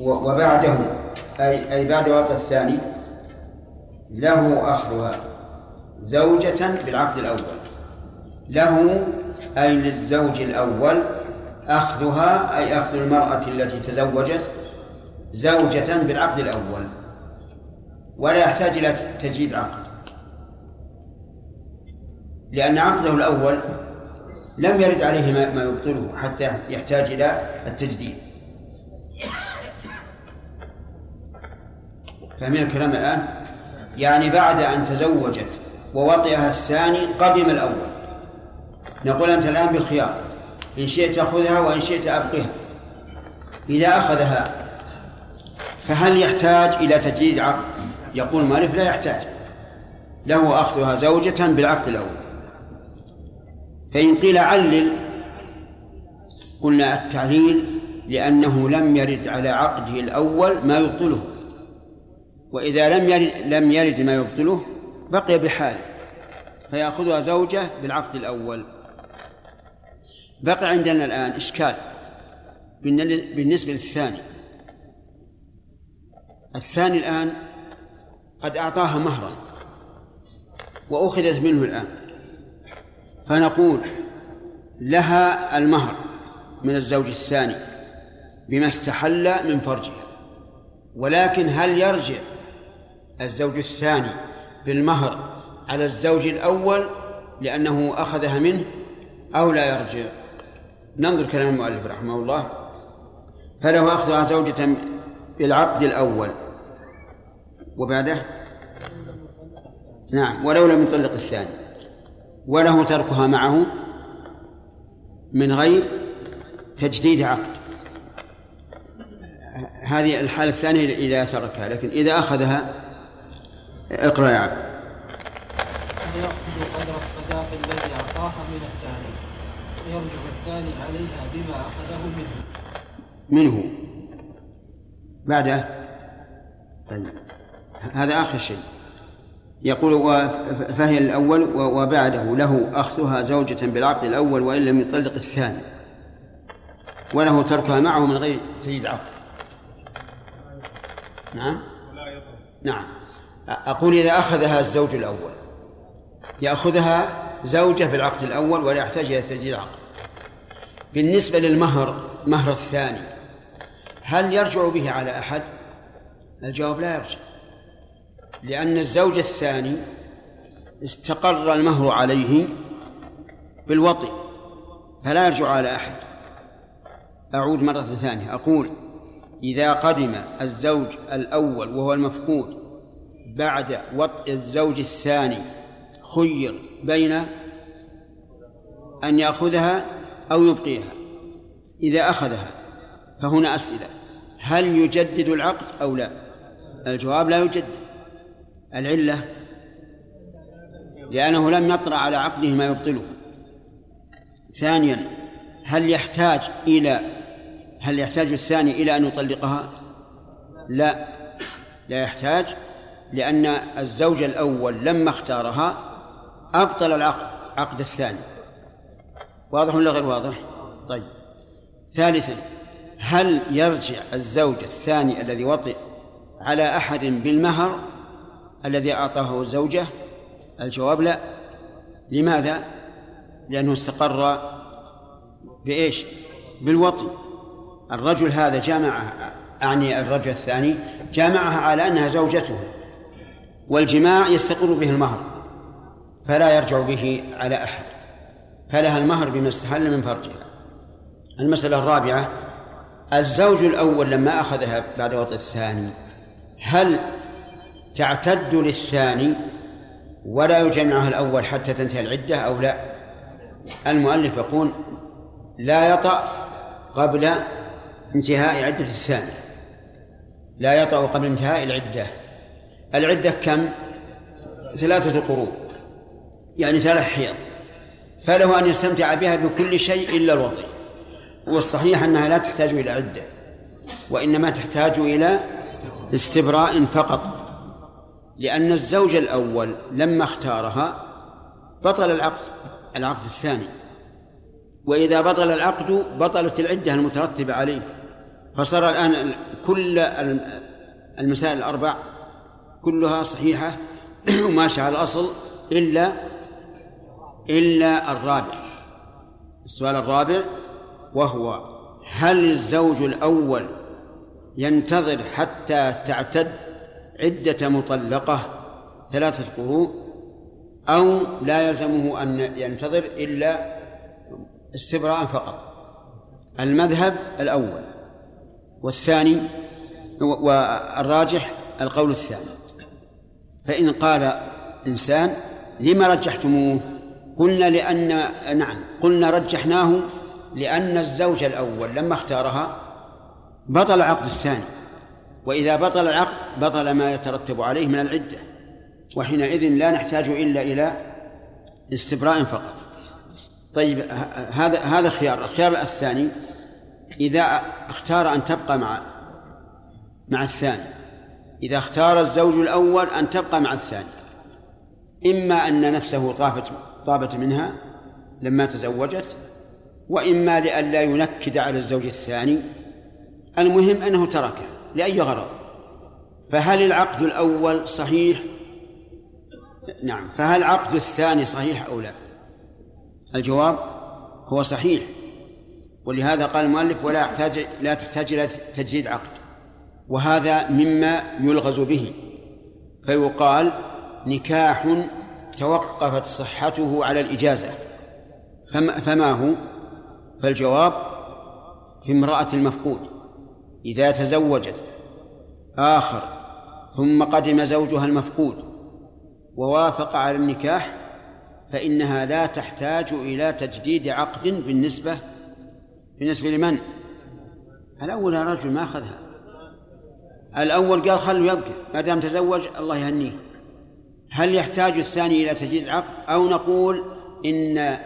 وبعده 0.00 0.74
أي 1.40 1.74
أي 1.74 1.88
بعد 1.88 2.08
وقت 2.08 2.30
الثاني 2.30 2.78
له 4.10 4.72
أخذها 4.72 5.16
زوجة 6.02 6.84
بالعقد 6.84 7.18
الأول. 7.18 7.58
له 8.48 9.06
أي 9.58 9.74
للزوج 9.74 10.40
الأول 10.40 11.02
أخذها 11.68 12.58
أي 12.58 12.78
أخذ 12.78 12.96
المرأة 12.96 13.46
التي 13.48 13.78
تزوجت 13.78 14.50
زوجة 15.32 16.02
بالعقد 16.02 16.38
الأول. 16.38 17.01
ولا 18.18 18.38
يحتاج 18.38 18.78
إلى 18.78 18.92
تجديد 19.20 19.54
عقد 19.54 19.82
لأن 22.52 22.78
عقده 22.78 23.14
الأول 23.14 23.60
لم 24.58 24.80
يرد 24.80 25.02
عليه 25.02 25.32
ما 25.32 25.62
يبطله 25.62 26.16
حتى 26.16 26.50
يحتاج 26.68 27.12
إلى 27.12 27.40
التجديد 27.66 28.16
فاهمين 32.40 32.62
الكلام 32.62 32.90
الآن؟ 32.90 33.26
يعني 33.96 34.30
بعد 34.30 34.60
أن 34.60 34.84
تزوجت 34.84 35.58
ووطئها 35.94 36.48
الثاني 36.48 37.06
قدم 37.06 37.50
الأول 37.50 37.92
نقول 39.04 39.30
أنت 39.30 39.48
الآن 39.48 39.66
بالخيار 39.66 40.14
إن 40.78 40.86
شئت 40.86 41.20
خذها 41.20 41.60
وإن 41.60 41.80
شئت 41.80 42.06
أبقها 42.06 42.50
إذا 43.68 43.88
أخذها 43.88 44.54
فهل 45.80 46.22
يحتاج 46.22 46.74
إلى 46.74 46.98
تجديد 46.98 47.38
عقد؟ 47.38 47.71
يقول 48.14 48.44
مالك 48.44 48.74
لا 48.74 48.82
يحتاج. 48.82 49.22
له 50.26 50.60
أخذها 50.60 50.96
زوجة 50.96 51.46
بالعقد 51.46 51.88
الأول. 51.88 52.22
فإن 53.94 54.14
قيل 54.14 54.38
علل 54.38 54.92
قلنا 56.62 57.04
التعليل 57.04 57.64
لأنه 58.08 58.70
لم 58.70 58.96
يرد 58.96 59.28
على 59.28 59.48
عقده 59.48 60.00
الأول 60.00 60.66
ما 60.66 60.78
يبطله. 60.78 61.22
وإذا 62.52 62.98
لم 62.98 63.08
يرد 63.10 63.32
لم 63.46 63.72
يرد 63.72 64.00
ما 64.00 64.14
يبطله 64.14 64.62
بقي 65.10 65.38
بحاله 65.38 65.80
فيأخذها 66.70 67.20
زوجة 67.20 67.60
بالعقد 67.82 68.14
الأول. 68.16 68.64
بقي 70.40 70.68
عندنا 70.68 71.04
الآن 71.04 71.30
إشكال 71.30 71.74
بالنسبة 73.34 73.72
للثاني. 73.72 74.18
الثاني 76.56 76.98
الآن 76.98 77.32
قد 78.42 78.56
أعطاها 78.56 78.98
مهرا 78.98 79.30
وأخذت 80.90 81.40
منه 81.42 81.64
الآن. 81.64 81.86
فنقول 83.28 83.80
لها 84.80 85.58
المهر 85.58 85.94
من 86.62 86.76
الزوج 86.76 87.06
الثاني 87.06 87.54
بما 88.48 88.66
استحل 88.66 89.48
من 89.48 89.60
فرجها. 89.60 90.02
ولكن 90.96 91.48
هل 91.48 91.78
يرجع 91.78 92.18
الزوج 93.20 93.56
الثاني 93.56 94.10
بالمهر 94.66 95.18
على 95.68 95.84
الزوج 95.84 96.26
الأول 96.26 96.86
لأنه 97.40 97.92
أخذها 97.96 98.38
منه 98.38 98.64
أو 99.34 99.52
لا 99.52 99.80
يرجع؟ 99.80 100.04
ننظر 100.96 101.26
كلام 101.26 101.48
المؤلف 101.48 101.86
رحمه 101.86 102.14
الله. 102.14 102.50
فله 103.62 103.94
أخذها 103.94 104.24
زوجة 104.24 104.68
بالعقد 105.38 105.82
الأول. 105.82 106.41
وبعده؟ 107.76 108.22
نعم. 110.12 110.44
ولو 110.44 110.66
لم 110.66 110.82
يطلق 110.82 111.12
الثاني. 111.12 111.48
وله 112.46 112.84
تركها 112.84 113.26
معه 113.26 113.66
من 115.32 115.52
غير 115.52 115.82
تجديد 116.76 117.22
عقد. 117.22 117.62
هذه 119.82 120.20
الحالة 120.20 120.50
الثانية 120.50 120.96
إذا 120.96 121.24
تركها 121.24 121.68
لكن 121.68 121.88
إذا 121.88 122.18
أخذها 122.18 122.74
اقرأ 123.92 124.30
يا 124.30 124.38
عبد. 124.38 124.72
يأخذ 126.16 126.80
قدر 126.80 126.96
الصداق 126.96 127.46
الذي 127.64 127.94
أعطاها 127.94 128.50
من 128.50 128.56
الثاني. 128.56 129.12
ويرجع 129.86 130.18
الثاني 130.28 130.82
عليها 130.82 131.26
بما 131.34 131.60
أخذه 131.60 132.06
منه. 132.16 132.44
منه. 133.30 133.64
بعده؟ 135.26 135.64
طيب. 136.88 137.21
هذا 137.92 138.20
آخر 138.20 138.38
شيء. 138.38 138.62
يقول 139.62 140.28
فهي 140.76 140.98
الأول 140.98 141.42
وبعده 141.56 142.36
له 142.36 142.70
أخذها 142.74 143.22
زوجة 143.22 143.66
بالعقد 143.66 144.04
الأول 144.04 144.42
وإن 144.42 144.64
لم 144.64 144.80
يطلق 144.80 145.14
الثاني. 145.14 145.62
وله 147.14 147.42
تركها 147.42 147.80
معه 147.80 148.06
من 148.06 148.16
غير 148.16 148.38
تجديد 148.62 148.86
عقد. 148.86 149.12
نعم؟ 151.34 151.60
نعم. 152.62 152.84
أقول 153.48 153.94
إذا 153.94 154.18
أخذها 154.18 154.60
الزوج 154.60 154.94
الأول. 154.94 155.32
يأخذها 156.42 157.08
زوجة 157.44 157.84
بالعقد 157.84 158.22
الأول 158.22 158.64
ولا 158.64 158.78
يحتاج 158.78 159.04
إلى 159.04 159.22
تجديد 159.22 159.54
عقد. 159.54 159.78
بالنسبة 160.94 161.38
للمهر 161.38 162.10
مهر 162.26 162.52
الثاني 162.52 163.00
هل 164.02 164.32
يرجع 164.32 164.68
به 164.68 164.90
على 164.90 165.18
أحد؟ 165.18 165.42
الجواب 166.44 166.80
لا 166.80 166.94
يرجع. 166.94 167.18
لأن 168.42 168.78
الزوج 168.78 169.18
الثاني 169.18 169.76
استقر 170.82 171.54
المهر 171.54 171.88
عليه 171.88 172.46
بالوطئ 173.68 174.08
فلا 175.04 175.26
يرجع 175.26 175.48
على 175.48 175.74
أحد. 175.74 175.94
أعود 177.34 177.62
مرة 177.62 177.82
ثانية. 177.82 178.34
أقول 178.34 178.70
إذا 179.42 179.72
قدم 179.72 180.14
الزوج 180.40 180.86
الأول 181.12 181.76
وهو 181.76 181.92
المفقود 181.92 182.62
بعد 183.36 183.78
وطئ 183.96 184.32
الزوج 184.32 184.78
الثاني 184.78 185.38
خير 186.14 186.54
بين 186.84 187.12
أن 189.04 189.18
يأخذها 189.18 189.86
أو 190.32 190.44
يبقيها. 190.44 190.92
إذا 191.82 192.10
أخذها 192.10 192.50
فهنا 193.22 193.54
أسئلة. 193.54 193.86
هل 194.40 194.76
يجدد 194.76 195.28
العقد 195.28 195.66
أو 195.80 195.96
لا؟ 195.96 196.10
الجواب 196.86 197.28
لا 197.28 197.38
يجدد. 197.38 197.64
العلة 198.74 199.24
لأنه 201.10 201.50
لم 201.50 201.70
يطرأ 201.70 201.96
على 201.96 202.16
عقده 202.16 202.48
ما 202.48 202.66
يبطله. 202.66 203.04
ثانيا 204.60 205.08
هل 205.64 205.90
يحتاج 205.90 206.40
إلى 206.66 207.00
هل 207.80 207.98
يحتاج 207.98 208.32
الثاني 208.32 208.70
إلى 208.70 208.96
أن 208.96 209.04
يطلقها؟ 209.04 209.70
لا 210.68 211.08
لا 211.88 212.02
يحتاج 212.02 212.46
لأن 213.12 213.46
الزوج 213.78 214.22
الأول 214.22 214.84
لما 214.84 215.10
اختارها 215.10 215.74
أبطل 216.54 216.92
العقد 216.92 217.26
عقد 217.56 217.80
الثاني. 217.80 218.18
واضح 219.50 219.74
ولا 219.74 219.90
غير 219.90 220.06
واضح؟ 220.06 220.34
طيب. 220.88 221.02
ثالثا 221.92 222.36
هل 222.98 223.40
يرجع 223.50 223.96
الزوج 224.12 224.56
الثاني 224.62 225.20
الذي 225.20 225.44
وطئ 225.44 225.76
على 226.40 226.76
أحد 226.76 227.04
بالمهر؟ 227.04 227.78
الذي 228.64 228.92
أعطاه 228.92 229.44
زوجه؟ 229.44 229.84
الجواب 230.60 231.00
لا. 231.00 231.18
لماذا؟ 232.10 232.64
لأنه 233.48 233.72
استقر 233.72 234.38
بإيش؟ 235.64 236.04
بالوطي 236.60 237.06
الرجل 237.92 238.32
هذا 238.32 238.60
جامع 238.60 239.12
أعني 239.62 240.00
الرجل 240.00 240.30
الثاني 240.30 240.74
جامعها 241.12 241.60
على 241.60 241.86
أنها 241.86 242.08
زوجته 242.08 242.58
والجماع 243.68 244.28
يستقر 244.28 244.72
به 244.72 244.90
المهر 244.90 245.18
فلا 246.28 246.56
يرجع 246.56 246.80
به 246.80 247.24
على 247.32 247.64
أحد. 247.64 247.84
فلها 248.70 248.98
المهر 248.98 249.28
بما 249.28 249.48
استحل 249.48 249.90
من 249.90 250.02
فرجها. 250.02 250.42
المسألة 251.40 251.78
الرابعة 251.78 252.28
الزوج 253.12 253.64
الأول 253.64 254.10
لما 254.10 254.40
أخذها 254.40 254.84
بعد 254.98 255.14
وطئ 255.14 255.34
الثاني 255.34 255.90
هل 256.60 256.98
تعتد 257.94 258.54
للثاني 258.54 259.34
ولا 260.26 260.58
يجمعها 260.58 261.08
الأول 261.08 261.44
حتى 261.44 261.72
تنتهي 261.72 262.00
العدة 262.00 262.36
أو 262.36 262.60
لا؟ 262.60 262.76
المؤلف 263.86 264.36
يقول 264.36 264.72
لا 265.58 265.88
يطأ 265.88 266.18
قبل 266.94 267.30
انتهاء 268.14 268.64
عدة 268.64 268.80
الثاني 268.80 269.32
لا 270.58 270.74
يطأ 270.82 271.06
قبل 271.06 271.26
انتهاء 271.26 271.62
العدة. 271.62 272.06
العدة 272.94 273.30
كم؟ 273.30 273.68
ثلاثة 274.76 275.20
قروء 275.20 275.52
يعني 276.56 276.78
ثلاث 276.78 277.04
حيض. 277.04 277.34
فله 278.26 278.58
أن 278.58 278.66
يستمتع 278.66 279.14
بها 279.14 279.36
بكل 279.36 279.80
شيء 279.80 280.16
إلا 280.16 280.32
الوضع 280.32 280.62
والصحيح 281.46 282.02
أنها 282.02 282.28
لا 282.28 282.38
تحتاج 282.38 282.70
إلى 282.70 282.90
عدة 282.90 283.22
وإنما 284.10 284.50
تحتاج 284.50 284.98
إلى 284.98 285.38
استبراء 286.14 286.84
فقط. 286.84 287.41
لأن 288.42 288.72
الزوج 288.72 289.14
الأول 289.14 289.74
لما 289.92 290.24
اختارها 290.24 291.04
بطل 291.84 292.10
العقد 292.10 292.42
العقد 292.96 293.24
الثاني. 293.24 293.66
وإذا 294.84 295.20
بطل 295.20 295.50
العقد 295.50 296.04
بطلت 296.18 296.60
العدة 296.60 296.94
المترتبة 296.94 297.54
عليه. 297.54 297.82
فصار 298.56 298.88
الآن 298.90 299.34
كل 299.66 299.98
المسائل 301.18 301.58
الأربع 301.58 301.94
كلها 302.82 303.22
صحيحة 303.22 303.76
وماشية 304.46 304.82
على 304.82 304.96
الأصل 304.96 305.28
إلا 305.72 306.12
إلا 307.50 308.12
الرابع. 308.12 308.62
السؤال 309.64 309.96
الرابع 309.96 310.40
وهو 311.14 311.60
هل 312.12 312.50
الزوج 312.50 313.02
الأول 313.02 313.66
ينتظر 314.56 315.18
حتى 315.36 315.94
تعتد؟ 316.06 316.71
عدة 317.22 317.68
مطلقة 317.68 318.40
ثلاثة 319.12 319.62
قروء 319.62 319.90
أو 320.88 321.18
لا 321.42 321.68
يلزمه 321.68 322.22
أن 322.22 322.40
ينتظر 322.40 322.98
إلا 322.98 323.76
استبراء 324.74 325.24
فقط. 325.24 325.72
المذهب 326.60 327.14
الأول 327.40 327.84
والثاني 328.82 329.36
والراجح 330.20 331.50
القول 331.80 332.10
الثاني. 332.10 332.44
فإن 333.66 333.90
قال 333.90 334.40
إنسان 334.86 335.30
لما 335.80 336.06
رجحتموه؟ 336.06 336.80
قلنا 337.38 337.70
لأن 337.70 338.08
نعم 338.58 338.84
قلنا 339.02 339.30
رجحناه 339.30 340.00
لأن 340.54 340.98
الزوج 340.98 341.44
الأول 341.44 341.94
لما 341.94 342.14
اختارها 342.14 342.76
بطل 343.68 343.94
العقد 343.94 344.24
الثاني. 344.24 344.64
وإذا 345.46 345.76
بطل 345.76 346.08
العقد 346.08 346.60
بطل 346.60 346.90
ما 346.90 347.14
يترتب 347.14 347.60
عليه 347.60 347.86
من 347.86 348.00
العدة 348.00 348.38
وحينئذ 349.16 349.68
لا 349.68 349.90
نحتاج 349.90 350.28
إلا 350.28 350.62
إلى 350.62 350.92
استبراء 351.92 352.44
فقط. 352.44 352.74
طيب 353.74 353.98
هذا 354.52 354.78
هذا 354.78 355.08
خيار. 355.08 355.44
الخيار 355.44 355.72
الثاني 355.72 356.28
إذا 357.20 357.60
اختار 357.88 358.34
أن 358.34 358.44
تبقى 358.44 358.78
مع 358.78 359.02
مع 360.28 360.42
الثاني. 360.42 360.84
إذا 361.62 361.78
اختار 361.78 362.20
الزوج 362.20 362.54
الأول 362.54 363.06
أن 363.06 363.30
تبقى 363.30 363.60
مع 363.60 363.72
الثاني. 363.72 364.08
إما 365.26 365.68
أن 365.68 365.92
نفسه 365.92 366.32
طافت 366.32 366.72
طابت 367.06 367.34
منها 367.34 367.72
لما 368.40 368.66
تزوجت 368.66 369.36
وإما 370.08 370.60
لئلا 370.60 371.02
ينكد 371.02 371.58
على 371.58 371.78
الزوج 371.78 372.04
الثاني. 372.04 372.58
المهم 373.58 374.02
أنه 374.02 374.26
تركه 374.26 374.71
لأي 374.94 375.20
غرض؟ 375.20 375.46
فهل 376.52 376.82
العقد 376.82 377.22
الأول 377.22 377.88
صحيح؟ 377.88 378.42
نعم 380.02 380.28
فهل 380.36 380.58
العقد 380.58 380.94
الثاني 380.94 381.44
صحيح 381.44 381.86
أو 381.86 382.00
لا؟ 382.00 382.12
الجواب 383.34 383.78
هو 384.46 384.62
صحيح 384.62 385.02
ولهذا 386.04 386.46
قال 386.46 386.64
المؤلف 386.64 387.04
ولا 387.04 387.20
يحتاج 387.20 387.66
لا 387.80 387.94
تحتاج 387.94 388.32
إلى 388.32 388.46
تجديد 388.76 389.06
عقد 389.06 389.28
وهذا 390.08 390.70
مما 390.70 391.22
يلغز 391.40 391.80
به. 391.80 392.12
فيقال 393.06 393.72
نكاح 394.26 395.06
توقفت 395.58 396.24
صحته 396.24 397.04
على 397.04 397.20
الإجازة. 397.20 397.70
فما, 398.72 398.92
فما 398.92 399.30
هو؟ 399.30 399.54
فالجواب 400.42 400.92
في 402.02 402.12
امرأة 402.12 402.46
المفقود. 402.54 403.11
إذا 403.84 404.10
تزوجت. 404.10 404.84
آخر 405.78 406.22
ثم 406.96 407.24
قدم 407.24 407.64
زوجها 407.64 408.04
المفقود 408.04 408.64
ووافق 409.56 410.16
على 410.16 410.36
النكاح 410.36 410.96
فإنها 411.72 412.26
لا 412.26 412.46
تحتاج 412.46 413.12
إلى 413.12 413.52
تجديد 413.52 414.08
عقد 414.08 414.48
بالنسبة 414.48 415.18
بالنسبة 416.18 416.50
لمن؟ 416.50 416.78
الأول 418.02 418.34
رجل 418.34 418.70
ما 418.70 418.82
أخذها. 418.82 419.18
الأول 420.56 421.10
قال 421.10 421.18
خلوا 421.18 421.46
يبقى 421.46 421.70
ما 421.94 422.00
دام 422.00 422.20
تزوج 422.20 422.62
الله 422.78 422.96
يهنيه. 422.96 423.32
هل 424.30 424.54
يحتاج 424.54 424.92
الثاني 424.92 425.42
إلى 425.42 425.54
تجديد 425.54 425.88
عقد؟ 425.88 426.28
أو 426.28 426.48
نقول 426.48 427.04
إن 427.44 427.98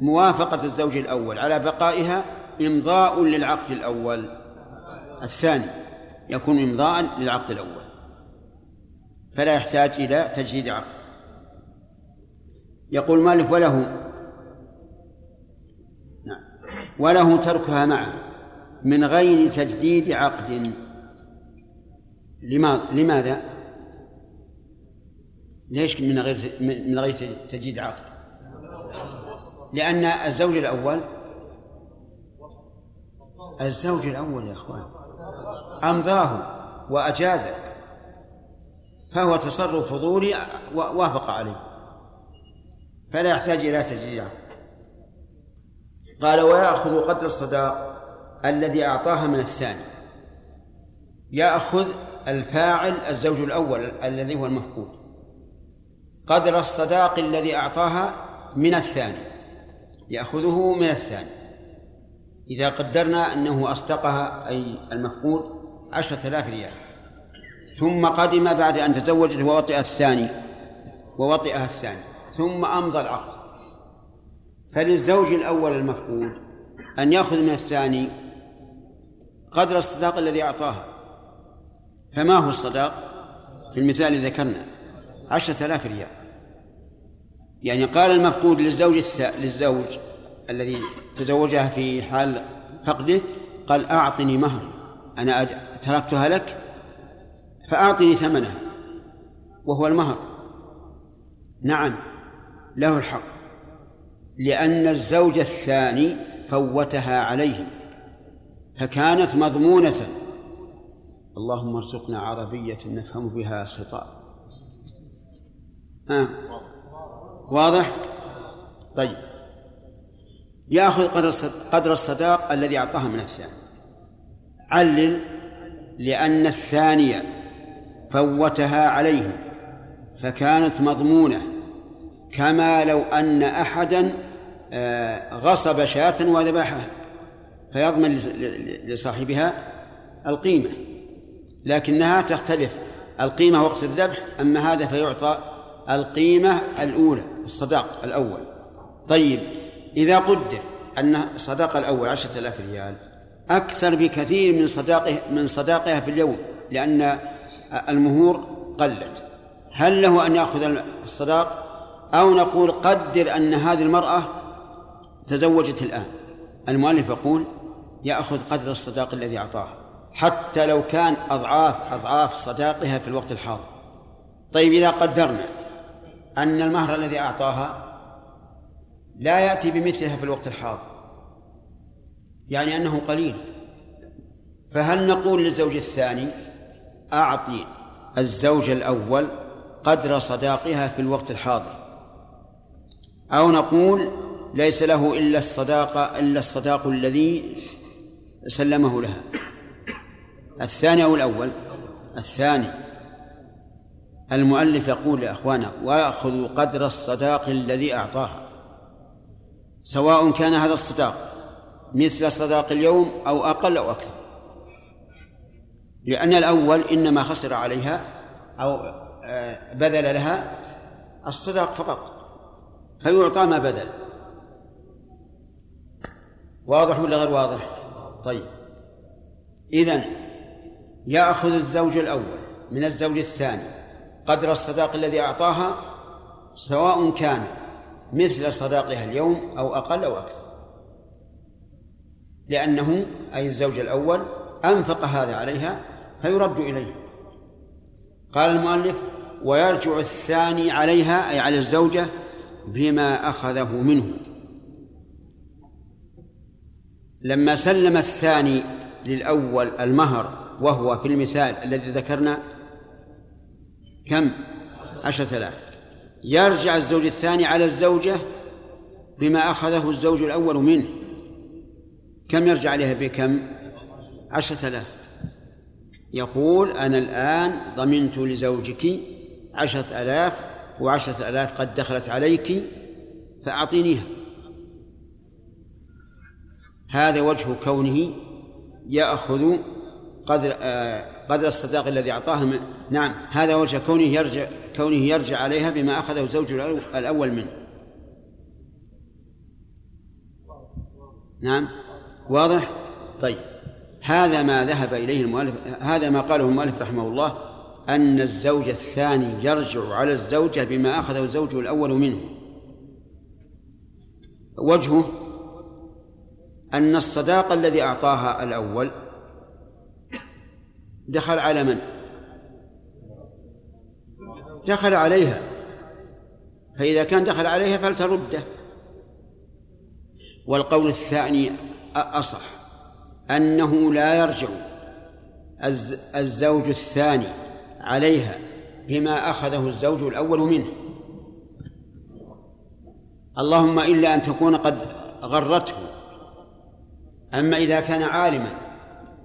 موافقة 0.00 0.64
الزوج 0.64 0.96
الأول 0.96 1.38
على 1.38 1.58
بقائها 1.58 2.24
إمضاء 2.60 3.22
للعقد 3.22 3.70
الأول. 3.70 4.39
الثاني 5.22 5.64
يكون 6.28 6.58
إمضاء 6.58 7.18
للعقد 7.18 7.50
الأول 7.50 7.84
فلا 9.34 9.54
يحتاج 9.54 9.90
إلى 9.90 10.30
تجديد 10.34 10.68
عقد 10.68 11.00
يقول 12.90 13.20
مالك 13.20 13.52
وله 13.52 13.78
نعم 16.24 16.42
وله 16.98 17.36
تركها 17.36 17.86
معه 17.86 18.14
من 18.84 19.04
غير 19.04 19.50
تجديد 19.50 20.12
عقد 20.12 20.72
لماذا 22.42 22.92
لماذا؟ 22.92 23.42
ليش 25.70 26.00
من 26.00 26.18
غير 26.18 26.52
من 26.60 26.98
غير 26.98 27.14
تجديد 27.48 27.78
عقد؟ 27.78 28.04
لأن 29.72 30.04
الزوج 30.04 30.56
الأول 30.56 31.00
الزوج 33.60 34.06
الأول 34.06 34.46
يا 34.46 34.52
إخوان 34.52 34.99
أمضاه 35.84 36.30
وأجازه 36.90 37.54
فهو 39.14 39.36
تصرف 39.36 39.92
فضولي 39.92 40.34
وافق 40.74 41.30
عليه 41.30 41.60
فلا 43.12 43.30
يحتاج 43.30 43.58
إلى 43.58 43.82
تجديد 43.82 44.24
قال 46.22 46.40
ويأخذ 46.40 47.00
قدر 47.00 47.26
الصداق 47.26 47.90
الذي 48.44 48.84
أعطاها 48.84 49.26
من 49.26 49.38
الثاني. 49.38 49.84
يأخذ 51.30 51.86
الفاعل 52.28 52.92
الزوج 52.92 53.40
الأول 53.40 53.90
الذي 54.04 54.34
هو 54.34 54.46
المفقود. 54.46 54.88
قدر 56.26 56.58
الصداق 56.58 57.18
الذي 57.18 57.56
أعطاها 57.56 58.14
من 58.56 58.74
الثاني 58.74 59.18
يأخذه 60.10 60.74
من 60.74 60.88
الثاني. 60.88 61.39
إذا 62.50 62.68
قدرنا 62.68 63.32
أنه 63.32 63.72
أصدقها 63.72 64.48
أي 64.48 64.78
المفقود 64.92 65.42
عشرة 65.92 66.28
آلاف 66.28 66.50
ريال. 66.50 66.72
ثم 67.78 68.06
قدم 68.06 68.44
بعد 68.54 68.78
أن 68.78 68.94
تزوجت 68.94 69.42
ووطئ 69.42 69.78
الثاني 69.78 70.28
ووطئها 71.18 71.64
الثاني. 71.64 72.00
ثم 72.36 72.64
أمضى 72.64 73.00
العقد. 73.00 73.40
فللزوج 74.74 75.32
الأول 75.32 75.72
المفقود 75.72 76.32
أن 76.98 77.12
يأخذ 77.12 77.42
من 77.42 77.50
الثاني 77.50 78.08
قدر 79.52 79.78
الصداق 79.78 80.16
الذي 80.16 80.42
أعطاها. 80.42 80.84
فما 82.16 82.36
هو 82.36 82.50
الصداق؟ 82.50 82.92
في 83.74 83.80
المثال 83.80 84.06
الذي 84.06 84.26
ذكرنا 84.26 84.64
عشرة 85.30 85.66
آلاف 85.66 85.86
ريال. 85.86 86.08
يعني 87.62 87.84
قال 87.84 88.10
المفقود 88.10 88.60
للزوج 88.60 88.96
الث... 88.96 89.20
للزوج 89.42 89.98
الذي 90.50 90.76
تزوجها 91.16 91.68
في 91.68 92.02
حال 92.02 92.44
فقده 92.86 93.20
قال 93.66 93.86
أعطني 93.86 94.36
مهر 94.36 94.62
أنا 95.18 95.44
تركتها 95.82 96.28
لك 96.28 96.56
فأعطني 97.70 98.14
ثمنها 98.14 98.54
وهو 99.64 99.86
المهر. 99.86 100.18
نعم 101.62 101.96
له 102.76 102.98
الحق 102.98 103.22
لأن 104.38 104.86
الزوج 104.86 105.38
الثاني 105.38 106.16
فوتها 106.48 107.24
عليه 107.24 107.66
فكانت 108.80 109.36
مضمونة. 109.36 109.94
اللهم 111.36 111.76
ارزقنا 111.76 112.18
عربية 112.18 112.78
نفهم 112.86 113.28
بها 113.28 113.62
الخطاب 113.62 114.06
ها؟ 116.10 116.28
واضح؟ 117.50 117.96
طيب. 118.96 119.29
يأخذ 120.70 121.08
قدر 121.72 121.92
الصداق 121.92 122.52
الذي 122.52 122.78
أعطاها 122.78 123.08
من 123.08 123.20
الثاني. 123.20 123.52
علل 124.70 125.20
لأن 125.98 126.46
الثانية 126.46 127.22
فوتها 128.12 128.86
عليه 128.86 129.36
فكانت 130.22 130.80
مضمونة. 130.80 131.42
كما 132.32 132.84
لو 132.84 133.00
أن 133.00 133.42
أحدا 133.42 134.12
آه، 134.72 135.34
غصب 135.34 135.84
شاة 135.84 136.28
وذبحها 136.28 136.86
فيضمن 137.72 138.16
لصاحبها 138.84 139.52
القيمة. 140.26 140.70
لكنها 141.64 142.22
تختلف. 142.22 142.76
القيمة 143.20 143.64
وقت 143.64 143.84
الذبح 143.84 144.18
أما 144.40 144.72
هذا 144.72 144.86
فيعطى 144.86 145.38
القيمة 145.90 146.60
الأولى 146.82 147.22
الصداق 147.44 148.00
الأول. 148.04 148.40
طيب. 149.08 149.59
إذا 149.96 150.18
قدر 150.18 150.58
أن 150.98 151.16
الصداق 151.34 151.76
الأول 151.76 152.08
عشرة 152.08 152.38
آلاف 152.38 152.60
ريال 152.70 152.94
أكثر 153.50 153.94
بكثير 153.94 154.54
من 154.54 154.66
صداقه 154.66 155.18
من 155.30 155.46
صداقها 155.46 156.00
في 156.00 156.10
اليوم 156.10 156.36
لأن 156.70 157.18
المهور 157.88 158.36
قلت. 158.78 159.22
هل 159.72 160.02
له 160.02 160.26
أن 160.26 160.36
يأخذ 160.36 160.76
الصداق؟ 161.02 161.66
أو 162.14 162.34
نقول 162.34 162.70
قدر 162.70 163.36
أن 163.36 163.54
هذه 163.54 163.82
المرأة 163.82 164.22
تزوجت 165.26 165.82
الآن. 165.82 166.06
المؤلف 166.68 167.08
يقول 167.08 167.44
يأخذ 168.04 168.38
قدر 168.50 168.70
الصداق 168.70 169.14
الذي 169.14 169.38
أعطاه 169.38 169.68
حتى 170.12 170.66
لو 170.66 170.82
كان 170.82 171.16
أضعاف 171.30 171.92
أضعاف 171.92 172.34
صداقها 172.34 172.98
في 172.98 173.08
الوقت 173.08 173.32
الحاضر. 173.32 173.64
طيب 174.52 174.72
إذا 174.72 174.90
قدرنا 174.90 175.46
أن 176.38 176.62
المهر 176.62 176.94
الذي 176.94 177.18
أعطاها 177.18 177.89
لا 179.18 179.40
يأتي 179.40 179.70
بمثلها 179.70 180.16
في 180.16 180.24
الوقت 180.24 180.46
الحاضر. 180.46 180.90
يعني 182.48 182.76
أنه 182.76 182.98
قليل. 182.98 183.36
فهل 184.70 185.06
نقول 185.06 185.44
للزوج 185.44 185.76
الثاني 185.76 186.28
أعطي 187.12 187.66
الزوج 188.18 188.70
الأول 188.70 189.30
قدر 189.84 190.18
صداقها 190.18 190.88
في 190.88 191.02
الوقت 191.02 191.30
الحاضر؟ 191.30 191.80
أو 193.32 193.50
نقول 193.50 194.10
ليس 194.54 194.82
له 194.82 195.18
إلا 195.18 195.38
الصداقة 195.38 196.18
إلا 196.18 196.38
الصداق 196.38 196.86
الذي 196.86 197.56
سلمه 198.46 199.02
لها. 199.02 199.20
الثاني 200.60 201.04
أو 201.04 201.14
الأول؟ 201.14 201.50
الثاني. 202.16 202.66
المؤلف 204.32 204.88
يقول 204.88 205.22
يا 205.22 205.32
أخوانا 205.32 205.72
ويأخذ 205.84 206.48
قدر 206.48 206.86
الصداق 206.86 207.48
الذي 207.48 207.94
أعطاها. 207.94 208.49
سواء 209.82 210.30
كان 210.30 210.54
هذا 210.54 210.72
الصداق 210.72 211.14
مثل 211.94 212.32
صداق 212.32 212.72
اليوم 212.72 213.10
أو 213.26 213.44
أقل 213.44 213.76
أو 213.76 213.90
أكثر. 213.90 214.10
لأن 216.04 216.32
الأول 216.32 216.80
إنما 216.80 217.22
خسر 217.22 217.54
عليها 217.54 218.00
أو 218.60 219.00
آه، 219.24 219.74
بذل 219.74 220.14
لها 220.14 220.58
الصداق 221.26 221.74
فقط 221.74 222.12
فيعطى 223.02 223.46
ما 223.46 223.58
بذل. 223.58 223.88
واضح 226.66 227.00
ولا 227.00 227.16
غير 227.16 227.30
واضح؟ 227.30 227.80
طيب. 228.24 228.46
إذن 229.72 230.02
يأخذ 231.06 231.52
الزوج 231.52 231.96
الأول 231.96 232.40
من 232.70 232.84
الزوج 232.84 233.18
الثاني 233.18 233.62
قدر 234.26 234.52
الصداق 234.52 234.94
الذي 234.94 235.20
أعطاها 235.20 235.74
سواء 236.54 237.10
كان 237.10 237.46
مثل 238.12 238.52
صداقها 238.52 239.04
اليوم 239.04 239.58
أو 239.58 239.74
أقل 239.74 240.04
أو 240.04 240.18
أكثر. 240.18 240.50
لأنه 242.48 243.06
أي 243.34 243.46
الزوج 243.46 243.78
الأول 243.78 244.22
أنفق 244.64 245.04
هذا 245.04 245.34
عليها 245.34 245.80
فيرد 246.22 246.56
إليه. 246.56 246.94
قال 248.32 248.50
المؤلف 248.50 248.96
ويرجع 249.44 249.98
الثاني 249.98 250.70
عليها 250.70 251.30
أي 251.30 251.38
على 251.38 251.56
الزوجة 251.56 252.06
بما 252.66 253.28
أخذه 253.28 253.72
منه. 253.72 254.12
لما 257.22 257.56
سلم 257.56 257.96
الثاني 257.96 258.62
للأول 259.04 259.68
المهر 259.68 260.56
وهو 260.60 260.98
في 260.98 261.08
المثال 261.08 261.54
الذي 261.64 261.90
ذكرنا 261.90 262.38
كم؟ 264.06 264.30
عشرة 265.04 265.36
آلاف. 265.36 265.69
يرجع 266.24 266.76
الزوج 266.76 267.04
الثاني 267.04 267.44
على 267.44 267.64
الزوجة 267.64 268.16
بما 269.18 269.50
أخذه 269.50 269.90
الزوج 269.90 270.22
الأول 270.22 270.56
منه. 270.56 270.84
كم 272.28 272.48
يرجع 272.48 272.70
عليها 272.70 272.94
بكم؟ 272.94 273.40
عشرة 274.30 274.68
آلاف. 274.68 274.94
يقول 276.12 276.70
أنا 276.70 276.98
الآن 276.98 277.60
ضمنت 277.76 278.18
لزوجك 278.18 279.00
عشرة 279.54 280.02
آلاف 280.02 280.32
وعشرة 280.80 281.28
آلاف 281.28 281.60
قد 281.60 281.74
دخلت 281.74 282.08
عليك 282.08 282.62
فأعطينيها. 283.46 284.02
هذا 286.90 287.20
وجه 287.20 287.46
كونه 287.64 288.10
يأخذ 288.88 289.56
قدر 290.26 290.54
آه، 290.60 291.04
قدر 291.28 291.48
الصداق 291.48 291.86
الذي 291.86 292.12
أعطاه 292.12 292.48
نعم 292.90 293.14
هذا 293.30 293.54
وجه 293.54 293.80
كونه 293.86 294.02
يرجع 294.02 294.46
كونه 294.80 294.96
يرجع 294.96 295.38
عليها 295.38 295.70
بما 295.70 295.98
أخذه 295.98 296.24
الزوج 296.24 296.52
الأول 296.94 297.32
منه. 297.32 297.50
نعم؟ 301.40 301.68
واضح؟ 302.30 302.70
طيب. 303.20 303.38
هذا 304.02 304.42
ما 304.42 304.64
ذهب 304.64 304.94
إليه 304.94 305.24
المؤلف 305.24 305.54
هذا 305.80 306.10
ما 306.10 306.20
قاله 306.20 306.44
المؤلف 306.44 306.82
رحمه 306.82 307.08
الله 307.08 307.38
أن 307.88 308.20
الزوج 308.20 308.68
الثاني 308.68 309.44
يرجع 309.44 309.94
على 309.94 310.12
الزوجة 310.12 310.64
بما 310.64 311.00
أخذه 311.00 311.24
الزوج 311.24 311.54
الأول 311.54 311.90
منه. 311.90 312.20
وجهه؟ 314.58 315.04
أن 316.74 316.96
الصداق 316.96 317.52
الذي 317.52 317.82
أعطاها 317.82 318.42
الأول 318.42 318.90
دخل 321.08 321.38
على 321.38 321.64
من؟ 321.64 321.99
دخل 324.70 324.94
عليها. 324.94 325.40
فإذا 326.78 327.04
كان 327.04 327.24
دخل 327.24 327.46
عليها 327.46 327.78
فلترده. 327.78 328.42
والقول 330.46 330.86
الثاني 330.86 331.50
أصح. 331.96 332.40
أنه 333.30 333.92
لا 333.92 334.14
يرجع 334.14 334.48
الزوج 336.16 336.68
الثاني 336.68 337.26
عليها 337.80 338.38
بما 338.88 339.30
أخذه 339.30 339.68
الزوج 339.68 340.02
الأول 340.02 340.38
منه. 340.38 340.66
اللهم 343.38 343.78
إلا 343.78 344.14
أن 344.14 344.22
تكون 344.22 344.56
قد 344.56 344.78
غرته. 345.22 345.76
أما 347.34 347.56
إذا 347.56 347.80
كان 347.80 348.02
عالما 348.02 348.58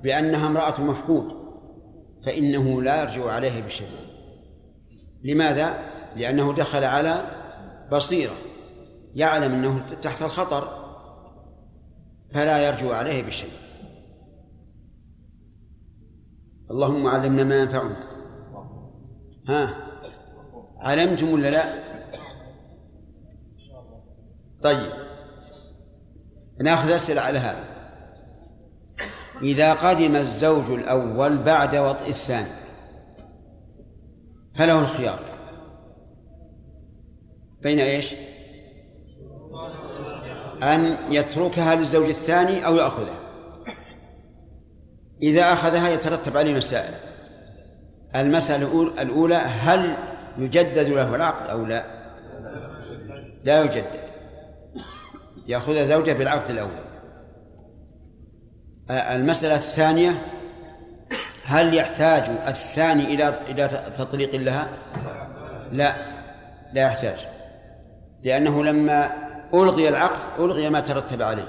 بأنها 0.04 0.48
امرأة 0.48 0.82
مفقود 0.82 1.28
فإنه 2.26 2.82
لا 2.82 3.02
يرجع 3.02 3.26
عليه 3.26 3.62
بشيء. 3.62 3.88
لماذا؟ 5.26 5.76
لأنه 6.16 6.54
دخل 6.54 6.84
على 6.84 7.26
بصيرة 7.92 8.34
يعلم 9.16 9.54
أنه 9.54 9.90
تحت 10.02 10.22
الخطر 10.22 10.86
فلا 12.34 12.58
يرجع 12.68 12.96
عليه 12.96 13.24
بشيء. 13.24 13.52
اللهم 16.72 17.08
علمنا 17.08 17.44
ما 17.44 17.56
ينفعنا. 17.56 18.04
ها؟ 19.48 19.76
علمتم 20.80 21.34
ولا 21.34 21.50
لا؟ 21.50 21.64
طيب. 24.62 24.92
نأخذ 26.62 26.92
أسئلة 26.92 27.22
على 27.22 27.40
هذا. 27.40 27.64
إذا 29.42 29.74
قدم 29.74 30.16
الزوج 30.16 30.72
الأول 30.72 31.44
بعد 31.44 31.76
وطئ 31.76 32.10
الثاني 32.10 32.65
فله 34.58 34.80
الخيار. 34.80 35.20
بين 37.62 37.80
إيش؟ 37.80 38.16
أن 40.64 40.98
يتركها 41.14 41.76
للزوج 41.76 42.08
الثاني 42.08 42.66
أو 42.66 42.76
يأخذها. 42.76 43.20
إذا 45.22 45.54
أخذها 45.54 45.90
يترتب 45.90 46.38
عليه 46.38 46.54
مسائل. 46.54 46.94
المسألة 48.16 48.82
الأولى 49.02 49.36
هل 49.36 49.96
يجدد 50.38 50.90
له 50.90 51.16
العقد 51.16 51.50
أو 51.50 51.66
لا؟ 51.66 51.86
لا 53.44 53.64
يجدد. 53.64 54.06
يأخذ 55.48 55.88
زوجه 55.88 56.14
بالعقد 56.14 56.50
الأول. 56.50 56.86
المسألة 58.90 59.56
الثانية 59.56 60.12
هل 61.46 61.74
يحتاج 61.74 62.24
الثاني 62.48 63.04
إلى 63.04 63.40
إلى 63.48 63.94
تطليق 63.98 64.36
لها؟ 64.36 64.68
لا 65.72 65.96
لا 66.74 66.82
يحتاج. 66.82 67.28
لأنه 68.24 68.64
لما 68.64 69.12
ألغي 69.54 69.90
العقد 69.90 70.40
ألغي 70.40 70.70
ما 70.70 70.80
ترتب 70.80 71.22
عليه. 71.22 71.48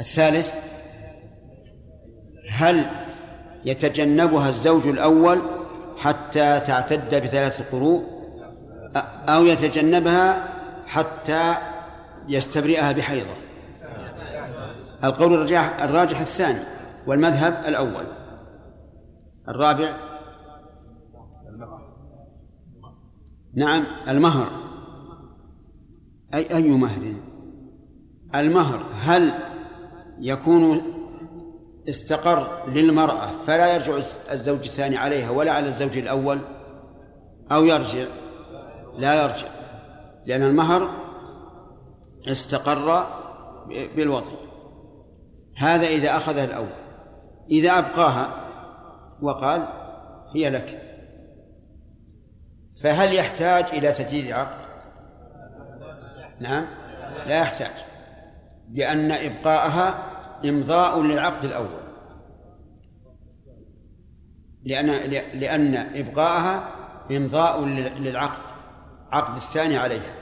الثالث 0.00 0.54
هل 2.50 2.84
يتجنبها 3.64 4.48
الزوج 4.48 4.86
الأول 4.86 5.42
حتى 5.98 6.60
تعتد 6.60 7.14
بثلاث 7.14 7.72
قروء؟ 7.72 8.04
أو 9.28 9.44
يتجنبها 9.44 10.48
حتى 10.86 11.54
يستبرئها 12.28 12.92
بحيضة. 12.92 13.34
القول 15.04 15.52
الراجح 15.82 16.20
الثاني 16.20 16.58
والمذهب 17.06 17.64
الأول. 17.68 18.21
الرابع؟ 19.48 19.96
نعم 23.54 23.86
المهر. 24.08 24.46
أي 26.34 26.56
أي 26.56 26.68
مهر؟ 26.68 27.14
المهر. 28.34 28.86
هل 29.00 29.32
يكون 30.18 30.82
استقر 31.88 32.68
للمرأة 32.68 33.44
فلا 33.46 33.74
يرجع 33.74 33.96
الزوج 34.32 34.58
الثاني 34.58 34.96
عليها 34.96 35.30
ولا 35.30 35.52
على 35.52 35.68
الزوج 35.68 35.98
الأول؟ 35.98 36.40
أو 37.52 37.64
يرجع؟ 37.64 38.04
لا 38.96 39.22
يرجع 39.22 39.46
لأن 40.26 40.42
المهر 40.42 40.88
استقر 42.28 43.06
بالوضع 43.68 44.32
هذا 45.56 45.86
إذا 45.86 46.16
أخذها 46.16 46.44
الأول. 46.44 46.82
إذا 47.50 47.78
أبقاها 47.78 48.41
وقال 49.22 49.68
هي 50.34 50.50
لك 50.50 50.82
فهل 52.82 53.14
يحتاج 53.14 53.64
إلى 53.72 53.92
تجديد 53.92 54.32
عقد؟ 54.32 54.62
نعم 56.40 56.66
لا 57.26 57.40
يحتاج 57.40 57.84
لأن 58.72 59.12
إبقاءها 59.12 60.12
إمضاء 60.44 61.02
للعقد 61.02 61.44
الأول 61.44 61.82
لأن 64.64 64.86
لأن 65.40 65.76
إبقاءها 65.76 66.74
إمضاء 67.10 67.64
للعقد 67.64 68.42
عقد 69.10 69.36
الثاني 69.36 69.76
عليها 69.76 70.14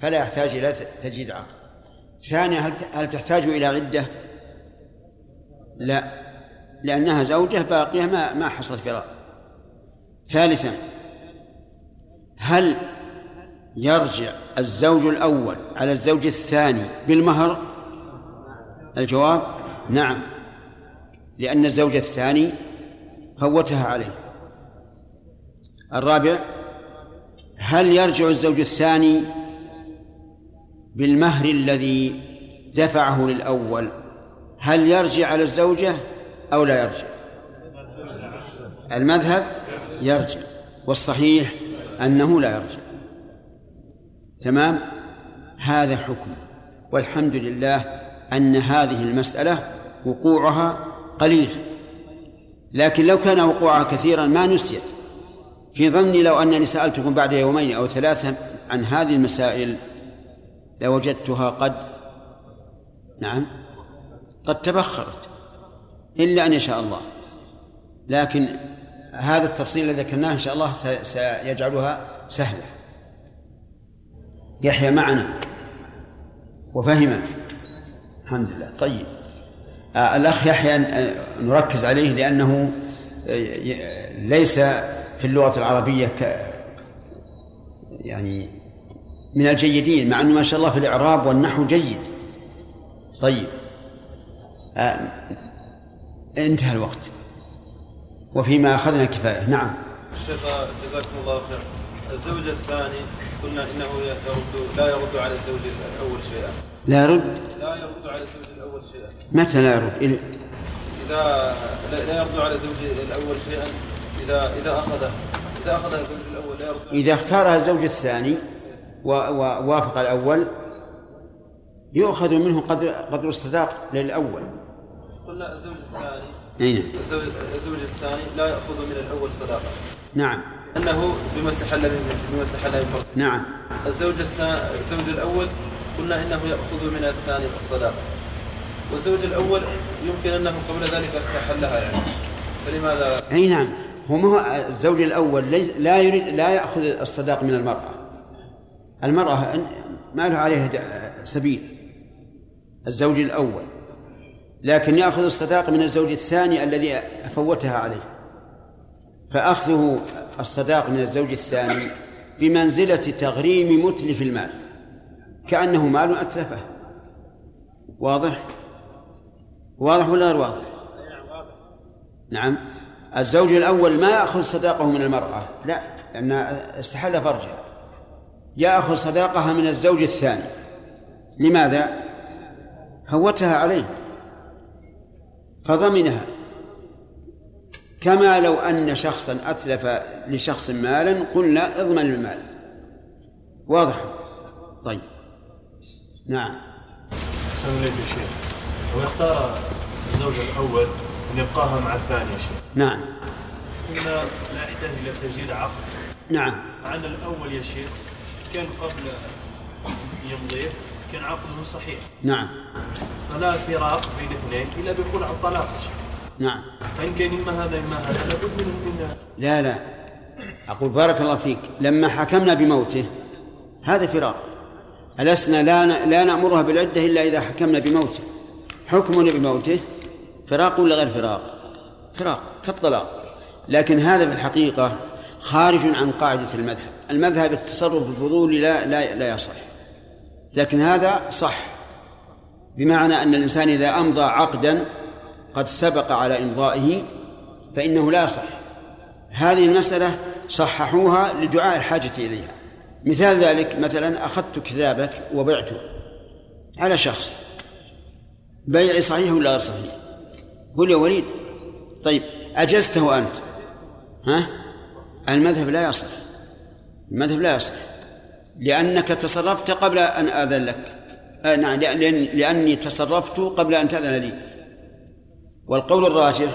فلا 0.00 0.18
يحتاج 0.18 0.50
إلى 0.50 0.72
تجديد 1.02 1.30
عقد 1.30 1.62
ثانيا 2.30 2.60
هل 2.92 3.08
تحتاج 3.08 3.42
إلى 3.42 3.66
عدة؟ 3.66 4.04
لا 5.76 6.21
لأنها 6.84 7.24
زوجة 7.24 7.62
باقية 7.62 8.06
ما 8.06 8.34
ما 8.34 8.48
حصل 8.48 8.78
فراق 8.78 9.04
ثالثا 10.28 10.72
هل 12.36 12.76
يرجع 13.76 14.30
الزوج 14.58 15.06
الأول 15.06 15.56
على 15.76 15.92
الزوج 15.92 16.26
الثاني 16.26 16.82
بالمهر؟ 17.08 17.58
الجواب 18.98 19.42
نعم 19.90 20.22
لأن 21.38 21.64
الزوج 21.64 21.96
الثاني 21.96 22.50
فوتها 23.40 23.86
عليه. 23.86 24.14
الرابع 25.94 26.38
هل 27.58 27.86
يرجع 27.86 28.28
الزوج 28.28 28.60
الثاني 28.60 29.20
بالمهر 30.94 31.44
الذي 31.44 32.20
دفعه 32.74 33.26
للأول؟ 33.26 33.88
هل 34.58 34.88
يرجع 34.88 35.26
على 35.26 35.42
الزوجة؟ 35.42 35.94
أو 36.52 36.64
لا 36.64 36.82
يرجع. 36.82 37.06
المذهب 38.92 39.44
يرجع 40.00 40.40
والصحيح 40.86 41.52
أنه 42.00 42.40
لا 42.40 42.50
يرجع. 42.50 42.78
تمام؟ 44.44 44.78
هذا 45.58 45.96
حكم. 45.96 46.34
والحمد 46.92 47.36
لله 47.36 47.76
أن 48.32 48.56
هذه 48.56 49.02
المسألة 49.02 49.58
وقوعها 50.06 50.86
قليل. 51.18 51.50
لكن 52.72 53.06
لو 53.06 53.18
كان 53.18 53.40
وقوعها 53.40 53.82
كثيرا 53.82 54.26
ما 54.26 54.46
نسيت. 54.46 54.82
في 55.74 55.90
ظني 55.90 56.22
لو 56.22 56.42
أنني 56.42 56.66
سألتكم 56.66 57.14
بعد 57.14 57.32
يومين 57.32 57.76
أو 57.76 57.86
ثلاثة 57.86 58.34
عن 58.70 58.84
هذه 58.84 59.14
المسائل 59.14 59.76
لوجدتها 60.80 61.50
قد 61.50 61.74
نعم 63.20 63.46
قد 64.46 64.62
تبخرت. 64.62 65.31
إلا 66.18 66.46
أن 66.46 66.52
يشاء 66.52 66.80
الله. 66.80 67.00
لكن 68.08 68.46
هذا 69.12 69.44
التفصيل 69.44 69.90
الذي 69.90 70.02
ذكرناه 70.02 70.32
إن 70.32 70.38
شاء 70.38 70.54
الله 70.54 70.72
سيجعلها 71.02 72.06
سهلة. 72.28 72.62
يحيى 74.62 74.90
معنا 74.90 75.26
وفهم 76.74 77.20
الحمد 78.24 78.50
لله. 78.50 78.70
طيب. 78.78 79.06
آه 79.96 80.16
الأخ 80.16 80.46
يحيى 80.46 80.74
آه، 80.76 81.14
نركز 81.40 81.84
عليه 81.84 82.12
لأنه 82.12 82.72
آه، 83.28 84.12
ليس 84.18 84.58
في 85.18 85.24
اللغة 85.24 85.58
العربية 85.58 86.06
ك 86.06 86.46
يعني 88.00 88.48
من 89.34 89.46
الجيدين 89.46 90.08
مع 90.08 90.20
أنه 90.20 90.34
ما 90.34 90.42
شاء 90.42 90.60
الله 90.60 90.70
في 90.70 90.78
الإعراب 90.78 91.26
والنحو 91.26 91.66
جيد. 91.66 91.98
طيب. 93.20 93.46
انتهى 96.38 96.72
الوقت. 96.72 97.10
وفيما 98.34 98.74
أخذنا 98.74 99.04
كفاية. 99.04 99.50
نعم. 99.50 99.74
الشيخ 100.14 100.40
جزاكم 100.84 101.08
الله 101.20 101.40
خير 101.48 101.58
الزوج 102.12 102.48
الثاني 102.48 103.00
قلنا 103.42 103.62
إنه 103.62 103.84
يرد 104.06 104.76
لا 104.76 104.88
يرد 104.88 105.16
على 105.16 105.34
الزوج 105.34 105.60
الأول 105.96 106.22
شيئا. 106.22 106.50
لا 106.86 107.04
يرد؟ 107.04 107.38
لا 107.60 107.76
يرد 107.76 108.06
على 108.06 108.22
الزوج 108.22 108.56
الأول 108.56 108.82
شيئا. 108.92 109.08
متى 109.32 109.62
لا 109.62 109.74
يرد؟ 109.74 109.92
إلي. 110.00 110.18
إذا 111.06 111.54
لا 111.90 112.18
يرد 112.20 112.38
على 112.38 112.54
الزوج 112.54 112.76
الأول 113.08 113.36
شيئا 113.50 113.64
إذا 114.24 114.52
إذا 114.62 114.78
أخذ 114.78 115.10
إذا 115.64 115.76
أخذ 115.76 115.92
الزوج 115.92 116.18
الأول 116.32 116.58
لا 116.58 116.66
يرد. 116.66 116.80
إذا 116.92 117.14
اختارها 117.14 117.56
الزوج 117.56 117.82
الثاني 117.82 118.34
ووافق 119.04 119.98
الأول 119.98 120.46
يؤخذ 121.92 122.34
منه 122.34 122.60
قدر 122.60 122.88
قدر 122.88 123.28
الصداق 123.28 123.88
للأول. 123.92 124.42
قلنا 125.32 125.52
الزوج 125.52 125.74
الثاني. 125.92 126.22
نعم 126.58 126.82
الزوج 127.54 127.78
الثاني 127.82 128.22
لا 128.36 128.46
يأخذ 128.46 128.86
من 128.86 128.92
الأول 128.92 129.30
صداقة. 129.32 129.70
نعم. 130.14 130.40
أنه 130.76 131.14
بما 131.36 131.48
استحل 131.48 131.80
بما 132.32 132.42
استحل 132.42 132.84
نعم. 133.16 133.42
الزوج 133.86 134.14
الثاني 134.20 134.60
الزوج 134.80 135.08
الأول 135.08 135.46
قلنا 135.98 136.22
إنه 136.22 136.40
يأخذ 136.50 136.90
من 136.90 137.04
الثاني 137.04 137.44
الصداقة. 137.56 138.02
والزوج 138.92 139.24
الأول 139.24 139.60
يمكن 140.04 140.30
أنه 140.30 140.54
قبل 140.68 140.84
ذلك 140.84 141.14
استحلها 141.14 141.78
يعني. 141.78 141.98
فلماذا؟ 142.66 143.22
أي 143.32 143.48
نعم. 143.48 143.68
هو 144.10 144.16
ما 144.16 144.28
هو 144.28 144.66
الزوج 144.68 145.00
الأول 145.00 145.50
لا 145.78 145.98
يريد 145.98 146.28
لا 146.28 146.50
يأخذ 146.50 146.80
الصداق 146.80 147.42
من 147.42 147.54
المرأة. 147.54 147.94
المرأة 149.04 149.66
ما 150.14 150.28
له 150.28 150.38
عليها 150.38 151.24
سبيل. 151.24 151.62
الزوج 152.86 153.20
الأول. 153.20 153.71
لكن 154.62 154.98
يأخذ 154.98 155.24
الصداق 155.24 155.70
من 155.70 155.82
الزوج 155.82 156.10
الثاني 156.10 156.64
الذي 156.64 157.02
فوتها 157.34 157.78
عليه. 157.78 158.02
فأخذه 159.30 160.00
الصداق 160.40 160.90
من 160.90 161.00
الزوج 161.00 161.30
الثاني 161.30 161.90
بمنزلة 162.40 162.96
تغريم 162.96 163.86
متلف 163.86 164.22
المال 164.22 164.50
كأنه 165.48 165.86
مال 165.86 166.16
أتلفه. 166.16 166.58
واضح؟ 167.98 168.42
واضح 169.78 170.08
ولا 170.08 170.26
غير 170.26 170.36
واضح؟ 170.36 170.62
نعم. 172.30 172.58
الزوج 173.16 173.52
الأول 173.52 174.00
ما 174.00 174.10
يأخذ 174.10 174.42
صداقه 174.42 174.86
من 174.86 175.02
المرأة 175.02 175.48
لا 175.64 175.82
لأن 176.14 176.32
استحل 176.78 177.20
فرجها. 177.20 177.58
يأخذ 178.56 178.94
صداقها 178.94 179.52
من 179.52 179.66
الزوج 179.66 180.02
الثاني. 180.02 180.42
لماذا؟ 181.38 182.02
فوتها 183.10 183.56
عليه. 183.56 183.84
فضمنها 185.66 186.26
كما 188.00 188.40
لو 188.40 188.54
أن 188.54 188.94
شخصا 188.94 189.38
أتلف 189.46 189.86
لشخص 190.28 190.70
مالا 190.70 191.24
قلنا 191.34 191.80
اضمن 191.80 191.98
المال. 191.98 192.38
واضح؟ 193.66 193.96
طيب. 194.84 195.00
نعم. 196.26 196.54
أحسن 197.52 197.68
إليك 197.68 197.92
يا 197.92 198.14
شيخ. 198.14 198.30
ويختار 198.96 199.58
الزوج 200.14 200.34
الأول 200.52 200.86
أن 201.34 201.38
يبقاها 201.38 201.80
مع 201.80 201.94
الثاني 201.94 202.32
يا 202.32 202.38
شيخ. 202.38 202.62
نعم. 202.74 203.00
قلنا 203.88 204.24
لا 204.54 204.62
يحتاج 204.62 204.90
إلى 205.02 205.12
تسجيل 205.22 205.52
عقد. 205.52 205.72
نعم. 206.30 206.54
مع 206.84 206.94
أن 206.94 207.04
الأول 207.04 207.52
يا 207.52 207.62
شيخ 207.62 207.88
كان 208.54 208.66
قبل 208.82 209.02
يمضيه 210.30 210.70
كان 211.12 211.24
عقده 211.24 211.64
صحيح. 211.64 211.98
نعم. 212.22 212.48
فلا 213.30 213.52
فراق 213.52 214.00
بين 214.18 214.28
الاثنين 214.30 214.66
إلا 214.84 214.92
بيكون 214.92 215.22
عن 215.22 215.34
طلاق 215.42 215.62
يا 215.62 215.80
شيخ 215.82 215.92
نعم. 216.38 216.62
فإن 216.98 217.14
كان 217.14 217.30
إما 217.30 217.64
هذا 217.64 217.78
إما 217.78 217.96
هذا 217.96 218.28
لابد 218.28 218.50
من 218.58 218.66
من 218.66 219.16
لا 219.38 219.62
لا. 219.62 219.74
أقول 220.68 220.88
بارك 220.88 221.20
الله 221.20 221.36
فيك. 221.36 221.58
لما 221.80 222.08
حكمنا 222.08 222.54
بموته 222.54 223.04
هذا 223.82 224.06
فراق. 224.06 224.42
ألسنا 225.20 225.62
لا 225.62 226.06
لا 226.06 226.24
نأمرها 226.24 226.62
بالعدة 226.62 227.04
إلا 227.04 227.22
إذا 227.22 227.40
حكمنا 227.40 227.78
بموته. 227.78 228.20
حكمنا 228.86 229.32
بموته 229.32 229.80
فراق 230.48 230.80
ولا 230.80 230.96
غير 230.96 231.06
فراق؟ 231.06 231.40
فراق 232.14 232.40
كالطلاق. 232.66 233.36
لكن 233.68 233.98
هذا 233.98 234.30
في 234.30 234.36
الحقيقة 234.36 234.96
خارج 235.40 235.86
عن 235.86 236.10
قاعدة 236.10 236.54
المذهب. 236.54 236.92
المذهب 237.10 237.52
التصرف 237.52 238.02
بالفضول 238.02 238.54
لا 238.54 238.86
لا 238.86 239.14
لا 239.14 239.34
يصح. 239.34 239.71
لكن 240.54 240.80
هذا 240.80 241.20
صح. 241.30 241.66
بمعنى 242.76 243.22
أن 243.22 243.34
الإنسان 243.34 243.68
إذا 243.68 243.98
أمضى 243.98 244.22
عقدا 244.22 244.84
قد 245.54 245.68
سبق 245.68 246.12
على 246.12 246.38
إمضائه 246.42 247.02
فإنه 247.76 248.10
لا 248.10 248.24
يصح 248.24 248.42
هذه 249.30 249.66
المسألة 249.66 250.18
صححوها 250.48 251.32
لدعاء 251.32 251.76
الحاجة 251.76 252.12
إليها. 252.18 252.50
مثال 253.04 253.44
ذلك 253.44 253.78
مثلا 253.78 254.26
أخذت 254.26 254.58
كتابك 254.64 255.10
وبعته 255.34 255.76
على 256.78 256.96
شخص. 256.96 257.36
بيعي 258.66 259.02
صحيح 259.02 259.32
ولا 259.32 259.50
غير 259.50 259.60
صحيح؟ 259.60 259.96
قل 260.76 260.90
يا 260.90 260.96
وليد. 260.96 261.24
طيب 262.04 262.22
أجزته 262.56 263.18
أنت؟ 263.18 263.36
ها؟ 264.26 264.48
المذهب 265.28 265.68
لا 265.68 265.88
يصح. 265.88 266.06
المذهب 267.12 267.40
لا 267.40 267.56
يصح. 267.56 267.72
لأنك 268.60 269.08
تصرفت 269.08 269.70
قبل 269.70 269.98
أن 269.98 270.28
آذن 270.28 270.64
لك. 270.64 270.98
آه 271.44 271.56
نعم 271.56 271.80
لأن 271.80 272.24
لأني 272.24 272.76
تصرفت 272.76 273.40
قبل 273.40 273.74
أن 273.74 273.88
تأذن 273.88 274.14
لي. 274.14 274.32
والقول 275.66 276.06
الراجح 276.06 276.50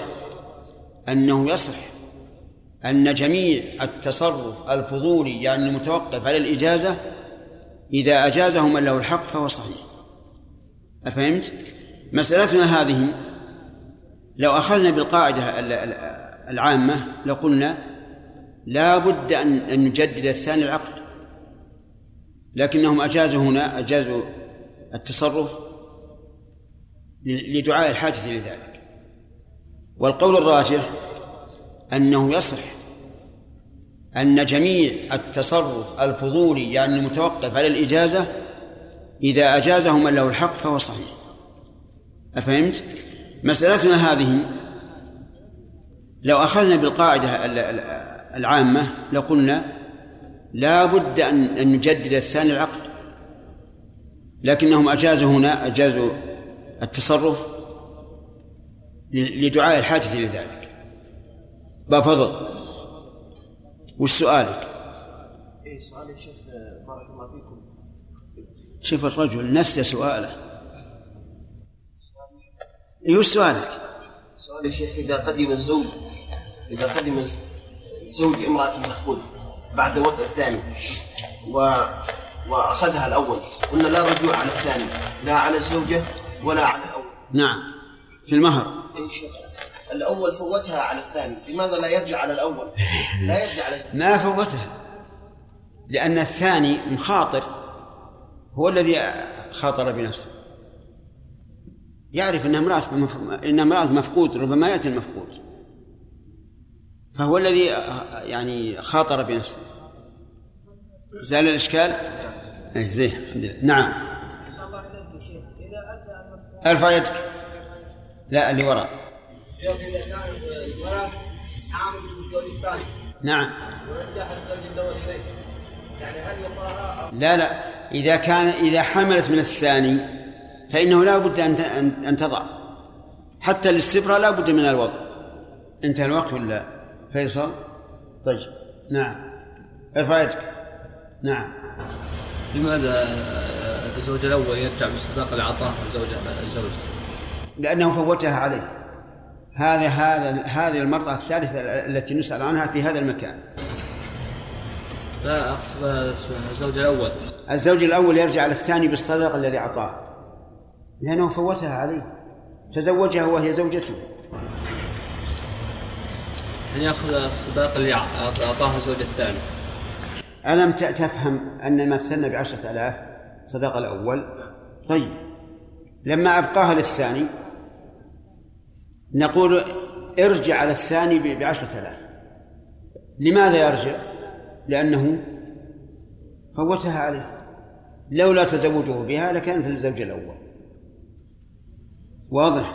أنه 1.08 1.50
يصح 1.50 1.74
أن 2.84 3.14
جميع 3.14 3.62
التصرف 3.82 4.70
الفضولي 4.70 5.42
يعني 5.42 5.68
المتوقف 5.68 6.26
على 6.26 6.36
الإجازة 6.36 6.96
إذا 7.92 8.26
أجازه 8.26 8.68
من 8.68 8.84
له 8.84 8.98
الحق 8.98 9.24
فهو 9.24 9.48
صحيح. 9.48 9.76
أفهمت؟ 11.06 11.52
مسألتنا 12.12 12.80
هذه 12.80 13.06
لو 14.36 14.50
أخذنا 14.50 14.90
بالقاعدة 14.90 15.42
العامة 16.50 17.06
لقلنا 17.26 17.78
لا 18.66 18.98
بد 18.98 19.32
أن 19.32 19.84
نجدد 19.84 20.26
الثاني 20.26 20.64
العقد. 20.64 20.97
لكنهم 22.54 23.00
أجازوا 23.00 23.42
هنا 23.42 23.78
أجازوا 23.78 24.22
التصرف 24.94 25.58
لدعاء 27.24 27.90
الحاجة 27.90 28.26
لذلك 28.26 28.80
والقول 29.96 30.36
الراجح 30.36 30.90
أنه 31.92 32.34
يصح 32.34 32.58
أن 34.16 34.44
جميع 34.44 34.92
التصرف 35.12 36.00
الفضولي 36.00 36.72
يعني 36.72 36.94
المتوقف 36.94 37.56
على 37.56 37.66
الإجازة 37.66 38.26
إذا 39.22 39.56
أجازه 39.56 39.98
من 39.98 40.14
له 40.14 40.28
الحق 40.28 40.54
فهو 40.54 40.78
صحيح 40.78 41.08
أفهمت؟ 42.36 42.84
مسألتنا 43.44 44.12
هذه 44.12 44.38
لو 46.22 46.36
أخذنا 46.36 46.76
بالقاعدة 46.76 47.28
العامة 48.36 48.86
لقلنا 49.12 49.77
لا 50.52 50.86
بد 50.86 51.20
أن 51.20 51.72
نجدد 51.72 52.12
الثاني 52.12 52.52
العقد. 52.52 52.88
لكنهم 54.42 54.88
أجازوا 54.88 55.32
هنا 55.32 55.66
أجازوا 55.66 56.10
التصرف 56.82 57.46
لدعاء 59.12 59.78
الحاجة 59.78 60.20
لذلك. 60.20 60.68
بفضل 61.88 62.48
وش 63.98 64.12
سؤالك؟ 64.12 64.68
إيه 65.66 65.78
سؤالي 65.78 66.18
شيخ 66.18 66.36
بارك 66.86 67.10
الله 67.10 67.26
فيكم. 67.32 67.60
شوف 68.80 69.04
الرجل 69.04 69.52
نسي 69.52 69.84
سؤاله. 69.84 70.36
إيش 73.08 73.26
سؤالك؟ 73.26 73.68
سؤالي 74.34 74.72
شيخ 74.72 74.90
إذا 74.90 75.16
قدم 75.16 75.52
الزوج 75.52 75.86
إذا 76.70 76.92
قدم 76.92 77.22
زوج 78.04 78.44
امرأة 78.44 78.76
المخبول 78.76 79.18
بعد 79.78 79.96
الوضع 79.96 80.22
الثاني. 80.22 80.60
و 81.48 81.72
وأخذها 82.48 83.06
الأول. 83.06 83.38
قلنا 83.72 83.88
لا 83.88 84.02
رجوع 84.02 84.36
على 84.36 84.48
الثاني. 84.48 84.84
لا 85.24 85.34
على 85.34 85.56
الزوجه 85.56 86.02
ولا 86.44 86.66
على 86.66 86.82
الأول 86.84 87.04
نعم. 87.32 87.58
في 88.26 88.34
المهر. 88.34 88.84
الأول 89.92 90.32
فوتها 90.32 90.80
على 90.80 90.98
الثاني. 90.98 91.36
لماذا 91.48 91.76
لا 91.76 91.88
يرجع 91.88 92.20
على 92.20 92.32
الأول؟ 92.32 92.66
لا 93.26 93.44
يرجع 93.44 93.64
على 93.64 93.76
ما 93.94 94.18
فوتها؟ 94.18 94.66
لأن 95.88 96.18
الثاني 96.18 96.78
مخاطر. 96.86 97.42
هو 98.54 98.68
الذي 98.68 98.96
خاطر 99.52 99.92
بنفسه. 99.92 100.30
يعرف 102.12 102.46
أنها 102.46 102.60
امرأة 102.60 102.82
إنها 103.44 103.64
امرأة 103.64 103.84
مفقود 103.84 104.36
ربما 104.36 104.68
يأتي 104.68 104.88
المفقود. 104.88 105.48
فهو 107.18 107.38
الذي 107.38 107.64
يعني 108.24 108.82
خاطر 108.82 109.22
بنفسه. 109.22 109.67
زال 111.12 111.48
الإشكال؟ 111.48 111.92
إيه 112.76 112.92
زين 112.92 113.16
الحمد 113.16 113.44
لله. 113.44 113.54
نعم. 113.62 113.92
ارفع 116.66 116.90
يدك. 116.90 117.12
لا 118.30 118.50
اللي 118.50 118.64
وراء. 118.64 118.88
نعم. 123.22 123.50
لا 127.12 127.36
لا. 127.36 127.78
إذا 127.92 128.16
كان 128.16 128.46
إذا 128.46 128.82
حملت 128.82 129.30
من 129.30 129.38
الثاني 129.38 129.98
فإنه 130.72 131.04
لا 131.04 131.18
بد 131.18 131.40
أن 131.40 131.54
أن 132.04 132.16
تضع. 132.16 132.42
حتى 133.40 133.70
الاستبرة 133.70 134.18
لا 134.18 134.30
بد 134.30 134.50
من 134.50 134.64
الوضع. 134.64 135.00
انتهى 135.84 136.04
الوقت 136.04 136.32
ولا؟ 136.32 136.64
فيصل؟ 137.12 137.54
طيب. 138.24 138.40
نعم. 138.90 139.16
ارفع 139.96 140.22
يدك. 140.22 140.57
نعم. 141.22 141.52
لماذا 142.54 143.08
الزوج 143.96 144.24
الأول 144.24 144.58
يرجع 144.58 144.88
بالصداقة 144.88 145.36
لعطاء 145.36 145.72
زوج 145.92 146.08
الزوج؟ 146.42 146.70
لأنه 147.58 147.94
فوتها 147.94 148.36
عليه. 148.36 148.72
هذا 149.54 149.88
هذا 149.88 150.42
هذه 150.42 150.82
المرة 150.82 151.14
الثالثة 151.14 151.60
التي 151.60 152.14
نسأل 152.14 152.42
عنها 152.42 152.66
في 152.66 152.82
هذا 152.82 152.98
المكان. 152.98 153.38
لا 155.24 155.50
أقصد 155.50 155.84
الزوج 156.50 156.78
الأول. 156.78 157.10
الزوج 157.50 157.82
الأول 157.82 158.18
يرجع 158.18 158.42
على 158.42 158.52
الثاني 158.52 158.88
بالصدقة 158.88 159.36
الذي 159.36 159.58
أعطاه. 159.58 160.00
لأنه 161.02 161.28
فوتها 161.28 161.74
عليه. 161.74 162.06
تزوجها 162.74 163.24
وهي 163.24 163.54
زوجته. 163.54 163.94
أن 166.76 166.80
يأخذ 166.80 167.14
الصداقة 167.14 167.76
اللي 167.76 167.94
أعطاها 167.94 168.76
الزوج 168.76 169.00
الثاني. 169.00 169.38
ألم 170.46 170.70
تفهم 170.72 171.58
أن 171.60 171.88
ما 171.88 171.94
مثلنا 171.94 172.28
بعشرة 172.28 172.70
آلاف 172.70 172.94
صداقة 173.46 173.78
الأول؟ 173.78 174.24
طيب. 174.88 175.10
لما 176.04 176.38
أبقاها 176.38 176.74
للثاني 176.74 177.24
نقول 179.14 179.64
ارجع 180.18 180.60
على 180.60 180.70
الثاني 180.70 181.34
بعشرة 181.34 181.78
آلاف. 181.78 182.08
لماذا 183.18 183.68
يرجع؟ 183.68 183.96
لأنه 184.68 185.18
فوتها 186.56 186.98
عليه. 186.98 187.38
لولا 188.10 188.44
تزوجه 188.44 189.06
بها 189.06 189.32
لكانت 189.32 189.66
للزوج 189.66 190.00
الأول. 190.00 190.36
واضح؟ 192.30 192.74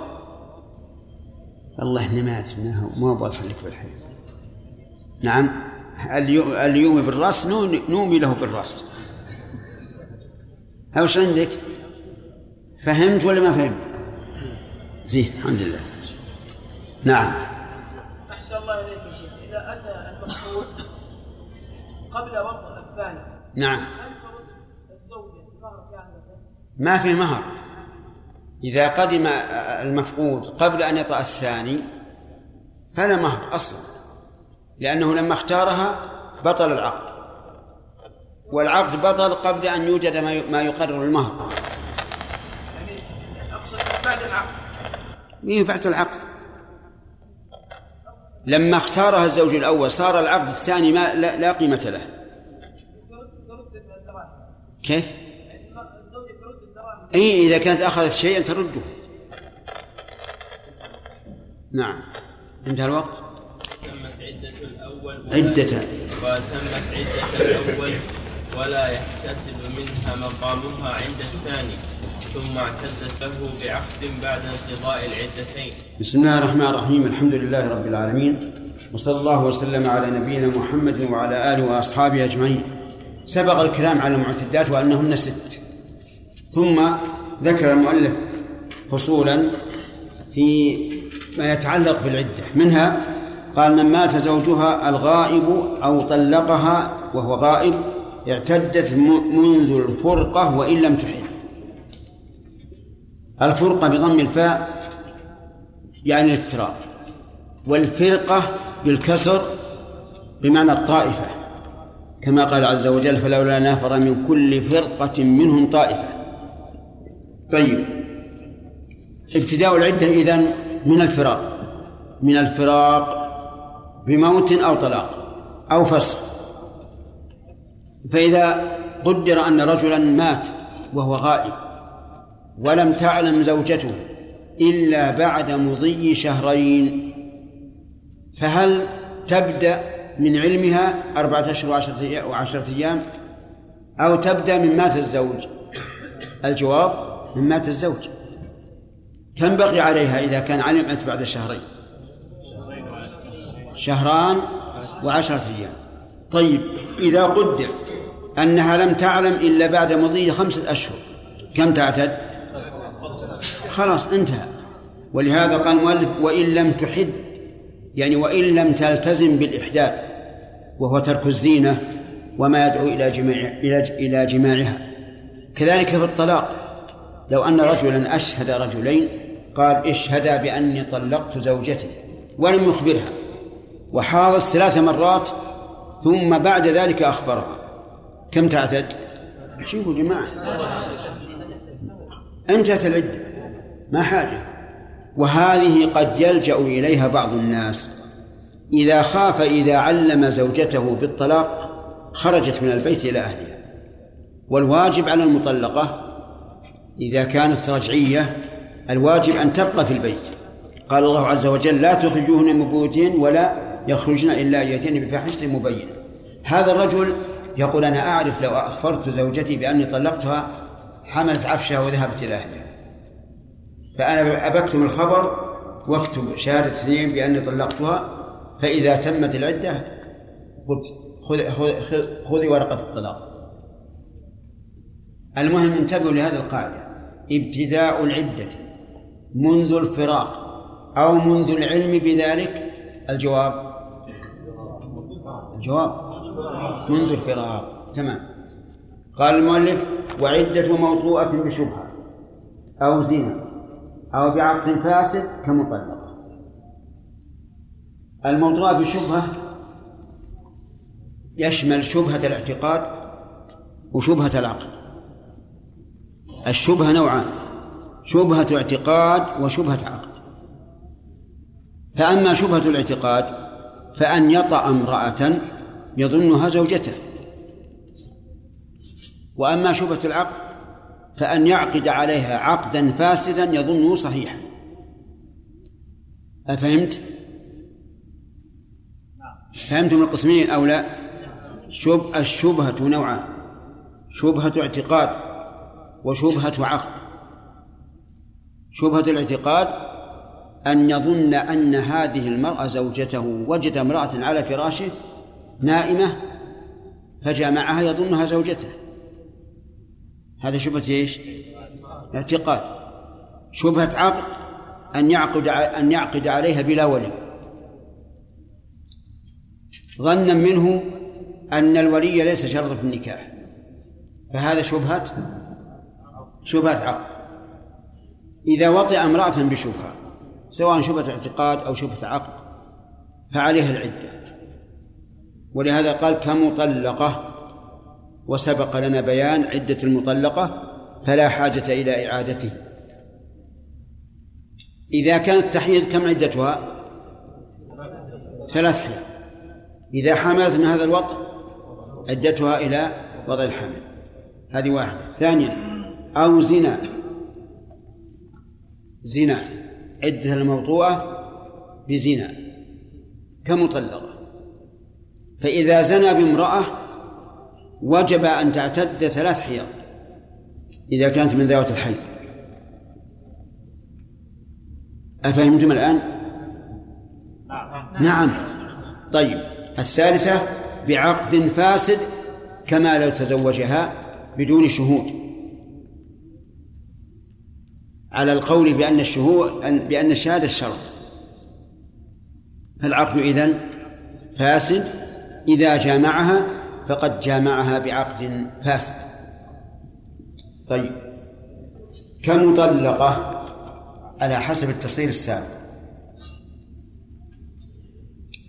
الله 1.81 2.11
إنما 2.11 2.43
ما 2.57 2.91
ما 2.97 3.11
أبغى 3.11 3.29
أخليك 3.29 3.55
بالحي 3.63 3.87
نعم؟ 5.23 5.72
اليوم 6.11 7.05
بالرأس 7.05 7.47
نومي 7.89 8.19
له 8.19 8.33
بالرأس. 8.33 8.83
وش 10.97 11.17
عندك؟ 11.17 11.49
فهمت 12.85 13.23
ولا 13.23 13.39
ما 13.39 13.53
فهمت؟ 13.53 13.93
زين 15.05 15.31
الحمد 15.37 15.61
لله. 15.61 15.79
نعم. 17.03 17.33
أحسن 18.31 18.55
الله 18.55 18.81
إليك 18.81 19.03
يا 19.07 19.11
شيخ. 19.11 19.33
إذا 19.43 19.73
أتى 19.73 19.89
المفقود 19.89 20.65
قبل 22.11 22.37
وضع 22.37 22.79
الثاني 22.79 23.19
نعم. 23.55 23.79
هل 23.79 24.13
ترد 24.21 24.49
الزوجة 24.91 25.43
كاملة؟ 25.91 26.37
ما 26.77 26.97
في 26.97 27.13
مهر. 27.13 27.43
إذا 28.63 28.87
قدم 28.87 29.27
المفقود 29.87 30.45
قبل 30.45 30.83
أن 30.83 30.97
يطأ 30.97 31.19
الثاني 31.19 31.79
فلا 32.95 33.15
مهر 33.15 33.55
أصلا. 33.55 33.92
لأنه 34.79 35.15
لما 35.15 35.33
اختارها 35.33 35.95
بطل 36.45 36.71
العقد. 36.71 37.13
والعقد 38.45 39.01
بطل 39.01 39.33
قبل 39.33 39.67
أن 39.67 39.87
يوجد 39.87 40.17
ما 40.51 40.61
يقرر 40.61 41.03
المهر. 41.03 41.53
يعني 42.75 43.01
أقصد 43.53 43.77
بعد 44.05 44.23
العقد. 44.23 44.61
مين 45.43 45.63
بعد 45.63 45.87
العقد. 45.87 46.19
لما 48.45 48.77
اختارها 48.77 49.25
الزوج 49.25 49.55
الأول 49.55 49.91
صار 49.91 50.19
العقد 50.19 50.47
الثاني 50.47 50.91
ما 50.91 51.13
لا, 51.13 51.37
لا 51.37 51.51
قيمة 51.51 51.83
له. 51.85 52.01
كيف؟ 54.83 55.11
أي 57.15 57.47
إذا 57.47 57.57
كانت 57.57 57.81
أخذت 57.81 58.11
شيئا 58.11 58.41
ترده. 58.41 58.81
نعم. 61.71 62.03
انتهى 62.67 62.85
الوقت؟ 62.85 63.22
عدة. 65.09 65.81
وتمت 66.23 66.85
عدة 66.95 67.45
الأول 67.45 67.93
ولا 68.57 68.87
يحتسب 68.87 69.53
منها 69.77 70.15
مقامها 70.15 70.89
عند 70.89 71.19
الثاني 71.33 71.75
ثم 72.33 72.57
اعتدت 72.57 73.21
له 73.21 73.49
بعقد 73.63 74.21
بعد 74.21 74.41
انقضاء 74.45 75.05
العدتين. 75.05 75.73
بسم 76.01 76.19
الله 76.19 76.37
الرحمن 76.37 76.61
الرحيم 76.61 77.05
الحمد 77.05 77.33
لله 77.33 77.67
رب 77.67 77.87
العالمين 77.87 78.53
وصلى 78.93 79.19
الله 79.19 79.45
وسلم 79.45 79.89
على 79.89 80.07
نبينا 80.11 80.47
محمد 80.47 81.01
وعلى 81.11 81.53
آله 81.53 81.63
وأصحابه 81.65 82.23
أجمعين. 82.23 82.63
سبق 83.25 83.59
الكلام 83.59 84.01
على 84.01 84.15
المعتدات 84.15 84.71
وأنهن 84.71 85.15
ست. 85.15 85.59
ثم 86.53 86.95
ذكر 87.43 87.73
المؤلف 87.73 88.11
فصولا 88.91 89.51
في 90.33 90.77
ما 91.37 91.53
يتعلق 91.53 92.03
بالعدة. 92.03 92.45
منها 92.55 93.12
قال 93.55 93.75
من 93.75 93.85
مات 93.91 94.15
زوجها 94.15 94.89
الغائب 94.89 95.49
أو 95.83 96.01
طلقها 96.01 96.93
وهو 97.13 97.35
غائب 97.35 97.73
اعتدت 98.29 98.93
منذ 99.33 99.71
الفرقة 99.89 100.57
وإن 100.57 100.81
لم 100.81 100.95
تحل. 100.95 101.23
الفرقة 103.41 103.87
بضم 103.87 104.19
الفاء 104.19 104.69
يعني 106.05 106.27
الافتراق 106.27 106.75
والفرقة 107.67 108.41
بالكسر 108.85 109.41
بمعنى 110.41 110.71
الطائفة. 110.71 111.25
كما 112.21 112.43
قال 112.45 112.65
عز 112.65 112.87
وجل 112.87 113.17
فلولا 113.17 113.59
نفر 113.59 113.99
من 113.99 114.27
كل 114.27 114.61
فرقة 114.61 115.23
منهم 115.23 115.69
طائفة. 115.69 116.07
طيب 117.51 117.85
ابتداء 119.35 119.77
العدة 119.77 120.07
إذن 120.07 120.45
من 120.85 121.01
الفراق. 121.01 121.59
من 122.21 122.37
الفراق 122.37 123.22
بموت 124.07 124.51
أو 124.51 124.75
طلاق 124.75 125.09
أو 125.71 125.85
فسخ. 125.85 126.17
فإذا 128.11 128.77
قدر 129.05 129.47
أن 129.47 129.61
رجلا 129.61 129.97
مات 129.97 130.47
وهو 130.93 131.15
غائب 131.15 131.53
ولم 132.59 132.93
تعلم 132.93 133.43
زوجته 133.43 133.91
إلا 134.61 135.11
بعد 135.11 135.51
مضي 135.51 136.15
شهرين 136.15 137.13
فهل 138.37 138.81
تبدأ 139.27 139.83
من 140.19 140.37
علمها 140.37 141.03
أربعة 141.17 141.51
أشهر 141.51 141.71
وعشرة 141.71 142.27
وعشرة 142.27 142.75
أيام؟ 142.75 143.03
أو 143.99 144.15
تبدأ 144.15 144.57
من 144.57 144.77
مات 144.77 144.97
الزوج؟ 144.97 145.47
الجواب 146.45 146.91
من 147.35 147.49
مات 147.49 147.67
الزوج. 147.67 148.07
كم 149.35 149.57
بقي 149.57 149.79
عليها 149.79 150.19
إذا 150.19 150.39
كان 150.39 150.59
علمت 150.59 151.03
بعد 151.03 151.23
شهرين؟ 151.23 151.61
شهران 153.75 154.37
وعشرة 155.03 155.41
أيام. 155.57 155.73
طيب 156.31 156.61
إذا 156.99 157.23
قدر 157.23 157.67
أنها 158.37 158.85
لم 158.85 158.93
تعلم 158.93 159.33
إلا 159.33 159.67
بعد 159.67 159.93
مضي 159.93 160.31
خمسة 160.31 160.71
أشهر 160.71 160.97
كم 161.55 161.73
تعتد؟ 161.73 162.17
خلاص 163.69 164.07
انتهى. 164.07 164.45
ولهذا 165.13 165.57
قال 165.57 165.77
المؤلف 165.77 166.09
وإن 166.21 166.45
لم 166.45 166.71
تحد 166.71 167.09
يعني 167.95 168.15
وإن 168.15 168.43
لم 168.43 168.73
تلتزم 168.73 169.37
بالإحداد 169.37 169.93
وهو 170.79 170.99
ترك 170.99 171.27
الزينة 171.27 171.81
وما 172.37 172.67
يدعو 172.67 172.87
إلى 172.87 173.11
جماع 173.11 173.59
إلى 173.89 174.25
جماعها. 174.25 174.77
كذلك 175.55 175.87
في 175.87 176.03
الطلاق 176.03 176.49
لو 177.29 177.43
أن 177.43 177.61
رجلا 177.61 178.15
أشهد 178.15 178.49
رجلين 178.49 179.09
قال 179.55 179.89
اشهدا 179.89 180.37
بأني 180.37 180.83
طلقت 180.83 181.37
زوجتي 181.37 181.87
ولم 182.37 182.69
يخبرها. 182.69 183.22
وحاضت 183.93 184.43
ثلاث 184.43 184.77
مرات 184.77 185.29
ثم 186.03 186.37
بعد 186.37 186.67
ذلك 186.67 187.03
أخبرها. 187.03 187.57
كم 188.31 188.47
تعتد؟ 188.47 188.85
شوفوا 189.65 189.93
جماعة. 189.93 190.27
انتهت 192.49 192.85
العدة. 192.85 193.19
ما 193.91 194.01
حاجة. 194.01 194.41
وهذه 195.17 195.85
قد 195.95 196.19
يلجأ 196.19 196.55
إليها 196.55 197.07
بعض 197.07 197.33
الناس. 197.33 197.89
إذا 198.73 199.01
خاف 199.01 199.41
إذا 199.41 199.75
علم 199.75 200.29
زوجته 200.29 200.95
بالطلاق 201.01 201.69
خرجت 202.13 202.63
من 202.63 202.71
البيت 202.71 203.05
إلى 203.05 203.19
أهلها. 203.19 203.57
والواجب 204.49 205.09
على 205.09 205.23
المطلقة 205.23 205.99
إذا 207.01 207.23
كانت 207.23 207.69
رجعية 207.69 208.37
الواجب 208.89 209.35
أن 209.35 209.53
تبقى 209.53 209.85
في 209.85 209.93
البيت. 209.93 210.29
قال 210.89 211.03
الله 211.03 211.27
عز 211.27 211.45
وجل 211.45 211.81
لا 211.81 211.93
تخرجوهن 211.93 212.55
من 212.55 212.71
بيوتهن 212.71 213.15
ولا 213.15 213.72
يخرجن 213.87 214.29
إلا 214.29 214.61
يأتين 214.61 215.05
بفاحشة 215.05 215.47
مبينة. 215.47 215.91
هذا 216.43 216.71
الرجل 216.71 217.13
يقول 217.57 217.85
أنا 217.85 218.09
أعرف 218.09 218.43
لو 218.43 218.49
أخبرت 218.49 219.09
زوجتي 219.09 219.55
بأني 219.55 219.85
طلقتها 219.85 220.47
حملت 221.03 221.45
عفشها 221.45 221.79
وذهبت 221.79 222.23
إلى 222.23 222.35
أهلها. 222.35 222.65
فأنا 223.99 224.47
أبكتم 224.47 224.83
الخبر 224.83 225.37
واكتب 225.89 226.35
شهادة 226.35 226.67
اثنين 226.67 227.09
بأني 227.09 227.39
طلقتها 227.39 228.09
فإذا 228.61 228.95
تمت 228.95 229.35
العدة 229.35 229.73
قلت 230.67 230.83
خذ 231.29 231.37
خذي 232.25 232.47
ورقة 232.47 232.75
الطلاق. 232.75 233.17
المهم 235.37 235.71
انتبهوا 235.71 236.11
لهذه 236.11 236.35
القاعدة. 236.35 236.87
ابتداء 237.31 238.03
العدة 238.03 238.49
منذ 239.35 239.73
الفراق 239.73 240.27
أو 240.97 241.15
منذ 241.15 241.51
العلم 241.51 241.99
بذلك. 241.99 242.69
الجواب 243.09 243.72
الجواب 245.63 245.91
منذ 246.89 247.11
الفراق 247.11 247.91
تمام. 247.95 248.19
قال 249.17 249.35
المؤلف 249.35 249.85
وعدة 250.19 250.77
موطوءة 250.77 251.43
بشبهة 251.43 251.91
أو 252.81 253.01
زنا 253.01 253.43
أو 254.13 254.29
بعقد 254.29 254.79
فاسد 254.79 255.23
كمطلقة. 255.45 256.03
الموضوع 258.25 258.71
بشبهة 258.71 259.23
يشمل 261.37 261.83
شبهة 261.83 262.27
الاعتقاد 262.27 262.81
وشبهة 263.93 264.39
العقد 264.39 264.69
الشبهة 266.47 266.91
نوعان 266.91 267.25
شبهة 268.03 268.47
اعتقاد 268.55 269.41
وشبهة 269.41 269.79
عقد 269.85 270.13
فأما 271.95 272.33
شبهة 272.33 272.69
الاعتقاد 272.69 273.25
فأن 273.97 274.31
يطأ 274.31 274.69
امرأة 274.69 275.52
يظنها 275.97 276.49
زوجته 276.49 276.93
وأما 279.35 279.73
شبهة 279.73 279.99
العقد 280.05 280.53
فأن 281.17 281.47
يعقد 281.47 281.87
عليها 281.87 282.37
عقدا 282.37 282.91
فاسدا 282.91 283.43
يظنه 283.43 283.95
صحيحا 283.95 284.37
أفهمت؟ 286.47 287.01
فهمتم 289.53 290.01
القسمين 290.01 290.49
أو 290.49 290.65
لا؟ 290.65 290.85
شب 291.69 292.01
الشبهة 292.15 292.87
نوعان 292.87 293.23
شبهة 294.09 294.53
اعتقاد 294.61 295.09
وشبهة 296.03 296.65
عقد 296.65 297.01
شبهة 298.71 298.99
الاعتقاد 298.99 299.67
أن 300.67 300.89
يظن 300.89 301.33
أن 301.33 301.75
هذه 301.75 302.27
المرأة 302.27 302.67
زوجته 302.67 303.19
وجد 303.19 303.77
امرأة 303.77 304.25
على 304.25 304.43
فراشه 304.43 304.87
نائمة 305.63 306.15
فجامعها 307.25 307.81
يظنها 307.81 308.25
زوجته. 308.25 308.67
هذا 310.43 310.57
شبهة 310.57 310.89
إيش؟ 310.89 311.19
اعتقاد. 312.15 312.61
شبهة 313.51 313.97
عقد 313.97 314.23
أن 314.95 315.11
يعقد 315.11 315.47
أن 315.47 315.91
يعقد 315.91 316.27
عليها 316.27 316.61
بلا 316.61 316.85
ولي. 316.85 317.11
ظنا 320.01 320.33
منه 320.33 320.83
أن 321.53 321.77
الولي 321.77 322.23
ليس 322.23 322.45
شرط 322.45 322.71
في 322.71 322.83
النكاح. 322.83 323.33
فهذا 324.33 324.61
شبهة 324.61 325.03
شبهة 326.43 326.77
عقد. 326.77 327.13
إذا 328.47 328.69
وطئ 328.69 328.97
امرأة 328.97 329.43
بشبهة 329.43 329.93
سواء 330.49 330.81
شبهة 330.81 331.11
اعتقاد 331.11 331.57
أو 331.57 331.73
شبهة 331.73 332.05
عقد 332.05 332.43
فعليها 333.33 333.71
العدة. 333.71 334.12
ولهذا 335.53 335.91
قال 335.91 336.13
كمطلقة. 336.13 337.29
وسبق 338.27 338.77
لنا 338.77 339.01
بيان 339.01 339.43
عدة 339.43 339.77
المطلقة 339.83 340.73
فلا 341.07 341.29
حاجة 341.29 341.73
إلى 341.73 342.07
إعادته. 342.07 342.51
إذا 344.93 345.17
كانت 345.17 345.53
تحيض 345.53 345.83
كم 345.83 346.07
عدتها؟ 346.07 346.83
ثلاث 348.49 348.81
حيض. 348.81 349.03
إذا 349.93 350.15
حملت 350.15 350.55
من 350.59 350.65
هذا 350.65 350.83
الوطء 350.83 351.15
عدتها 352.09 352.57
إلى 352.59 352.91
وضع 353.27 353.43
الحمل. 353.43 353.81
هذه 354.51 354.69
واحدة. 354.69 355.05
ثانيا 355.05 355.57
أو 356.17 356.41
زنا. 356.41 356.81
زنا. 359.03 359.37
عدة 360.03 360.33
الموضوعة 360.33 361.03
بزنا. 361.89 362.31
كمطلقة. 363.45 364.12
فإذا 365.43 365.81
زنى 365.81 366.13
بامرأة 366.13 366.63
وجب 367.81 368.25
أن 368.25 368.51
تعتد 368.51 369.07
ثلاث 369.07 369.41
حيض 369.41 369.65
إذا 370.91 371.09
كانت 371.09 371.35
من 371.35 371.47
ذوات 371.47 371.71
الحي 371.71 371.95
أفهمتم 375.25 375.71
الآن؟ 375.71 375.99
نعم. 378.01 378.31
طيب. 379.13 379.37
الثالثة 379.79 380.41
بعقد 380.87 381.35
فاسد 381.35 381.97
كما 382.67 383.05
لو 383.05 383.09
تزوجها 383.09 383.93
بدون 384.37 384.67
شهود. 384.67 385.23
على 388.11 388.33
القول 388.33 388.73
بأن 388.73 388.99
الشهود 388.99 389.51
بأن 389.61 390.11
الشهادة 390.11 390.47
شرط 390.47 390.79
فالعقد 392.81 393.17
إذن 393.17 393.59
فاسد 394.37 395.02
إذا 395.47 395.77
جامعها 395.77 396.45
فقد 396.89 397.19
جامعها 397.19 397.79
بعقد 397.79 398.47
فاسد. 398.65 398.93
طيب. 400.69 400.91
كمطلقة 402.23 403.43
على 404.21 404.35
حسب 404.35 404.69
التفصيل 404.69 405.09
السابق. 405.09 405.47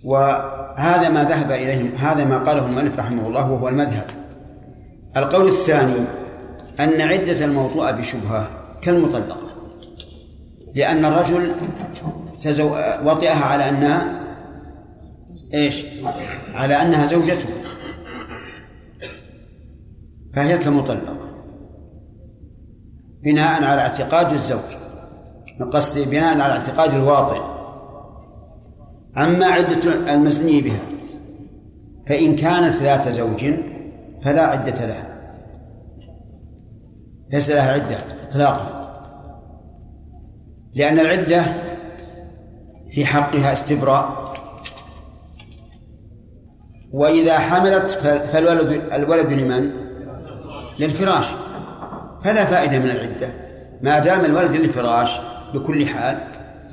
وهذا 0.05 1.09
ما 1.09 1.25
ذهب 1.25 1.51
إليه 1.51 1.97
هذا 1.97 2.25
ما 2.25 2.39
قاله 2.39 2.67
المؤلف 2.67 2.99
رحمه 2.99 3.27
الله 3.27 3.51
وهو 3.51 3.69
المذهب. 3.69 4.07
القول 5.17 5.47
الثاني 5.47 6.05
أن 6.81 7.01
عدة 7.01 7.45
الموضوع 7.45 7.91
بشبهة 7.91 8.51
كالمطلقة. 8.83 9.37
لأن 10.75 11.05
الرجل. 11.05 11.53
وطئها 13.05 13.45
على 13.45 13.69
أنها 13.69 14.24
إيش؟ 15.55 15.85
على 16.55 16.75
أنها 16.75 17.07
زوجته. 17.07 17.49
فهي 20.35 20.59
كمطلقة. 20.59 21.17
بناء 23.23 23.65
على 23.65 23.81
اعتقاد 23.81 24.33
الزوج. 24.33 24.77
قصدي 25.73 26.05
بناء 26.05 26.41
على 26.41 26.53
اعتقاد 26.53 26.95
الواطئ 26.95 27.41
أما 29.19 29.47
عدة 29.47 30.13
المزني 30.15 30.61
بها 30.61 30.83
فإن 32.09 32.37
كانت 32.37 32.75
ذات 32.75 33.09
زوج 33.09 33.55
فلا 34.25 34.43
عدة 34.43 34.87
لها. 34.87 35.15
ليس 37.33 37.51
لها 37.51 37.73
عدة 37.73 37.99
إطلاقا. 38.29 38.85
لأن 40.75 40.99
العدة 40.99 41.45
في 42.91 43.07
حقها 43.07 43.53
استبراء. 43.53 44.24
وإذا 46.95 47.39
حملت 47.39 47.91
فالولد 48.33 48.83
الولد 48.93 49.33
لمن؟ 49.33 49.71
للفراش. 50.79 51.27
فلا 52.25 52.45
فائدة 52.45 52.79
من 52.79 52.91
العدة. 52.91 53.29
ما 53.83 53.99
دام 53.99 54.25
الولد 54.25 54.51
للفراش 54.51 55.21
بكل 55.55 55.87
حال 55.87 56.19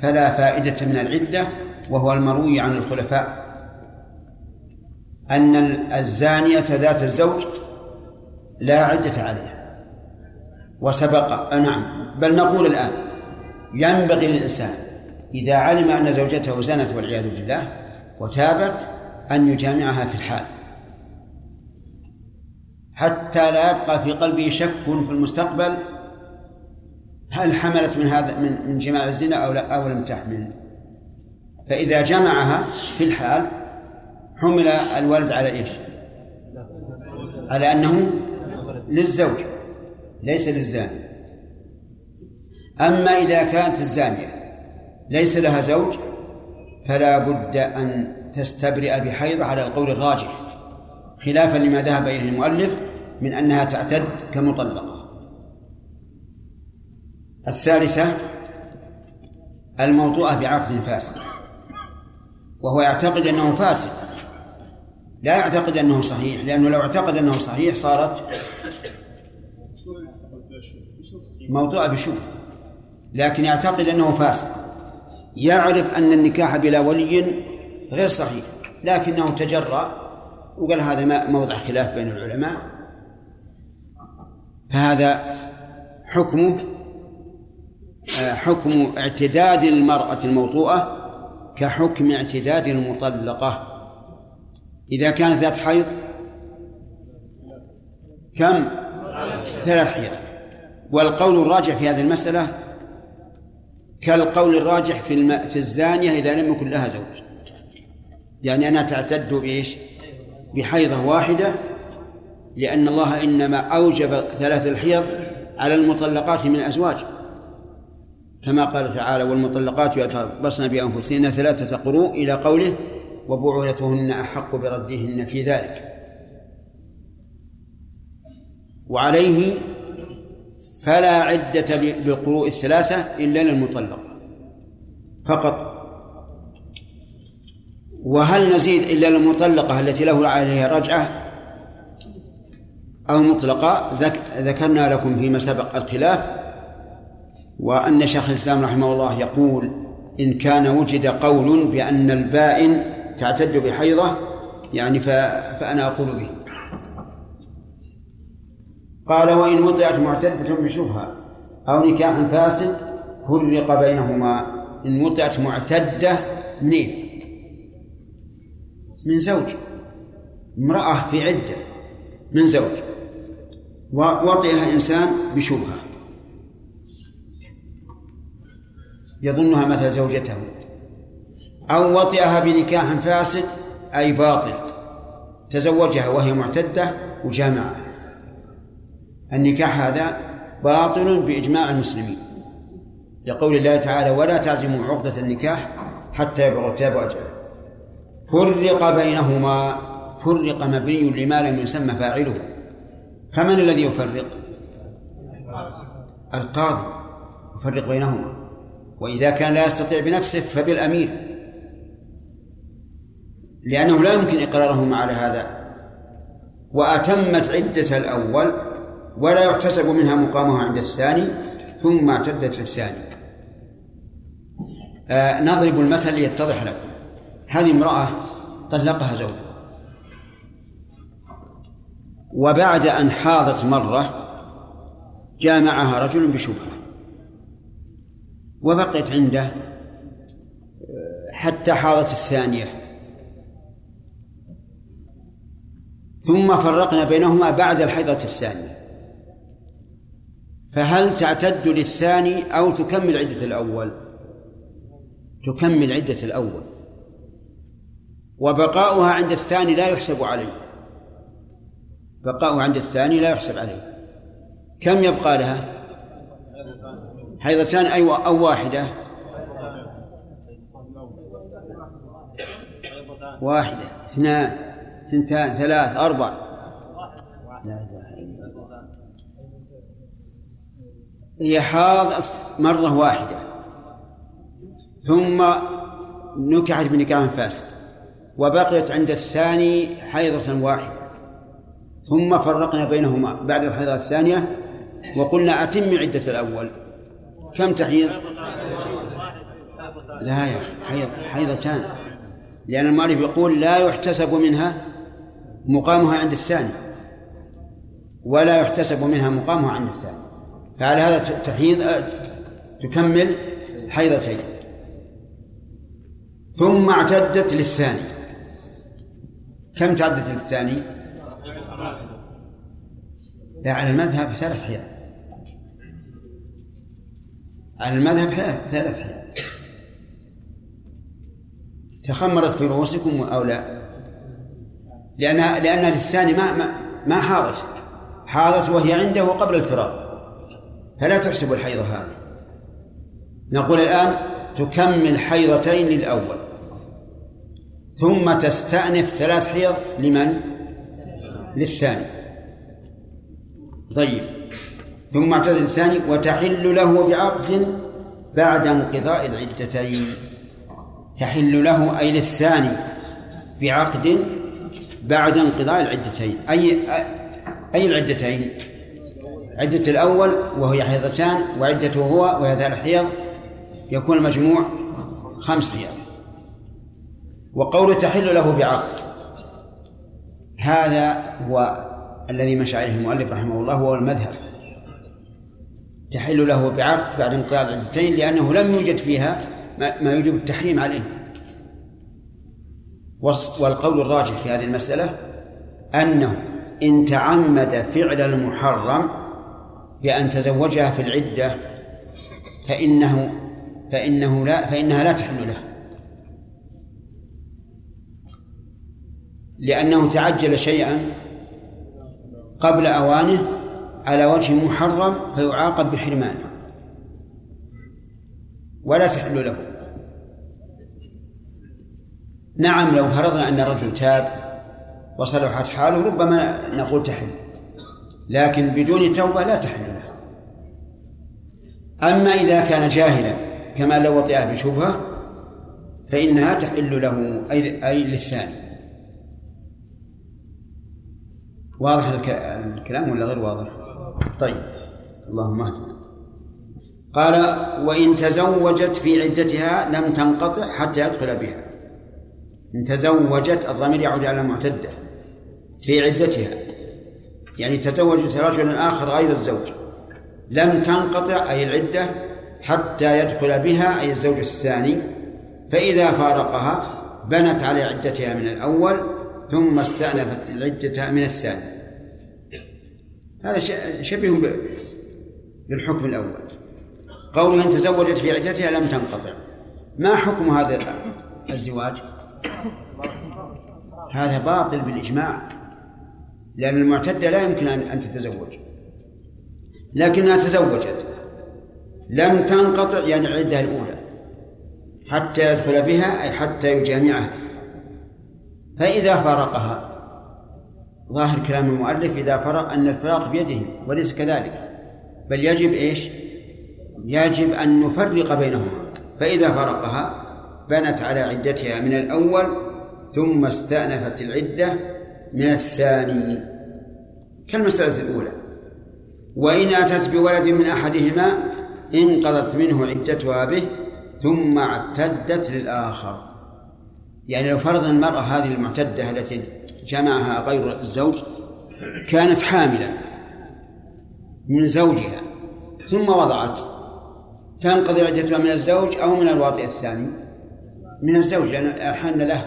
فلا 0.02 0.30
فائدة 0.30 0.86
من 0.86 0.96
العدة 0.96 1.46
وهو 1.90 2.12
المروي 2.12 2.60
عن 2.60 2.76
الخلفاء. 2.76 3.42
أن 5.30 5.56
الزانية 5.92 6.64
ذات 6.70 7.02
الزوج 7.02 7.44
لا 8.60 8.84
عدة 8.84 9.22
عليها. 9.22 9.78
وسبق 10.80 11.54
نعم. 11.54 12.02
بل 12.20 12.36
نقول 12.36 12.66
الآن 12.66 12.90
ينبغي 13.74 14.26
للإنسان 14.26 14.70
إذا 15.34 15.54
علم 15.54 15.90
أن 15.90 16.12
زوجته 16.12 16.60
زنت 16.60 16.94
والعياذ 16.96 17.22
بالله 17.22 17.68
وتابت 18.20 18.88
أن 19.32 19.48
يجامعها 19.48 20.04
في 20.04 20.14
الحال. 20.14 20.44
حتى 22.94 23.50
لا 23.50 23.70
يبقى 23.70 24.04
في 24.04 24.12
قلبه 24.12 24.48
شك 24.48 24.74
في 24.84 24.90
المستقبل 24.90 25.76
هل 27.30 27.52
حملت 27.52 27.98
من 27.98 28.06
هذا 28.06 28.38
من 28.38 28.68
من 28.68 28.78
جماع 28.78 29.08
الزنا 29.08 29.36
أو 29.36 29.52
لا 29.52 29.74
أو 29.74 29.88
لم 29.88 30.04
تحمل. 30.04 30.52
فإذا 31.68 32.02
جمعها 32.02 32.62
في 32.72 33.04
الحال 33.04 33.46
حمل 34.36 34.68
الولد 34.68 35.32
على 35.32 35.48
إيش؟ 35.48 35.68
على 37.50 37.72
أنه 37.72 38.10
للزوج 38.88 39.38
ليس 40.22 40.48
للزاني. 40.48 41.02
أما 42.80 43.10
إذا 43.10 43.42
كانت 43.42 43.80
الزانية 43.80 44.32
ليس 45.10 45.36
لها 45.36 45.60
زوج 45.60 45.94
فلا 46.88 47.18
بد 47.18 47.56
أن 47.56 48.21
تستبرئ 48.34 49.00
بحيض 49.00 49.42
على 49.42 49.66
القول 49.66 49.90
الراجح 49.90 50.40
خلافا 51.24 51.58
لما 51.58 51.82
ذهب 51.82 52.08
إليه 52.08 52.28
المؤلف 52.28 52.76
من 53.20 53.32
أنها 53.32 53.64
تعتد 53.64 54.04
كمطلقة. 54.34 54.92
الثالثة 57.48 58.04
الموضوعة 59.80 60.40
بعقد 60.40 60.80
فاسد 60.80 61.16
وهو 62.60 62.80
يعتقد 62.80 63.26
أنه 63.26 63.54
فاسد 63.54 63.90
لا 65.22 65.38
يعتقد 65.38 65.76
أنه 65.76 66.00
صحيح 66.00 66.44
لأنه 66.44 66.68
لو 66.68 66.80
اعتقد 66.80 67.16
أنه 67.16 67.32
صحيح 67.32 67.74
صارت 67.74 68.22
موضوعة 71.48 71.86
بشبه 71.86 72.14
لكن 73.14 73.44
يعتقد 73.44 73.88
أنه 73.88 74.14
فاسد 74.14 74.48
يعرف 75.36 75.94
أن 75.94 76.12
النكاح 76.12 76.56
بلا 76.56 76.80
ولي 76.80 77.51
غير 77.92 78.08
صحيح. 78.08 78.44
لكنه 78.84 79.30
تجرأ 79.30 80.02
وقال 80.58 80.80
هذا 80.80 81.26
موضع 81.30 81.54
خلاف 81.54 81.94
بين 81.94 82.08
العلماء. 82.08 82.56
فهذا 84.72 85.20
حكمه 86.04 86.58
آه، 88.22 88.34
حكم 88.34 88.92
اعتداد 88.98 89.64
المرأة 89.64 90.24
الموطوءة 90.24 90.98
كحكم 91.56 92.12
اعتداد 92.12 92.66
المطلقة. 92.66 93.68
إذا 94.92 95.10
كانت 95.10 95.34
ذات 95.34 95.56
حيض 95.56 95.86
كم؟ 98.38 98.68
ثلاث 99.64 99.92
حيض. 99.94 100.12
والقول 100.90 101.42
الراجح 101.42 101.76
في 101.76 101.88
هذه 101.88 102.00
المسألة 102.00 102.46
كالقول 104.00 104.56
الراجح 104.56 105.00
في. 105.00 105.38
في 105.48 105.58
الزانية 105.58 106.10
إذا 106.10 106.42
لم 106.42 106.52
يكن 106.52 106.70
لها 106.70 106.88
زوج. 106.88 107.31
يعني 108.42 108.68
أنها 108.68 108.82
تعتد 108.82 109.34
بإيش؟ 109.34 109.76
بحيضة 110.54 111.06
واحدة 111.06 111.54
لأن 112.56 112.88
الله 112.88 113.22
إنما 113.22 113.56
أوجب 113.56 114.10
ثلاث 114.38 114.66
الحيض 114.66 115.04
على 115.58 115.74
المطلقات 115.74 116.46
من 116.46 116.56
الأزواج. 116.56 116.96
كما 118.44 118.64
قال 118.64 118.94
تعالى 118.94 119.24
والمطلقات 119.24 119.96
يتربصن 119.96 120.68
بأنفسهن 120.68 121.28
ثلاثة 121.28 121.76
قروء 121.76 122.10
إلى 122.10 122.32
قوله 122.32 122.76
وبعولتهن 123.28 124.10
أحق 124.10 124.56
بردهن 124.56 125.26
في 125.26 125.42
ذلك 125.42 125.92
وعليه 128.88 129.54
فلا 130.82 131.22
عدة 131.22 131.76
بالقروء 132.04 132.46
الثلاثة 132.46 133.24
إلا 133.24 133.42
للمطلق. 133.42 133.98
فقط 135.26 135.81
وهل 138.04 138.54
نزيد 138.54 138.82
إلا 138.82 139.10
للمطلقة 139.10 139.80
التي 139.80 140.04
له 140.04 140.28
عليها 140.28 140.76
رجعة 140.76 141.08
أو 143.10 143.22
مطلقة؟ 143.22 143.98
ذكرنا 144.38 144.94
لكم 144.94 145.18
فيما 145.18 145.38
سبق 145.38 145.76
الخلاف 145.76 146.20
وأن 147.60 148.06
شيخ 148.06 148.28
الإسلام 148.28 148.64
رحمه 148.64 148.92
الله 148.92 149.20
يقول 149.20 149.70
إن 150.20 150.38
كان 150.38 150.78
وجد 150.78 151.06
قول 151.06 151.66
بأن 151.66 152.10
البائن 152.10 152.84
تعتد 153.18 153.56
بحيضة 153.56 154.12
يعني 154.72 155.00
فأنا 155.00 155.86
أقول 155.86 156.06
به. 156.06 156.28
قال 159.08 159.32
وإن 159.32 159.62
وضعت 159.62 159.98
معتدة 159.98 160.54
بشبهة 160.54 161.16
أو 161.68 161.84
نكاح 161.84 162.20
فاسد 162.20 162.76
فرق 163.28 163.80
بينهما. 163.80 164.46
إن 164.86 165.04
وضعت 165.04 165.40
معتدة 165.40 166.12
منين؟ 166.62 167.01
من 169.06 169.18
زوج 169.18 169.54
امرأة 170.58 171.10
في 171.10 171.22
عدة 171.22 171.56
من 172.32 172.46
زوج 172.46 172.72
ووطئها 173.92 174.72
إنسان 174.72 175.08
بشبهة. 175.36 175.78
يظنها 179.22 179.66
مثل 179.66 179.92
زوجته. 179.92 180.36
أو 181.70 182.00
وطئها 182.00 182.40
بنكاح 182.40 182.84
فاسد 182.84 183.44
أي 183.96 184.12
باطل. 184.12 184.72
تزوجها 185.50 186.08
وهي 186.08 186.32
معتدة 186.32 186.94
وجامعها 187.24 187.76
النكاح 189.32 189.80
هذا 189.80 190.16
باطل 190.64 191.22
بإجماع 191.22 191.70
المسلمين. 191.70 192.18
لقول 193.26 193.56
الله 193.56 193.76
تعالى 193.76 194.10
ولا 194.10 194.36
تعزموا 194.36 194.84
عقدة 194.84 195.20
النكاح 195.20 195.76
حتى 196.12 196.48
يبلغ 196.48 196.68
الكتاب 196.68 196.96
أجله. 196.96 197.31
فرق 198.32 198.96
بينهما 198.96 199.76
فرق 200.24 200.66
مبني 200.66 201.24
لما 201.24 201.50
لم 201.50 201.58
يسمى 201.58 201.92
فاعله. 201.92 202.34
فمن 203.36 203.60
الذي 203.60 203.82
يفرق؟ 203.82 204.26
القاضي 206.34 206.86
يفرق 207.56 207.88
بينهما. 207.88 208.32
وإذا 209.00 209.30
كان 209.30 209.54
لا 209.54 209.66
يستطيع 209.66 210.00
بنفسه 210.00 210.40
فبالأمير. 210.40 211.08
لأنه 213.64 214.02
لا 214.02 214.12
يمكن 214.12 214.38
إقرارهما 214.38 214.96
على 214.96 215.12
هذا. 215.12 215.46
وأتمت 216.70 217.50
عدة 217.50 217.98
الأول 217.98 218.52
ولا 219.18 219.44
يحتسب 219.44 219.86
منها 219.96 220.14
مقامها 220.14 220.62
عند 220.62 220.78
الثاني 220.78 221.24
ثم 221.82 222.10
اعتدت 222.10 222.58
للثاني. 222.58 223.12
آه 225.10 225.42
نضرب 225.42 225.80
المثل 225.80 226.14
ليتضح 226.14 226.62
لكم. 226.62 226.91
هذه 227.52 227.70
امرأة 227.70 228.08
طلقها 228.70 229.14
زوجها 229.14 229.52
وبعد 232.32 232.86
أن 232.86 233.10
حاضت 233.10 233.64
مرة 233.64 234.22
جامعها 235.40 235.98
رجل 235.98 236.32
بشبهة. 236.32 236.72
وبقيت 238.62 239.10
عنده 239.10 239.52
حتى 241.32 241.72
حاضت 241.72 242.10
الثانية. 242.10 242.64
ثم 246.20 246.56
فرقنا 246.56 247.04
بينهما 247.04 247.50
بعد 247.50 247.80
الحيضة 247.80 248.12
الثانية. 248.12 248.78
فهل 250.72 251.16
تعتد 251.16 251.68
للثاني 251.68 252.58
أو 252.58 252.76
تكمل 252.76 253.16
عدة 253.16 253.44
الأول؟ 253.44 253.92
تكمل 255.46 255.92
عدة 255.92 256.22
الأول. 256.22 256.71
وبقاؤها 258.42 259.12
عند 259.12 259.32
الثاني 259.32 259.74
لا 259.74 259.88
يحسب 259.88 260.22
عليه. 260.22 260.52
بقاؤها 262.24 262.62
عند 262.62 262.76
الثاني 262.76 263.18
لا 263.18 263.30
يحسب 263.30 263.58
عليه. 263.58 264.08
كم 264.80 265.04
يبقى 265.04 265.38
لها؟ 265.38 265.84
حيضتان 267.40 267.86
أي 267.86 268.02
أو 268.02 268.44
واحدة؟ 268.44 268.86
واحدة 273.42 273.84
اثنان 274.04 274.58
اثنتان 275.08 275.54
ثلاث 275.54 275.96
أربع. 275.96 276.32
هي 281.40 281.60
حاضت 281.60 282.40
مرة 282.58 282.98
واحدة. 282.98 283.38
ثم 285.06 285.44
نكحت 286.36 286.86
بنكاح 286.86 287.24
فاسد. 287.24 287.81
وبقيت 288.42 288.90
عند 288.90 289.10
الثاني 289.10 289.96
حيضة 289.96 290.64
واحدة. 290.64 291.02
ثم 292.10 292.38
فرقنا 292.38 292.88
بينهما 292.90 293.42
بعد 293.42 293.64
الحيضة 293.64 293.94
الثانية 293.94 294.56
وقلنا 295.16 295.62
أتم 295.62 295.98
عدة 295.98 296.30
الأول. 296.30 296.70
كم 297.56 297.72
تحيض؟ 297.72 298.10
لا 300.22 300.46
يا 300.46 300.56
أخي 300.60 300.72
حيض 300.88 301.08
حيضتان. 301.30 301.82
لأن 302.66 302.86
المؤلف 302.86 303.20
يقول 303.20 303.60
لا 303.60 303.76
يحتسب 303.76 304.34
منها 304.34 304.86
مقامها 305.66 306.18
عند 306.18 306.32
الثاني. 306.32 306.70
ولا 308.24 308.60
يحتسب 308.60 309.04
منها 309.04 309.28
مقامها 309.28 309.70
عند 309.70 309.88
الثاني. 309.88 310.22
فعلى 310.80 311.00
هذا 311.00 311.18
تحيض 311.18 311.78
تكمل 312.82 313.36
حيضتين. 313.88 314.38
ثم 316.52 316.90
اعتدت 316.90 317.54
للثاني. 317.54 318.11
كم 319.76 319.94
تعدت 319.94 320.28
للثاني؟ 320.28 320.82
لا 323.64 323.72
على 323.72 323.90
المذهب 323.90 324.32
ثلاث 324.32 324.62
حيض 324.62 324.80
على 327.80 327.98
المذهب 327.98 328.28
ثلاث 328.70 329.00
حيض 329.00 329.22
تخمرت 332.04 332.50
في 332.50 332.66
رؤوسكم 332.66 333.22
أو 333.22 333.42
لا؟ 333.42 333.82
لأنها 335.18 335.58
لأنها 335.58 335.90
للثاني 335.90 336.32
ما 336.32 336.52
ما 336.52 336.82
ما 337.06 337.20
حاضت. 337.20 337.66
حاضت 338.26 338.68
وهي 338.70 338.92
عنده 338.92 339.22
قبل 339.22 339.54
الفراق 339.54 340.02
فلا 341.00 341.18
تحسب 341.18 341.52
الحيضة 341.52 341.82
هذه. 341.82 342.16
نقول 343.52 343.80
الآن 343.80 344.16
تكمل 344.58 345.18
حيضتين 345.18 345.86
للأول. 345.86 346.36
ثم 347.96 348.32
تستأنف 348.32 349.10
ثلاث 349.10 349.48
حيض 349.48 349.74
لمن؟ 349.98 350.40
للثاني. 351.56 352.04
طيب. 353.96 354.22
ثم 355.12 355.32
اعتزل 355.32 355.62
الثاني 355.62 355.98
وتحل 356.08 356.74
له 356.74 357.08
بعقد 357.08 357.66
بعد 358.36 358.66
انقضاء 358.66 359.26
العدتين. 359.26 360.04
تحل 361.20 361.64
له 361.64 361.98
أي 361.98 362.12
للثاني 362.12 362.76
بعقد 363.60 364.26
بعد 365.02 365.38
انقضاء 365.38 365.80
العدتين. 365.80 366.38
أي 366.50 366.78
أي 367.74 367.86
العدتين؟ 367.86 368.50
عدة 369.58 369.90
الأول 369.90 370.30
وهي 370.58 370.84
حيضتان 370.84 371.60
وعدته 371.60 372.00
هو 372.00 372.22
وهي 372.22 372.56
ثلاث 372.56 372.82
حيض 372.82 373.06
يكون 373.90 374.18
المجموع 374.18 374.64
خمس 375.38 375.70
حيض. 375.70 376.01
وقول 377.54 377.94
تحل 377.94 378.34
له 378.34 378.58
بعقد. 378.58 379.00
هذا 380.60 381.34
هو 381.48 381.86
الذي 382.30 382.56
مشى 382.56 382.76
عليه 382.76 382.94
المؤلف 382.94 383.32
رحمه 383.32 383.60
الله 383.60 383.74
هو 383.74 383.94
المذهب. 383.94 384.32
تحل 386.12 386.48
له 386.48 386.68
بعقد 386.68 387.18
بعد 387.18 387.34
انقضاء 387.34 387.68
العدتين 387.68 388.16
لأنه 388.16 388.54
لم 388.54 388.74
يوجد 388.74 388.96
فيها 388.96 389.40
ما 389.78 390.12
يوجب 390.12 390.34
التحريم 390.34 390.80
عليه. 390.80 391.02
والقول 393.60 394.00
الراجح 394.00 394.42
في 394.42 394.50
هذه 394.50 394.64
المسألة 394.64 395.10
أنه 395.94 396.44
إن 396.82 397.04
تعمد 397.04 397.84
فعل 397.94 398.20
المحرم 398.20 399.10
بأن 400.02 400.28
تزوجها 400.28 400.90
في 400.90 401.02
العدة 401.02 401.56
فإنه 402.68 403.32
فإنه 403.92 404.44
لا 404.44 404.66
فإنها 404.66 405.04
لا 405.04 405.12
تحل 405.12 405.48
له. 405.48 405.71
لأنه 409.62 410.08
تعجل 410.08 410.58
شيئا 410.58 410.98
قبل 412.60 412.86
أوانه 412.86 413.48
على 414.04 414.26
وجه 414.26 414.54
محرم 414.64 415.34
فيعاقب 415.34 415.90
بحرمانه 415.90 416.44
ولا 418.84 419.06
تحل 419.06 419.44
له. 419.44 419.56
نعم 422.56 422.96
لو 422.96 423.08
فرضنا 423.10 423.48
أن 423.48 423.60
الرجل 423.60 423.94
تاب 423.94 424.42
وصلحت 425.18 425.68
حاله 425.68 426.06
ربما 426.06 426.68
نقول 426.76 427.02
تحل. 427.02 427.28
لكن 428.28 428.68
بدون 428.68 429.12
توبة 429.12 429.42
لا 429.44 429.56
تحل 429.56 429.82
له. 429.82 430.02
أما 432.02 432.30
إذا 432.30 432.60
كان 432.64 432.88
جاهلا 432.88 433.32
كما 433.76 433.98
لو 433.98 434.18
وطئه 434.18 434.50
بشبهة 434.50 435.00
فإنها 436.12 436.54
تحل 436.54 437.02
له 437.02 437.42
أي, 437.50 438.02
للثاني. 438.04 438.61
واضح 441.82 442.06
الكلام 442.76 443.10
ولا 443.10 443.26
غير 443.26 443.38
واضح؟ 443.38 443.68
طيب. 444.40 444.62
اللهم 445.28 445.60
اهدنا. 445.60 445.92
قال 447.14 447.34
وإن 447.86 448.16
تزوجت 448.16 448.96
في 448.96 449.22
عدتها 449.22 449.88
لم 449.88 450.12
تنقطع 450.12 450.72
حتى 450.72 451.00
يدخل 451.00 451.36
بها. 451.36 451.64
إن 452.74 452.84
تزوجت 452.84 453.70
الضمير 453.70 454.00
يعود 454.00 454.24
على 454.24 454.40
المعتدة 454.40 454.88
في 455.82 456.02
عدتها. 456.02 456.58
يعني 457.58 457.78
تزوجت 457.78 458.36
رجلا 458.36 458.86
آخر 458.86 459.08
غير 459.08 459.30
الزوج. 459.30 459.72
لم 460.50 460.82
تنقطع 460.82 461.50
أي 461.50 461.64
العدة 461.64 462.10
حتى 462.60 463.18
يدخل 463.18 463.58
بها 463.58 464.00
أي 464.00 464.10
الزوج 464.10 464.38
الثاني. 464.38 465.02
فإذا 465.72 466.12
فارقها 466.12 467.02
بنت 467.30 467.62
على 467.62 467.82
عدتها 467.82 468.34
من 468.34 468.48
الأول 468.48 469.00
ثم 469.50 469.78
استأنفت 469.78 470.50
العدة 470.50 471.10
من 471.10 471.22
الثاني. 471.22 471.71
هذا 473.44 473.58
شبيه 474.02 474.30
بالحكم 475.68 476.04
الأول. 476.04 476.48
قوله 477.34 477.64
إن 477.64 477.70
تزوجت 477.70 478.18
في 478.18 478.32
عدتها 478.32 478.70
لم 478.70 478.86
تنقطع. 478.86 479.32
ما 479.98 480.16
حكم 480.16 480.50
هذا 480.50 480.94
الزواج؟ 481.50 481.94
هذا 484.12 484.38
باطل 484.44 484.80
بالإجماع 484.80 485.48
لأن 486.56 486.76
المعتدة 486.76 487.30
لا 487.30 487.42
يمكن 487.42 487.68
أن 487.68 488.00
تتزوج. 488.00 488.54
لكنها 489.94 490.36
تزوجت. 490.36 491.06
لم 492.10 492.46
تنقطع 492.46 492.98
يعني 492.98 493.28
العدة 493.28 493.60
الأولى. 493.60 493.98
حتى 495.08 495.52
يدخل 495.52 495.82
بها 495.82 496.22
أي 496.22 496.30
حتى 496.30 496.72
يجامعها. 496.72 497.32
فإذا 498.78 499.14
فارقها 499.14 499.91
ظاهر 501.12 501.46
كلام 501.46 501.68
المؤلف 501.68 502.16
إذا 502.16 502.38
فرق 502.38 502.72
أن 502.72 502.88
الفراق 502.88 503.32
بيده 503.32 503.60
وليس 503.86 504.14
كذلك. 504.14 504.68
بل 505.30 505.44
يجب 505.44 505.72
إيش؟ 505.72 506.10
يجب 507.04 507.52
أن 507.52 507.80
نفرق 507.80 508.38
بينهما. 508.38 508.92
فإذا 509.20 509.52
فرقها 509.52 510.22
بنت 510.70 511.02
على 511.02 511.20
عدتها 511.20 511.80
من 511.80 511.92
الأول 511.92 512.56
ثم 513.14 513.44
استأنفت 513.44 514.20
العدة 514.20 514.72
من 515.34 515.50
الثاني. 515.50 516.38
كالمسألة 517.48 518.00
الأولى. 518.00 518.32
وإن 519.36 519.68
أتت 519.68 520.10
بولد 520.10 520.48
من 520.48 520.66
أحدهما 520.66 521.32
انقضت 521.94 522.56
منه 522.56 522.86
عدتها 522.86 523.44
به 523.44 523.62
ثم 524.22 524.58
اعتدت 524.58 525.50
للآخر. 525.50 526.32
يعني 527.28 527.50
لو 527.50 527.58
فرضنا 527.58 527.90
المرأة 527.90 528.20
هذه 528.20 528.54
المعتدة 528.54 529.10
التي 529.10 529.42
جمعها 529.86 530.40
غير 530.40 530.80
الزوج 530.80 531.22
كانت 532.08 532.42
حاملا 532.42 532.88
من 534.48 534.64
زوجها 534.64 535.20
ثم 535.86 536.08
وضعت 536.08 536.60
تنقضي 537.60 538.02
عدتها 538.02 538.38
من 538.38 538.50
الزوج 538.50 538.96
أو 538.96 539.16
من 539.16 539.28
الواطئ 539.28 539.64
الثاني 539.64 540.08
من 541.02 541.16
الزوج 541.16 541.48
لأن 541.48 541.66
أحن 541.66 542.20
له. 542.20 542.44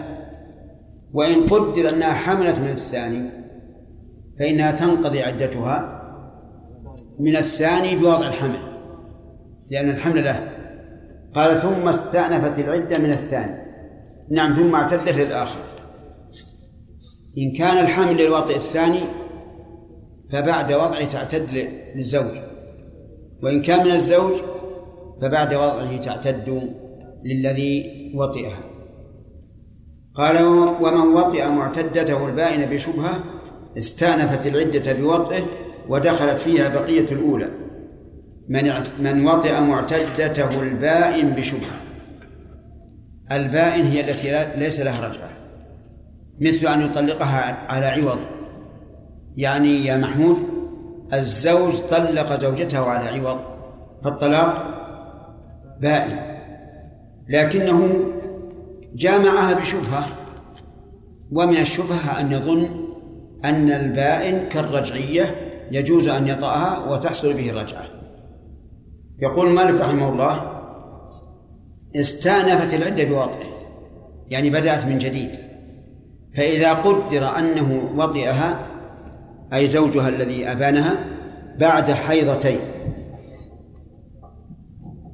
وإن 1.12 1.46
قدر 1.46 1.88
أنها 1.88 2.12
حملت 2.12 2.60
من 2.60 2.70
الثاني 2.70 3.30
فإنها 4.38 4.72
تنقضي 4.72 5.22
عدتها 5.22 6.02
من 7.18 7.36
الثاني 7.36 7.96
بوضع 7.96 8.28
الحمل 8.28 8.58
لأن 9.70 9.90
الحمل 9.90 10.24
له. 10.24 10.48
قال 11.34 11.60
ثم 11.60 11.88
استأنفت 11.88 12.58
العدة 12.58 12.98
من 12.98 13.10
الثاني. 13.10 13.66
نعم 14.30 14.56
ثم 14.56 14.74
اعتدت 14.74 15.08
للآخر. 15.08 15.60
إن 17.38 17.52
كان 17.58 17.78
الحمل 17.78 18.16
للوطئ 18.16 18.56
الثاني 18.56 19.00
فبعد 20.32 20.72
وضعه 20.72 21.04
تعتد 21.04 21.70
للزوج. 21.94 22.38
وإن 23.42 23.62
كان 23.62 23.86
من 23.86 23.92
الزوج 23.92 24.32
فبعد 25.22 25.54
وضعه 25.54 26.00
تعتد 26.00 26.72
للذي 27.24 27.84
وطئها. 28.14 28.58
قال 30.14 30.44
ومن 30.80 31.14
وطئ 31.14 31.48
معتدته 31.48 32.26
البائن 32.26 32.70
بشبهة 32.70 33.24
استأنفت 33.76 34.46
العدة 34.46 34.92
بوطئه 34.92 35.44
ودخلت 35.88 36.38
فيها 36.38 36.68
بقية 36.68 37.12
الأولى. 37.12 37.48
من 38.48 38.72
من 38.98 39.26
وطئ 39.26 39.60
معتدته 39.60 40.62
البائن 40.62 41.30
بشبهة. 41.30 41.80
البائن 43.32 43.84
هي 43.84 44.10
التي 44.10 44.58
ليس 44.60 44.80
لها 44.80 45.08
رجعة. 45.08 45.35
مثل 46.40 46.66
أن 46.66 46.82
يطلقها 46.82 47.66
على 47.68 47.86
عوض. 47.86 48.18
يعني 49.36 49.86
يا 49.86 49.96
محمود 49.96 50.36
الزوج 51.12 51.74
طلق 51.90 52.40
زوجته 52.40 52.80
على 52.80 53.20
عوض 53.20 53.40
فالطلاق 54.04 54.64
بائن. 55.80 56.18
لكنه 57.28 58.04
جامعها 58.94 59.60
بشبهة 59.60 60.06
ومن 61.32 61.56
الشبهة 61.56 62.20
أن 62.20 62.32
يظن 62.32 62.68
أن 63.44 63.72
البائن 63.72 64.48
كالرجعية 64.48 65.34
يجوز 65.70 66.08
أن 66.08 66.28
يطأها 66.28 66.78
وتحصل 66.78 67.34
به 67.34 67.50
الرجعة. 67.50 67.84
يقول 69.18 69.48
مالك 69.48 69.80
رحمه 69.80 70.08
الله 70.08 70.52
استأنفت 71.96 72.74
العدة 72.74 73.04
بوطئه 73.04 73.46
يعني 74.28 74.50
بدأت 74.50 74.84
من 74.84 74.98
جديد. 74.98 75.45
فإذا 76.36 76.72
قدر 76.72 77.38
أنه 77.38 77.90
وطئها 77.96 78.66
أي 79.52 79.66
زوجها 79.66 80.08
الذي 80.08 80.52
أبانها 80.52 80.94
بعد 81.58 81.90
حيضتين. 81.90 82.58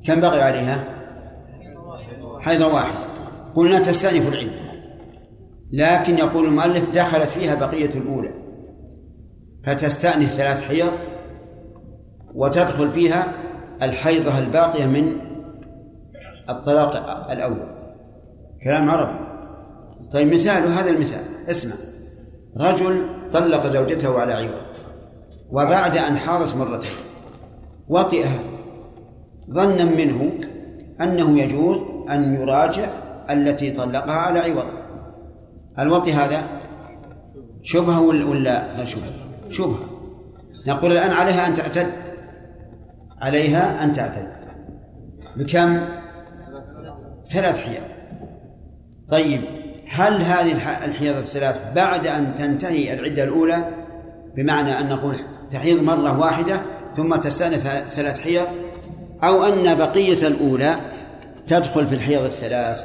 كم 0.06 0.20
بقي 0.20 0.42
عليها؟ 0.42 0.84
حيضة 2.40 2.74
واحدة. 2.74 2.98
قلنا 3.54 3.78
تستأنف 3.78 4.32
العدة 4.32 4.62
لكن 5.72 6.18
يقول 6.18 6.44
المؤلف 6.44 6.90
دخلت 6.90 7.28
فيها 7.28 7.54
بقية 7.54 7.90
الأولى. 7.90 8.34
فتستأنف 9.66 10.28
ثلاث 10.28 10.68
حيض 10.68 10.92
وتدخل 12.34 12.90
فيها 12.90 13.24
الحيضة 13.82 14.38
الباقية 14.38 14.86
من 14.86 15.16
الطلاق 16.48 17.30
الأول. 17.30 17.66
كلام 18.64 18.90
عربي. 18.90 19.21
طيب 20.12 20.32
مثال 20.32 20.62
هذا 20.62 20.90
المثال. 20.90 21.22
اسمع. 21.50 21.74
رجل 22.56 23.06
طلق 23.32 23.66
زوجته 23.66 24.20
على 24.20 24.34
عوض 24.34 24.62
وبعد 25.50 25.96
أن 25.96 26.16
حاضت 26.16 26.56
مرتين. 26.56 26.96
وطئها. 27.88 28.40
ظنا 29.50 29.84
منه 29.84 30.32
أنه 31.00 31.38
يجوز 31.40 31.78
أن 32.10 32.34
يراجع 32.34 32.90
التي 33.30 33.70
طلقها 33.70 34.12
على 34.12 34.38
عوض. 34.38 34.66
الوطي 35.78 36.12
هذا؟ 36.12 36.42
شبهة 37.62 38.00
ولا 38.00 38.84
شبهة؟ 38.84 39.12
شبهة. 39.50 39.88
نقول 40.66 40.92
الآن 40.92 41.10
عليها 41.10 41.46
أن 41.46 41.54
تعتد. 41.54 41.86
عليها 43.20 43.84
أن 43.84 43.92
تعتد. 43.92 44.32
بكم؟ 45.36 45.80
ثلاث 47.32 47.62
حيض 47.62 47.82
طيب. 49.08 49.61
هل 49.92 50.22
هذه 50.22 50.52
الحيض 50.84 51.16
الثلاث 51.16 51.64
بعد 51.74 52.06
أن 52.06 52.34
تنتهي 52.34 52.94
العدة 52.94 53.24
الأولى؟ 53.24 53.64
بمعنى 54.36 54.80
أن 54.80 54.88
نقول 54.88 55.16
تحيض 55.50 55.82
مرة 55.82 56.20
واحدة 56.20 56.62
ثم 56.96 57.16
تستأنف 57.16 57.68
ثلاث 57.68 58.20
حيض؟ 58.20 58.46
أو 59.24 59.44
أن 59.44 59.74
بقية 59.74 60.26
الأولى 60.26 60.76
تدخل 61.46 61.86
في 61.86 61.94
الحيض 61.94 62.22
الثلاث؟ 62.24 62.84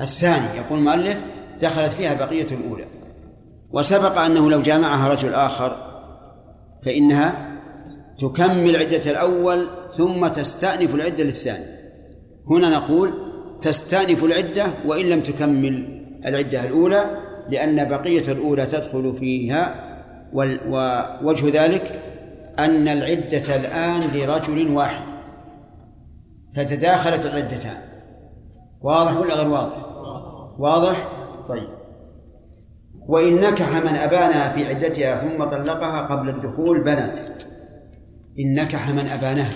الثاني 0.00 0.56
يقول 0.56 0.78
المؤلف 0.78 1.16
دخلت 1.62 1.92
فيها 1.92 2.14
بقية 2.14 2.46
الأولى. 2.50 2.84
وسبق 3.70 4.18
أنه 4.18 4.50
لو 4.50 4.62
جامعها 4.62 5.08
رجل 5.08 5.34
آخر 5.34 5.76
فإنها 6.84 7.48
تكمل 8.20 8.76
عدة 8.76 9.10
الأول 9.10 9.68
ثم 9.98 10.26
تستأنف 10.26 10.94
العدة 10.94 11.24
للثاني. 11.24 11.76
هنا 12.50 12.68
نقول 12.68 13.25
تستأنف 13.66 14.24
العدة 14.24 14.66
وإن 14.86 15.06
لم 15.06 15.22
تكمل 15.22 16.02
العدة 16.26 16.64
الأولى 16.64 17.10
لأن 17.48 17.88
بقية 17.88 18.32
الأولى 18.32 18.66
تدخل 18.66 19.16
فيها 19.18 19.86
ووجه 20.32 21.64
ذلك 21.64 22.02
أن 22.58 22.88
العدة 22.88 23.56
الآن 23.56 24.00
لرجل 24.00 24.70
واحد. 24.70 25.04
فتداخلت 26.56 27.26
العدتان. 27.26 27.76
واضح 28.80 29.16
ولا 29.16 29.34
غير 29.34 29.48
واضح؟ 29.48 29.86
واضح؟ 30.58 31.08
طيب. 31.48 31.68
وإن 33.08 33.34
نكح 33.40 33.82
من 33.82 33.96
أبانها 33.96 34.48
في 34.48 34.66
عدتها 34.66 35.18
ثم 35.18 35.44
طلقها 35.44 36.00
قبل 36.00 36.28
الدخول 36.28 36.84
بنت 36.84 37.18
إن 38.38 38.54
نكح 38.54 38.90
من 38.90 39.08
أبانها. 39.08 39.50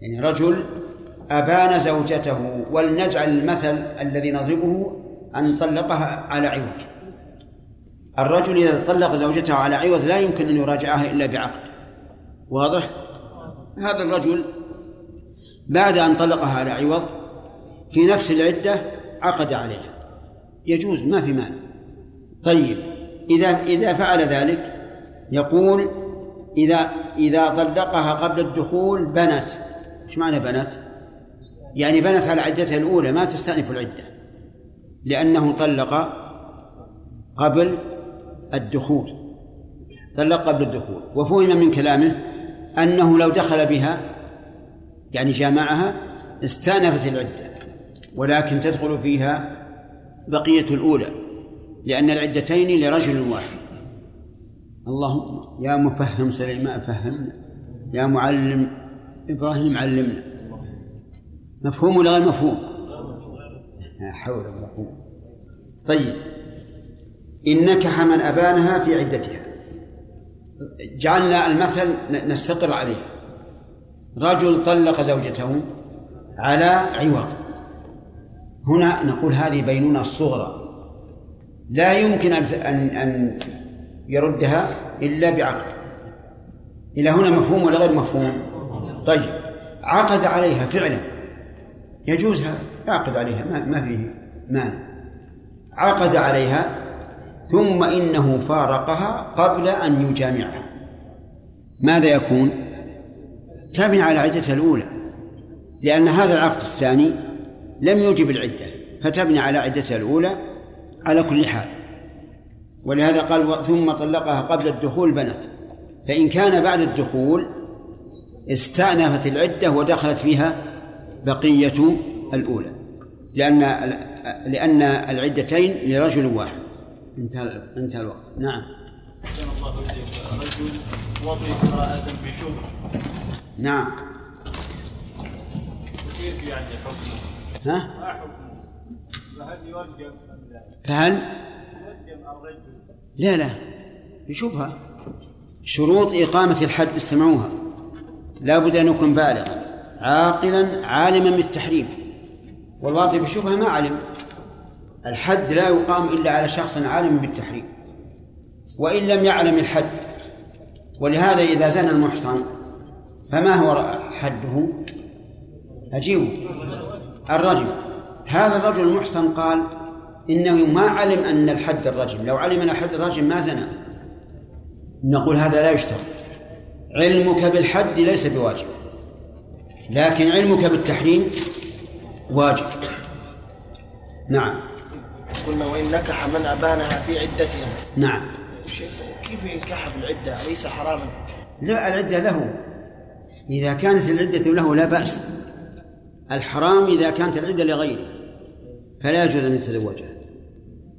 يعني 0.00 0.30
رجل 0.30 0.64
أبان 1.38 1.80
زوجته 1.80 2.64
ولنجعل 2.70 3.28
المثل 3.28 3.74
الذي 4.00 4.30
نضربه 4.30 5.02
أن 5.36 5.58
طلقها 5.58 6.26
على 6.30 6.46
عوض 6.46 6.82
الرجل 8.18 8.56
إذا 8.56 8.84
طلق 8.86 9.12
زوجته 9.12 9.54
على 9.54 9.74
عوض 9.74 10.04
لا 10.04 10.18
يمكن 10.18 10.48
أن 10.48 10.56
يراجعها 10.56 11.10
إلا 11.10 11.26
بعقد. 11.26 11.60
واضح؟ 12.48 12.90
هذا 13.78 14.02
الرجل 14.02 14.44
بعد 15.68 15.98
أن 15.98 16.14
طلقها 16.14 16.58
على 16.58 16.70
عوض 16.70 17.02
في 17.92 18.06
نفس 18.06 18.30
العدة 18.30 18.74
عقد 19.22 19.52
عليها. 19.52 19.92
يجوز 20.66 21.02
ما 21.02 21.20
في 21.20 21.32
مانع. 21.32 21.56
طيب 22.44 22.76
إذا 23.30 23.62
إذا 23.62 23.94
فعل 23.94 24.20
ذلك 24.20 24.72
يقول 25.32 25.90
إذا 26.56 26.90
إذا 27.16 27.48
طلقها 27.48 28.12
قبل 28.12 28.40
الدخول 28.40 29.04
بنت. 29.06 29.44
إيش 30.02 30.18
معنى 30.18 30.40
بنت؟ 30.40 30.91
يعني 31.74 32.00
بنت 32.00 32.22
على 32.22 32.40
عدتها 32.40 32.76
الأولى 32.76 33.12
ما 33.12 33.24
تستأنف 33.24 33.70
العدة 33.70 34.04
لأنه 35.04 35.52
طلق 35.52 36.08
قبل 37.36 37.78
الدخول 38.54 39.12
طلق 40.16 40.42
قبل 40.42 40.62
الدخول 40.62 41.02
وفهم 41.14 41.56
من 41.56 41.70
كلامه 41.70 42.16
أنه 42.78 43.18
لو 43.18 43.28
دخل 43.28 43.66
بها 43.66 44.00
يعني 45.12 45.30
جامعها 45.30 45.94
استأنفت 46.44 47.12
العدة 47.12 47.52
ولكن 48.16 48.60
تدخل 48.60 48.98
فيها 49.02 49.62
بقية 50.28 50.74
الأولى 50.74 51.06
لأن 51.84 52.10
العدتين 52.10 52.80
لرجل 52.80 53.20
واحد. 53.20 53.56
اللهم 54.88 55.64
يا 55.64 55.76
مفهم 55.76 56.30
سليمان 56.30 56.80
فهمنا 56.80 57.32
يا 57.94 58.06
معلم 58.06 58.70
إبراهيم 59.30 59.76
علمنا. 59.76 60.31
مفهوم 61.64 61.96
ولا 61.96 62.10
غير 62.10 62.28
مفهوم؟ 62.28 62.58
لا 64.00 64.12
حول 64.12 64.46
ولا 64.46 64.66
قوة. 64.76 64.96
طيب. 65.86 66.14
إن 67.46 67.64
نكح 67.64 68.04
من 68.04 68.20
أبانها 68.20 68.84
في 68.84 69.00
عدتها. 69.00 69.46
جعلنا 70.98 71.46
المثل 71.46 71.88
نستقر 72.28 72.72
عليه. 72.72 73.02
رجل 74.18 74.64
طلق 74.64 75.00
زوجته 75.00 75.62
على 76.38 76.64
عوض 76.64 77.28
هنا 78.66 79.04
نقول 79.04 79.32
هذه 79.32 79.62
بينونة 79.62 80.00
الصغرى 80.00 80.62
لا 81.70 81.98
يمكن 81.98 82.32
أن 82.32 82.90
أن 82.90 83.38
يردها 84.08 84.68
إلا 85.02 85.30
بعقد. 85.30 85.74
إلى 86.96 87.10
هنا 87.10 87.30
مفهوم 87.30 87.62
ولا 87.62 87.78
غير 87.78 87.92
مفهوم؟ 87.92 88.42
طيب. 89.06 89.42
عقد 89.82 90.24
عليها 90.24 90.66
فعلا. 90.66 91.21
يجوز 92.06 92.42
يعقد 92.86 93.16
عليها 93.16 93.44
ما, 93.44 93.64
ما 93.64 93.84
فيه 93.88 94.14
مانع. 94.50 94.92
عقد 95.72 96.16
عليها 96.16 96.78
ثم 97.50 97.84
إنه 97.84 98.40
فارقها 98.48 99.32
قبل 99.36 99.68
أن 99.68 100.10
يجامعها. 100.10 100.62
ماذا 101.80 102.06
يكون؟ 102.06 102.50
تبني 103.74 104.02
على 104.02 104.18
عدتها 104.18 104.54
الأولى 104.54 104.84
لأن 105.82 106.08
هذا 106.08 106.34
العقد 106.34 106.56
الثاني 106.56 107.10
لم 107.80 107.98
يوجب 107.98 108.30
العدة 108.30 108.66
فتبني 109.04 109.38
على 109.38 109.58
عدتها 109.58 109.96
الأولى 109.96 110.30
على 111.06 111.22
كل 111.22 111.46
حال. 111.46 111.68
ولهذا 112.84 113.20
قال 113.20 113.64
ثم 113.64 113.92
طلقها 113.92 114.40
قبل 114.40 114.68
الدخول 114.68 115.12
بنت. 115.12 115.40
فإن 116.08 116.28
كان 116.28 116.62
بعد 116.62 116.80
الدخول 116.80 117.46
استأنفت 118.50 119.26
العدة 119.26 119.70
ودخلت 119.70 120.18
فيها 120.18 120.71
بقية 121.26 121.96
الأولى 122.34 122.72
لأن 123.34 123.60
لأن 124.46 124.82
العدتين 124.82 125.90
لرجل 125.90 126.26
واحد 126.26 126.60
انتهى 127.18 127.62
انتهى 127.76 128.00
الوقت 128.00 128.38
نعم 128.38 128.62
الله 129.58 129.74
رجل 130.40 130.78
وضع 131.24 131.46
امرأة 131.62 132.04
بشبهة 132.24 133.00
نعم 133.58 133.92
كيف 136.22 136.48
يعني 136.48 136.66
حكمه؟ 136.84 137.72
ها؟ 137.72 138.00
ما 138.00 138.12
حكمه؟ 138.12 138.52
فهل 139.38 139.68
يرجم 139.68 140.12
أم 140.30 140.52
لا؟ 140.52 140.62
فهل 140.84 141.12
يرجم 141.12 142.22
الرجل 142.30 142.72
لا 143.16 143.36
لا 143.36 143.50
بشبهة 144.28 144.78
شروط 145.64 146.12
إقامة 146.14 146.62
الحد 146.62 146.88
استمعوها 146.96 147.50
لا 148.40 148.58
بد 148.58 148.76
أن 148.76 148.86
يكون 148.86 149.14
بالغا 149.14 149.71
عاقلا 150.02 150.86
عالما 150.86 151.36
بالتحريم. 151.36 151.88
والواطي 152.82 153.18
بالشبهة 153.18 153.56
ما 153.56 153.66
علم. 153.66 153.98
الحد 155.06 155.52
لا 155.52 155.68
يقام 155.68 156.08
إلا 156.08 156.30
على 156.30 156.48
شخص 156.48 156.78
عالم 156.78 157.16
بالتحريم. 157.16 157.64
وإن 158.78 159.02
لم 159.02 159.24
يعلم 159.24 159.58
الحد 159.58 159.84
ولهذا 161.00 161.42
إذا 161.42 161.68
زنى 161.68 161.90
المحصن 161.90 162.44
فما 163.32 163.54
هو 163.54 163.98
حده؟ 164.20 164.68
أجيبه. 165.92 166.28
الرجم. 167.30 167.66
هذا 168.26 168.56
الرجل 168.56 168.88
المحصن 168.88 169.28
قال 169.28 169.62
إنه 170.30 170.66
ما 170.66 170.80
علم 170.80 171.24
أن 171.24 171.48
الحد 171.48 171.86
الرجم. 171.86 172.26
لو 172.26 172.36
علم 172.36 172.60
أن 172.60 172.70
الحد 172.70 172.94
الرجم 172.94 173.24
ما 173.24 173.40
زنى. 173.40 173.66
نقول 175.04 175.36
هذا 175.36 175.62
لا 175.62 175.70
يشترط. 175.70 176.00
علمك 176.96 177.44
بالحد 177.44 177.98
ليس 178.00 178.26
بواجب. 178.26 178.66
لكن 179.92 180.30
علمك 180.30 180.64
بالتحريم 180.64 181.30
واجب. 182.30 182.66
نعم. 184.30 184.60
قلنا 185.46 185.66
وإن 185.66 185.90
نكح 185.90 186.28
من 186.28 186.46
أبانها 186.46 187.02
في 187.02 187.18
عدتها 187.18 187.66
نعم. 187.96 188.26
شيخ 188.66 188.90
كيف 189.24 189.44
ينكح 189.44 189.96
بالعدة 189.96 190.42
أليس 190.46 190.66
حراما؟ 190.66 191.04
لا 191.62 191.88
العدة 191.88 192.18
له. 192.18 192.54
إذا 193.50 193.72
كانت 193.72 194.10
العدة 194.10 194.52
له 194.52 194.76
لا 194.76 194.84
بأس. 194.84 195.20
الحرام 196.30 196.86
إذا 196.86 197.10
كانت 197.10 197.38
العدة 197.38 197.64
لغيره. 197.64 198.06
فلا 199.02 199.24
يجوز 199.24 199.44
أن 199.44 199.54
يتزوجها. 199.54 200.12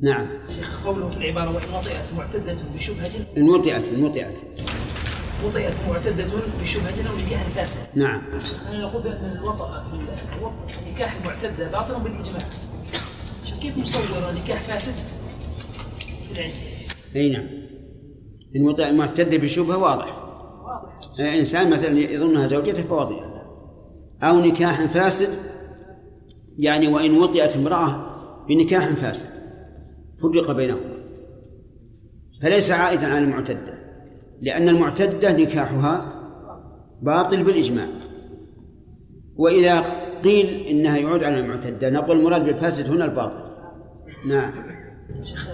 نعم. 0.02 0.28
شيخ 0.56 0.86
قوله 0.86 1.10
في 1.10 1.18
العبارة 1.18 1.49
وإن 1.49 1.76
وطئت 1.76 2.14
معتدة 2.18 2.57
بشبهة. 2.76 3.11
إن 3.38 3.49
وطئت 3.49 3.88
إن 3.88 4.03
وطئت. 4.03 4.34
وطئت 5.45 5.74
معتدة 5.90 6.26
بشبهة 6.61 7.10
أو 7.10 7.15
نكاح 7.15 7.44
فاسد. 7.44 7.99
نعم. 7.99 8.22
أنا 8.70 8.82
نقول 8.82 9.03
بأن 9.03 9.38
الوطأ 9.38 9.86
نكاح 10.94 11.15
المعتدة 11.15 11.72
باطل 11.72 12.03
بالإجماع. 12.03 12.45
شيخ 13.45 13.60
كيف 13.60 13.78
نصور 13.78 14.34
نكاح 14.44 14.61
فاسد؟ 14.61 14.94
في 16.28 16.32
العدة؟ 16.32 16.53
أي 17.15 17.30
نعم. 17.30 17.48
إن 18.56 18.68
وطئ 18.68 18.91
معتد 18.91 19.36
بشبهة 19.36 19.78
واضح. 19.78 20.18
إنسان 21.20 21.70
مثلا 21.70 21.99
يظنها 21.99 22.48
زوجته 22.48 22.84
فوضعها 22.84 23.44
أو 24.24 24.40
نكاح 24.40 24.86
فاسد 24.86 25.30
يعني 26.57 26.88
وإن 26.88 27.18
وطئت 27.18 27.56
امرأة 27.56 28.14
بنكاح 28.48 28.90
فاسد. 28.90 29.30
فرق 30.22 30.52
بينهما. 30.52 30.94
فليس 32.41 32.72
عائدا 32.72 33.07
على 33.07 33.24
المعتدة. 33.24 33.82
لأن 34.41 34.69
المعتدة 34.69 35.31
نكاحها 35.31 36.14
باطل 37.01 37.43
بالإجماع. 37.43 37.88
وإذا 39.35 39.81
قيل 40.23 40.68
إنها 40.68 40.97
يعود 40.97 41.23
على 41.23 41.39
المعتدة 41.39 41.89
نقول 41.89 42.19
المراد 42.19 42.45
بالفاسد 42.45 42.89
هنا 42.89 43.05
الباطل. 43.05 43.43
نعم. 44.27 44.53
شيخ 45.23 45.47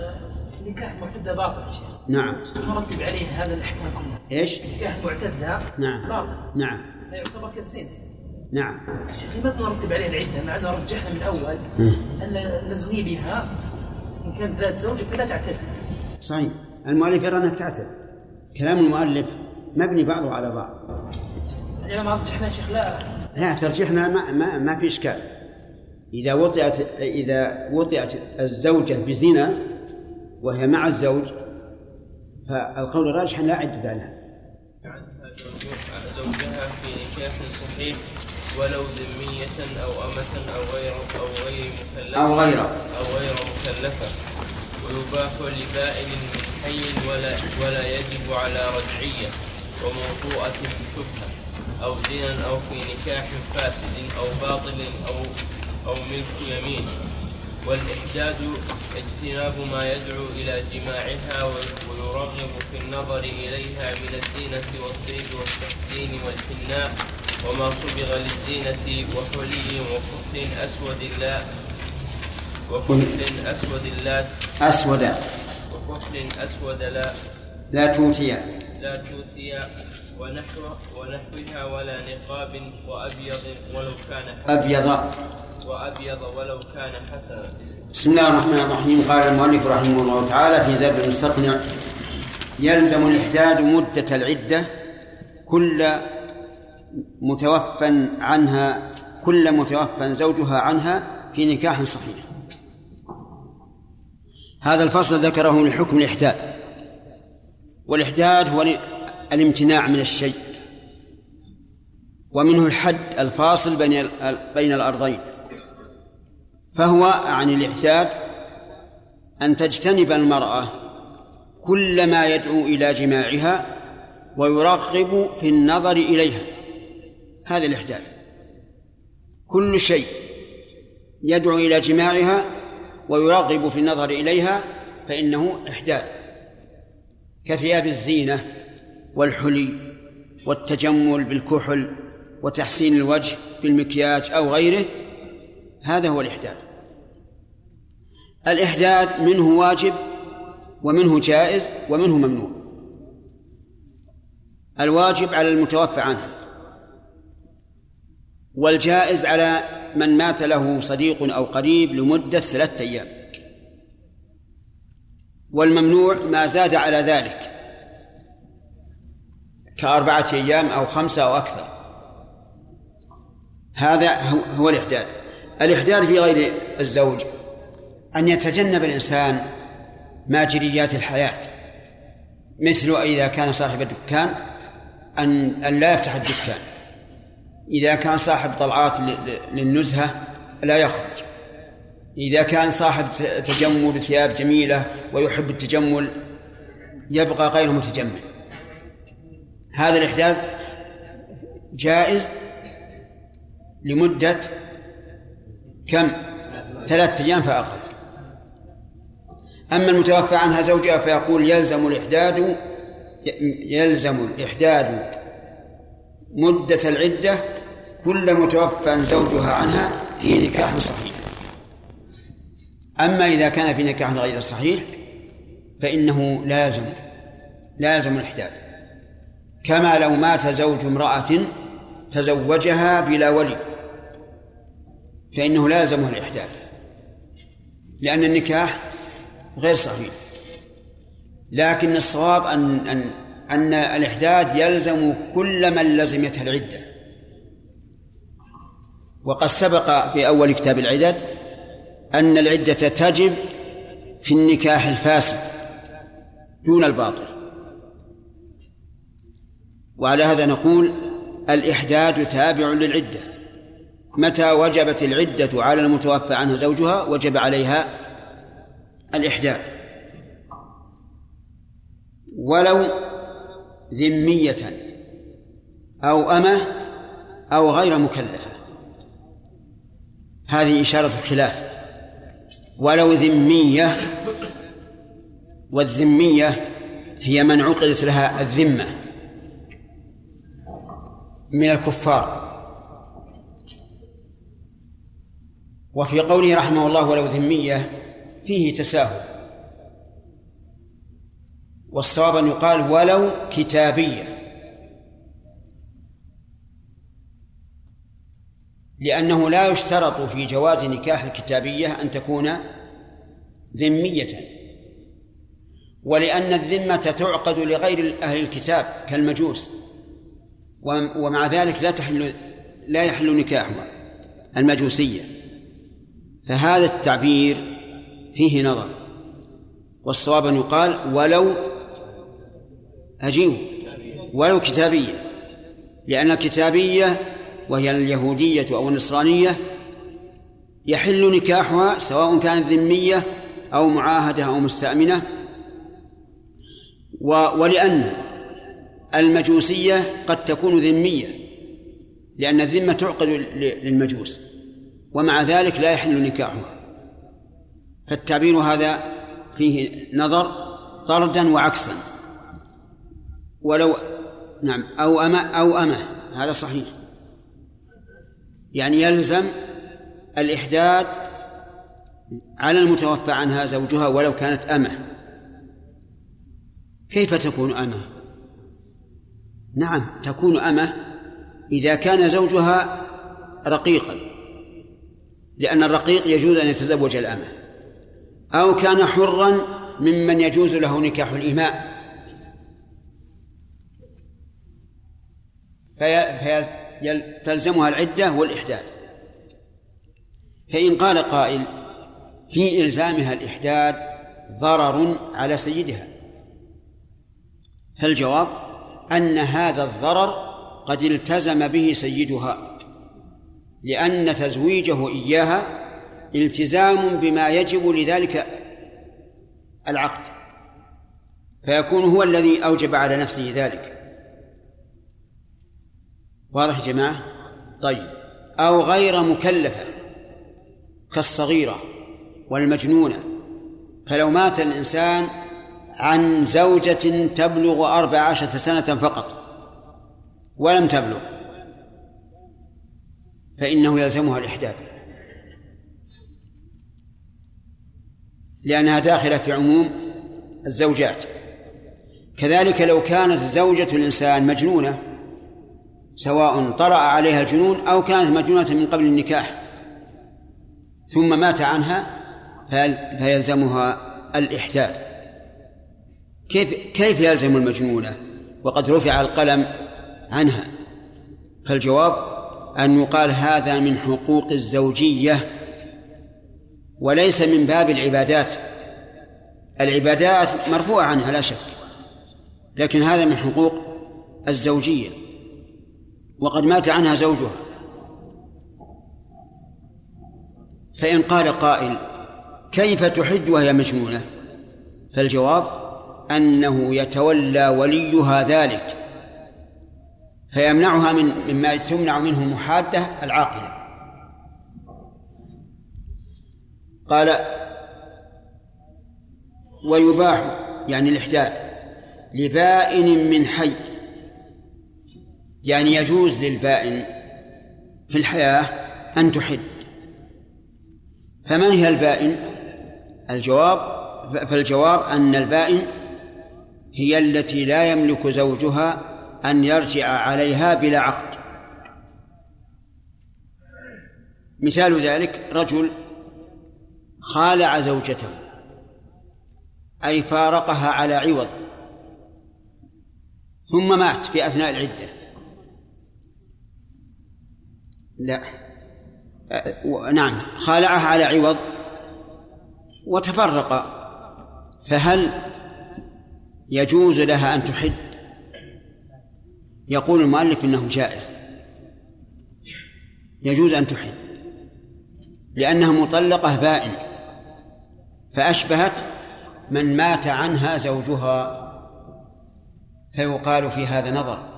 نكاح 0.68 0.95
معتدة 1.01 1.34
باطل 1.34 1.61
يا 1.61 1.72
شيخ. 1.72 2.10
نعم. 2.10 2.35
مرتب 2.68 3.01
عليه 3.01 3.26
هذا 3.26 3.53
الأحكام 3.53 3.91
كلها 3.91 4.19
إيش؟ 4.31 4.60
نكاح 4.76 4.97
معتدة 5.06 5.60
نعم. 5.77 6.10
باطل. 6.10 6.60
نعم. 6.60 6.81
يعتبر 7.11 7.49
كالزنا 7.56 7.84
نعم. 8.53 8.80
شيخ 9.18 9.38
لماذا 9.38 9.60
نرتب 9.60 9.93
عليه 9.93 10.07
العدة 10.07 10.45
مع 10.47 10.56
أنه 10.56 10.72
رجحنا 10.72 11.14
من 11.14 11.22
أول 11.22 11.57
أن 12.22 12.69
نزني 12.69 13.03
بها؟ 13.03 13.49
إن 14.26 14.34
كانت 14.34 14.60
ذات 14.60 14.77
زوج 14.77 14.97
فلا 14.97 15.26
تعتد. 15.26 15.56
صحيح. 16.19 16.51
المؤلف 16.88 17.23
يرى 17.23 17.38
أنها 17.38 17.56
تعتد. 17.56 17.98
كلام 18.57 18.80
المؤلف 18.80 19.26
مبني 19.76 20.03
بعضه 20.03 20.31
على 20.31 20.51
بعض. 20.51 20.80
يعني 21.85 22.03
ما 22.03 22.15
رجحنا 22.15 22.49
شيخ 22.49 22.71
لا. 22.71 22.99
لا 23.38 23.55
ترجيحنا 23.55 24.07
ما, 24.07 24.31
ما, 24.31 24.57
ما 24.57 24.80
في 24.80 24.88
إشكال. 24.88 25.21
إذا 26.13 26.34
وطئت 26.34 26.99
إذا 26.99 27.69
وطئت 27.71 28.11
الزوجة 28.39 28.93
بزنا 28.93 29.53
وهي 30.41 30.67
مع 30.67 30.88
الزوج 30.88 31.23
فالقول 32.49 33.09
الراجح 33.09 33.39
لا 33.39 33.55
عدة 33.55 33.93
لها. 33.93 34.19
زوجها 36.15 36.67
في 36.81 36.89
نكاح 36.91 37.31
صحيح 37.49 37.95
ولو 38.59 38.81
ذمية 38.81 39.84
أو 39.84 39.91
أمة 39.91 40.34
أو 40.55 40.61
غير 40.76 40.93
أو 40.93 41.26
غير 41.45 41.71
مكلفة. 41.95 42.21
أو 42.21 42.39
غير. 42.39 42.59
أو 42.61 43.05
غير 43.19 43.34
مكلفة. 43.34 44.07
ويباح 44.85 45.31
لبائن 45.41 46.09
من 46.09 46.48
حي 46.64 47.07
ولا 47.10 47.36
ولا 47.61 47.88
يجب 47.98 48.34
على 48.34 48.61
رجعية 48.77 49.30
وموطوءة 49.84 50.53
بشبهة 50.61 51.30
أو 51.84 51.95
زنا 51.95 52.45
أو 52.49 52.60
في 52.69 52.76
نكاح 52.76 53.27
فاسد 53.56 53.95
أو 54.18 54.26
باطل 54.41 54.86
أو 55.07 55.15
أو 55.88 55.95
ملك 55.95 56.57
يمين. 56.57 56.90
والإحداد 57.68 58.36
اجتناب 58.98 59.53
ما 59.72 59.91
يدعو 59.94 60.26
إلى 60.36 60.64
جماعها 60.73 61.44
ويرغب 61.44 62.52
في 62.72 62.77
النظر 62.81 63.19
إليها 63.19 63.91
من 63.91 64.22
الزينة 64.22 64.84
والطيب 64.84 65.26
والتحسين 65.40 66.19
والحناء 66.26 66.95
وما 67.49 67.69
صبغ 67.69 68.18
للزينة 68.18 69.07
وحلي 69.15 69.80
وكحل 69.80 70.48
أسود 70.57 71.19
لا 71.19 71.41
وكحل 72.72 73.48
أسود 73.48 73.91
لا 74.03 74.27
أسود. 74.61 75.10
وكحل 75.90 76.44
أسود 76.44 76.84
لا. 76.84 77.11
لا 77.72 77.86
توتيا. 77.94 78.38
لا 78.82 78.95
توتي 78.95 79.60
ونحو 80.20 80.61
ونحوها 80.98 81.61
ولا 81.74 81.98
نقاب 82.10 82.53
وأبيض 82.88 83.44
ولو 83.76 83.94
كان 84.10 84.28
حسنا. 84.44 84.60
أبيض. 84.60 84.88
وأبيض 85.68 86.22
ولو 86.38 86.60
كان 86.76 86.94
حسنا. 87.11 87.49
بسم 87.94 88.10
الله 88.11 88.28
الرحمن 88.30 88.60
الرحيم. 88.60 88.98
قال 89.10 89.24
المؤلف 89.28 89.68
رحمه 89.68 90.02
الله 90.02 90.28
تعالى 90.28 90.57
في 90.66 90.74
زاد 90.82 90.99
المستقنع 90.99 91.53
يلزم 92.60 93.07
الإحداد 93.07 93.61
مدة 93.61 94.16
العدة 94.16 94.66
كل 95.45 95.80
متوفى 97.22 98.10
عنها 98.20 98.91
كل 99.26 99.52
متوفى 99.52 100.16
زوجها 100.16 100.60
عنها 100.60 101.03
في 101.36 101.56
نكاح 101.56 101.84
صحيح. 101.84 102.28
هذا 104.61 104.84
الفصل 104.84 105.15
ذكره 105.15 105.68
لحكم 105.68 105.98
الإحداد 105.98 106.36
والإحداد 107.86 108.49
هو 108.49 108.65
الامتناع 109.34 109.88
من 109.88 109.99
الشيء 109.99 110.34
ومنه 112.31 112.65
الحد 112.65 113.19
الفاصل 113.19 113.76
بين 113.76 114.07
بين 114.56 114.73
الأرضين 114.73 115.19
فهو 116.76 117.06
عن 117.06 117.49
الإحداد 117.49 118.10
أن 119.41 119.56
تجتنب 119.56 120.11
المرأة 120.11 120.68
كل 121.64 122.07
ما 122.07 122.27
يدعو 122.27 122.65
إلى 122.65 122.94
جماعها 122.94 123.77
ويرغب 124.38 125.30
في 125.40 125.49
النظر 125.49 125.91
إليها 125.91 126.41
هذا 127.45 127.65
الإحداد 127.65 128.02
كل 129.48 129.80
شيء 129.80 130.06
يدعو 131.23 131.57
إلى 131.57 131.80
جماعها 131.80 132.59
ويرغب 133.10 133.69
في 133.69 133.80
النظر 133.80 134.10
إليها 134.10 134.64
فإنه 135.07 135.60
إحداد 135.69 136.03
كثياب 137.45 137.88
الزينة 137.88 138.45
والحلي 139.15 139.73
والتجمل 140.45 141.23
بالكحل 141.23 141.95
وتحسين 142.44 142.95
الوجه 142.95 143.38
بالمكياج 143.64 144.31
أو 144.31 144.49
غيره 144.49 144.86
هذا 145.84 146.10
هو 146.10 146.22
الإحداد 146.22 146.57
الإحداد 148.48 149.22
منه 149.22 149.48
واجب 149.60 149.94
ومنه 150.84 151.19
جائز 151.19 151.69
ومنه 151.90 152.18
ممنوع. 152.18 152.49
الواجب 154.80 155.34
على 155.34 155.49
المتوفى 155.49 156.02
عنه. 156.02 156.39
والجائز 158.55 159.26
على 159.26 159.61
من 159.95 160.17
مات 160.17 160.43
له 160.43 160.80
صديق 160.80 161.34
أو 161.34 161.45
قريب 161.45 161.91
لمدة 161.91 162.39
ثلاثة 162.39 162.84
أيام. 162.84 163.07
والممنوع 165.51 166.15
ما 166.15 166.47
زاد 166.47 166.76
على 166.76 166.97
ذلك 166.97 167.51
كأربعة 169.77 170.27
أيام 170.34 170.65
أو 170.65 170.85
خمسة 170.85 171.23
أو 171.23 171.38
أكثر. 171.38 171.67
هذا 173.76 174.21
هو 174.57 174.69
الإحداد. 174.69 175.07
الإحداد 175.61 176.05
في 176.05 176.19
غير 176.19 176.53
الزوج 176.80 177.21
أن 178.15 178.27
يتجنب 178.27 178.84
الإنسان 178.84 179.41
ماجريات 180.27 180.95
الحياة 180.95 181.49
مثل 182.59 182.95
إذا 182.95 183.27
كان 183.27 183.51
صاحب 183.51 183.81
الدكان 183.81 184.34
أن 185.19 185.63
أن 185.63 185.80
لا 185.80 185.93
يفتح 185.93 186.15
الدكان. 186.15 186.78
إذا 187.69 187.95
كان 187.95 188.17
صاحب 188.17 188.51
طلعات 188.59 188.99
للنزهة 189.53 190.21
لا 190.63 190.77
يخرج. 190.77 191.23
إذا 192.17 192.43
كان 192.43 192.71
صاحب 192.71 193.05
تجمل 193.45 194.01
ثياب 194.01 194.35
جميلة 194.35 194.85
ويحب 195.13 195.49
التجمل 195.49 196.09
يبقى 197.11 197.49
غير 197.49 197.71
متجمل. 197.71 198.19
هذا 199.73 199.97
الإحداث 199.97 200.37
جائز 201.73 202.31
لمدة 203.85 204.39
كم؟ 205.87 206.11
ثلاثة 206.85 207.25
أيام 207.25 207.41
فأقل. 207.41 207.79
أما 209.73 209.89
المتوفى 209.89 210.35
عنها 210.35 210.61
زوجها 210.61 210.97
فيقول 210.97 211.49
يلزم 211.49 211.87
الإحداد 211.87 212.57
يلزم 213.69 214.25
الإحداد 214.25 215.19
مدة 216.35 216.89
العدة 216.89 217.59
كل 218.05 218.34
متوفى 218.34 219.03
زوجها 219.03 219.53
عنها 219.53 219.91
في 220.21 220.47
نكاح 220.47 220.77
صحيح. 220.77 221.13
أما 222.99 223.27
إذا 223.27 223.49
كان 223.49 223.76
في 223.76 223.84
نكاح 223.84 224.13
غير 224.13 224.39
صحيح 224.39 224.84
فإنه 225.81 226.45
لازم 226.45 226.84
لازم 227.80 228.17
الإحداد 228.17 228.51
كما 229.63 229.99
لو 229.99 230.09
مات 230.09 230.47
زوج 230.47 230.85
امرأة 230.85 231.30
تزوجها 232.11 233.01
بلا 233.01 233.30
ولي 233.30 233.57
فإنه 235.38 235.69
لازمه 235.69 236.09
الإحداد 236.09 236.49
لأن 238.01 238.23
النكاح 238.23 238.80
غير 239.57 239.76
صحيح. 239.76 240.09
لكن 241.51 241.95
الصواب 241.95 242.45
أن 242.45 242.88
أن 242.88 243.03
أن 243.49 243.73
الإحداد 243.73 244.55
يلزم 244.55 245.13
كل 245.34 245.76
من 245.76 245.97
لزمته 245.97 246.41
العدة. 246.41 246.89
وقد 249.30 249.47
سبق 249.47 250.11
في 250.14 250.27
أول 250.27 250.51
كتاب 250.51 250.80
العدد 250.80 251.15
أن 252.14 252.38
العدة 252.38 252.73
تجب 252.73 253.34
في 254.22 254.34
النكاح 254.34 254.88
الفاسد 254.88 255.38
دون 256.65 256.84
الباطل. 256.84 257.27
وعلى 259.97 260.23
هذا 260.23 260.45
نقول 260.45 260.93
الإحداد 261.49 262.26
تابع 262.26 262.68
للعدة. 262.68 263.19
متى 264.18 264.51
وجبت 264.51 265.03
العدة 265.03 265.64
على 265.64 265.81
المتوفى 265.81 266.34
عنها 266.34 266.56
زوجها 266.56 267.03
وجب 267.03 267.38
عليها 267.38 267.88
الإحداد. 269.15 269.61
ولو 272.38 272.85
ذمية 273.93 274.80
أو 276.03 276.31
أمة 276.31 276.61
أو 277.51 277.72
غير 277.72 277.99
مكلفة. 277.99 278.59
هذه 280.49 280.81
إشارة 280.81 281.05
الخلاف. 281.05 281.69
ولو 282.77 283.13
ذمية 283.13 283.88
والذمية 285.71 286.69
هي 287.21 287.43
من 287.43 287.61
عقدت 287.61 288.03
لها 288.03 288.41
الذمة 288.41 288.85
من 291.51 291.69
الكفار. 291.69 292.49
وفي 295.93 296.19
قوله 296.19 296.55
رحمه 296.55 296.88
الله 296.88 297.09
ولو 297.09 297.26
ذمية 297.26 297.91
فيه 298.45 298.77
تساهل. 298.77 299.21
والصواب 301.89 302.35
أن 302.35 302.47
يقال 302.47 302.91
ولو 302.91 303.31
كتابية. 303.51 304.39
لأنه 309.01 309.49
لا 309.49 309.67
يشترط 309.67 310.21
في 310.21 310.45
جواز 310.45 310.85
نكاح 310.85 311.23
الكتابية 311.23 312.01
أن 312.01 312.11
تكون 312.11 312.49
ذمية. 313.77 314.39
ولأن 316.03 316.53
الذمة 316.53 316.95
تعقد 316.95 317.59
لغير 317.59 318.23
أهل 318.23 318.39
الكتاب 318.39 318.85
كالمجوس 319.09 319.69
ومع 321.15 321.47
ذلك 321.47 321.84
لا 321.84 321.91
تحل 321.91 322.34
لا 322.88 323.03
يحل 323.03 323.38
نكاحها 323.38 323.88
المجوسية. 324.57 325.21
فهذا 326.47 326.85
التعبير 326.85 327.57
فيه 328.35 328.63
نظر 328.63 328.89
والصواب 330.03 330.45
أن 330.45 330.55
يقال 330.55 331.13
ولو 331.13 331.53
أجيب 333.21 333.53
ولو 334.34 334.59
كتابية 334.59 335.23
لأن 336.07 336.31
الكتابية 336.31 337.19
وهي 337.69 337.91
اليهودية 337.91 338.75
أو 338.75 338.89
النصرانية 338.89 339.49
يحل 340.85 341.35
نكاحها 341.35 341.99
سواء 341.99 342.39
كانت 342.39 342.67
ذمية 342.67 343.23
أو 343.73 343.87
معاهدة 343.87 344.43
أو 344.43 344.59
مستأمنة. 344.59 345.21
و 347.21 347.33
ولأن 347.33 348.11
المجوسية 349.15 349.95
قد 350.27 350.45
تكون 350.45 350.79
ذمية 350.79 351.27
لأن 352.37 352.61
الذمة 352.61 352.93
تعقد 352.93 353.27
للمجوس 353.27 354.41
ومع 355.11 355.41
ذلك 355.41 355.79
لا 355.79 355.91
يحل 355.91 356.23
نكاحها. 356.23 356.79
فالتعبير 358.07 358.57
هذا 358.57 359.03
فيه 359.57 360.07
نظر 360.13 360.51
طردا 361.07 361.53
وعكسا. 361.53 361.93
ولو 363.61 363.95
نعم 364.63 364.83
أو 364.99 365.21
أما 365.21 365.39
أو 365.39 365.77
أمة 365.77 365.97
هذا 366.33 366.51
صحيح. 366.51 366.98
يعني 368.73 369.01
يلزم 369.01 369.43
الإحداد 370.37 371.07
على 372.57 372.79
المتوفى 372.79 373.31
عنها 373.31 373.65
زوجها 373.65 374.07
ولو 374.07 374.35
كانت 374.35 374.63
أمة. 374.63 374.91
كيف 377.09 377.33
تكون 377.33 377.73
أمة؟ 377.73 378.01
نعم 379.75 380.05
تكون 380.23 380.57
أمة 380.57 380.93
إذا 381.71 381.95
كان 381.95 382.29
زوجها 382.29 383.05
رقيقا 383.67 384.15
لأن 385.57 385.83
الرقيق 385.83 386.27
يجوز 386.27 386.57
أن 386.57 386.67
يتزوج 386.67 387.15
الأمة. 387.15 387.47
أو 388.53 388.75
كان 388.75 389.05
حرا 389.05 389.61
ممن 389.99 390.41
يجوز 390.41 390.75
له 390.75 390.99
نكاح 390.99 391.31
الإماء. 391.31 391.89
تلزمها 397.45 397.89
العدة 397.89 398.31
والإحداد. 398.31 398.84
فإن 400.73 400.95
قال 400.95 401.17
قائل 401.17 401.67
في 402.49 402.85
إلزامها 402.85 403.34
الإحداد 403.34 403.95
ضرر 404.59 405.19
على 405.34 405.57
سيدها. 405.57 406.07
فالجواب 408.01 408.47
أن 409.11 409.38
هذا 409.38 409.84
الضرر 409.84 410.49
قد 410.88 411.01
التزم 411.01 411.67
به 411.67 411.93
سيدها 411.93 412.77
لأن 413.84 414.34
تزويجه 414.34 415.07
إياها 415.07 415.80
التزام 416.35 417.19
بما 417.19 417.49
يجب 417.49 417.88
لذلك 417.88 418.45
العقد 419.88 420.23
فيكون 421.65 422.03
هو 422.03 422.23
الذي 422.23 422.65
أوجب 422.65 422.95
على 422.95 423.17
نفسه 423.17 423.51
ذلك. 423.55 423.98
واضح 426.51 426.80
يا 426.80 426.93
جماعة؟ 426.93 427.23
طيب. 427.81 428.07
أو 428.59 428.81
غير 428.81 429.23
مكلفة 429.23 429.85
كالصغيرة 431.13 431.76
والمجنونة. 432.49 433.23
فلو 434.07 434.30
مات 434.30 434.59
الإنسان 434.59 435.27
عن 435.93 436.45
زوجة 436.45 437.27
تبلغ 437.27 437.88
أربع 437.99 438.19
عشرة 438.19 438.57
سنة 438.57 438.81
فقط 438.81 439.39
ولم 440.57 440.88
تبلغ 440.88 441.19
فإنه 443.59 443.99
يلزمها 443.99 444.38
الإحداث. 444.38 444.76
لأنها 448.63 448.99
داخلة 448.99 449.38
في 449.38 449.51
عموم 449.53 449.89
الزوجات. 450.67 451.23
كذلك 452.38 452.81
لو 452.81 453.03
كانت 453.03 453.41
زوجة 453.41 453.95
الإنسان 453.95 454.47
مجنونة 454.47 455.09
سواء 456.19 456.71
طرأ 456.71 456.97
عليها 456.97 457.41
الجنون 457.41 457.87
أو 457.87 458.03
كانت 458.03 458.29
مجنونة 458.29 458.73
من 458.73 458.85
قبل 458.85 459.05
النكاح. 459.05 459.63
ثم 461.13 461.39
مات 461.39 461.61
عنها 461.61 462.05
فيلزمها 463.19 463.97
الإحداد. 464.35 464.95
كيف 466.49 466.73
كيف 466.93 467.21
يلزم 467.21 467.57
المجنونة 467.57 468.17
وقد 468.63 468.89
رفع 468.89 469.21
القلم 469.21 469.65
عنها؟ 470.31 470.67
فالجواب 471.65 472.13
أن 472.79 472.99
يقال 472.99 473.31
هذا 473.31 473.79
من 473.79 473.97
حقوق 473.97 474.51
الزوجية 474.51 475.39
وليس 477.01 477.41
من 477.41 477.65
باب 477.65 477.89
العبادات. 477.89 478.53
العبادات 479.81 480.49
مرفوعة 480.69 481.05
عنها 481.05 481.31
لا 481.31 481.41
شك 481.41 481.55
لكن 482.75 483.01
هذا 483.01 483.25
من 483.25 483.35
حقوق 483.35 483.73
الزوجية. 484.47 485.28
وقد 486.40 486.64
مات 486.64 486.90
عنها 486.90 487.16
زوجها. 487.16 487.52
فإن 491.02 491.22
قال 491.22 491.48
قائل 491.48 491.98
كيف 492.72 493.06
تحد 493.06 493.49
وهي 493.49 493.74
مجنونة؟ 493.74 494.22
فالجواب 495.16 495.64
أنه 496.32 496.95
يتولى 496.95 497.68
وليها 497.68 498.44
ذلك 498.44 498.95
فيمنعها 500.53 501.11
من 501.11 501.26
مما 501.26 501.78
تمنع 501.78 502.20
منه 502.20 502.44
المحادة 502.44 502.99
العاقلة. 503.24 503.80
قال 507.10 507.30
ويباح 509.90 510.60
يعني 510.88 511.10
الإحداد 511.10 511.53
لبائن 512.34 513.30
من 513.30 513.45
حي. 513.45 513.72
يعني 515.64 515.95
يجوز 515.95 516.44
للبائن 516.44 517.06
في 518.10 518.18
الحياة 518.18 518.64
أن 519.18 519.31
تحد. 519.31 519.60
فمن 521.45 521.72
هي 521.72 521.88
البائن؟ 521.88 522.49
الجواب 523.30 523.80
فالجواب 524.48 524.99
أن 524.99 525.36
البائن 525.36 525.81
هي 526.94 527.18
التي 527.18 527.65
لا 527.65 527.91
يملك 527.91 528.27
زوجها 528.27 529.02
أن 529.45 529.64
يرجع 529.64 530.07
عليها 530.07 530.73
بلا 530.73 530.99
عقد. 530.99 531.40
مثال 534.60 535.02
ذلك 535.02 535.49
رجل 535.53 535.90
خالع 537.22 537.80
زوجته 537.80 538.27
أي 540.06 540.23
فارقها 540.23 540.90
على 540.90 541.15
عوض 541.15 541.48
ثم 543.72 543.99
مات 543.99 544.26
في 544.26 544.48
أثناء 544.48 544.69
العدة. 544.69 545.18
لا. 548.19 548.41
نعم. 550.13 550.39
خالعها 550.39 551.07
على 551.07 551.23
عوض 551.23 551.57
وتفرق. 553.07 553.99
فهل 554.87 555.29
يجوز 556.69 557.19
لها 557.19 557.55
أن 557.55 557.63
تحد؟ 557.63 557.93
يقول 559.87 560.21
المؤلف 560.21 560.63
إنه 560.63 560.87
جائز. 560.87 561.31
يجوز 563.41 563.73
أن 563.73 563.87
تحد. 563.87 564.13
لأنها 565.55 565.91
مطلقة 565.91 566.55
بائن. 566.55 566.91
فأشبهت 568.35 569.03
من 569.71 569.97
مات 569.97 570.27
عنها 570.27 570.77
زوجها. 570.77 571.59
فيقال 573.15 573.71
في 573.71 573.87
هذا 573.87 574.11
نظر. 574.11 574.48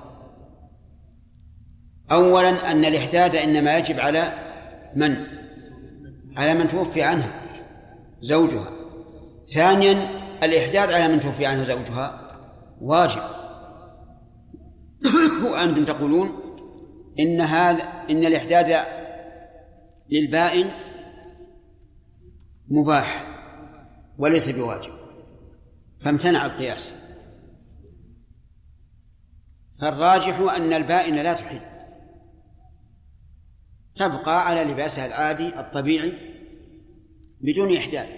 أولا 2.12 2.72
أن 2.72 2.86
الإحداد 2.86 3.36
إنما 3.36 3.78
يجب 3.78 4.00
على 4.00 4.34
من؟ 4.96 5.26
على 6.38 6.54
من 6.54 6.70
توفي 6.70 7.04
عنها 7.04 7.42
زوجها. 8.20 8.72
ثانيا 9.54 10.10
الإحداد 10.44 10.92
على 10.92 11.14
من 11.14 11.20
توفي 11.20 11.46
عنها 11.46 11.64
زوجها 11.64 12.38
واجب. 12.82 13.22
وأنتم 15.52 15.86
تقولون 15.86 16.30
إن 17.20 17.42
هذا 17.42 17.84
إن 18.10 18.26
الإحداد 18.26 18.86
للبائن 20.10 20.72
مباح 22.68 23.26
وليس 24.18 24.50
بواجب 24.50 24.92
فامتنع 26.02 26.46
القياس. 26.46 26.94
فالراجح 29.82 30.40
أن 30.40 30.74
البائن 30.74 31.16
لا 31.16 31.34
تحد 31.34 31.71
تبقى 33.96 34.48
على 34.48 34.72
لباسها 34.72 35.06
العادي 35.06 35.60
الطبيعي 35.60 36.14
بدون 37.42 37.76
إحداث. 37.78 38.10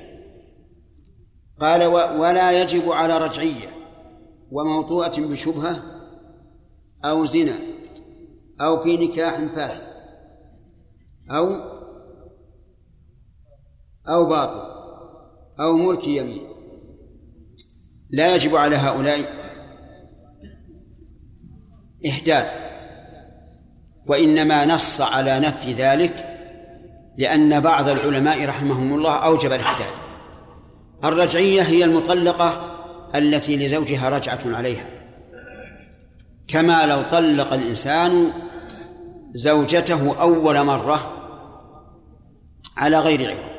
قال 1.59 1.83
ولا 2.19 2.61
يجب 2.61 2.89
على 2.89 3.17
رجعية 3.17 3.69
وموطوءة 4.51 5.19
بشبهة 5.19 5.83
أو 7.05 7.25
زنا 7.25 7.55
أو 8.61 8.83
في 8.83 8.97
نكاح 8.97 9.55
فاسد 9.55 9.83
أو 11.31 11.47
أو 14.07 14.25
باطل 14.25 14.73
أو 15.59 15.77
ملك 15.77 16.07
يمين. 16.07 16.47
لا 18.09 18.35
يجب 18.35 18.55
على 18.55 18.75
هؤلاء 18.75 19.43
إحداث. 22.07 22.62
وإنما 24.07 24.65
نص 24.65 25.01
على 25.01 25.39
نفي 25.39 25.73
ذلك 25.73 26.29
لأن 27.17 27.59
بعض 27.59 27.89
العلماء 27.89 28.45
رحمهم 28.45 28.93
الله 28.93 29.15
أوجب 29.15 29.51
الإحداد 29.51 29.93
الرجعية 31.03 31.61
هي 31.61 31.83
المطلقة 31.83 32.75
التي 33.15 33.57
لزوجها 33.57 34.09
رجعة 34.09 34.39
عليها. 34.45 34.85
كما 36.47 36.85
لو 36.85 37.01
طلق 37.01 37.53
الإنسان 37.53 38.31
زوجته 39.33 40.21
أول 40.21 40.63
مرة 40.63 41.13
على 42.77 42.99
غير 42.99 43.29
عوض 43.29 43.53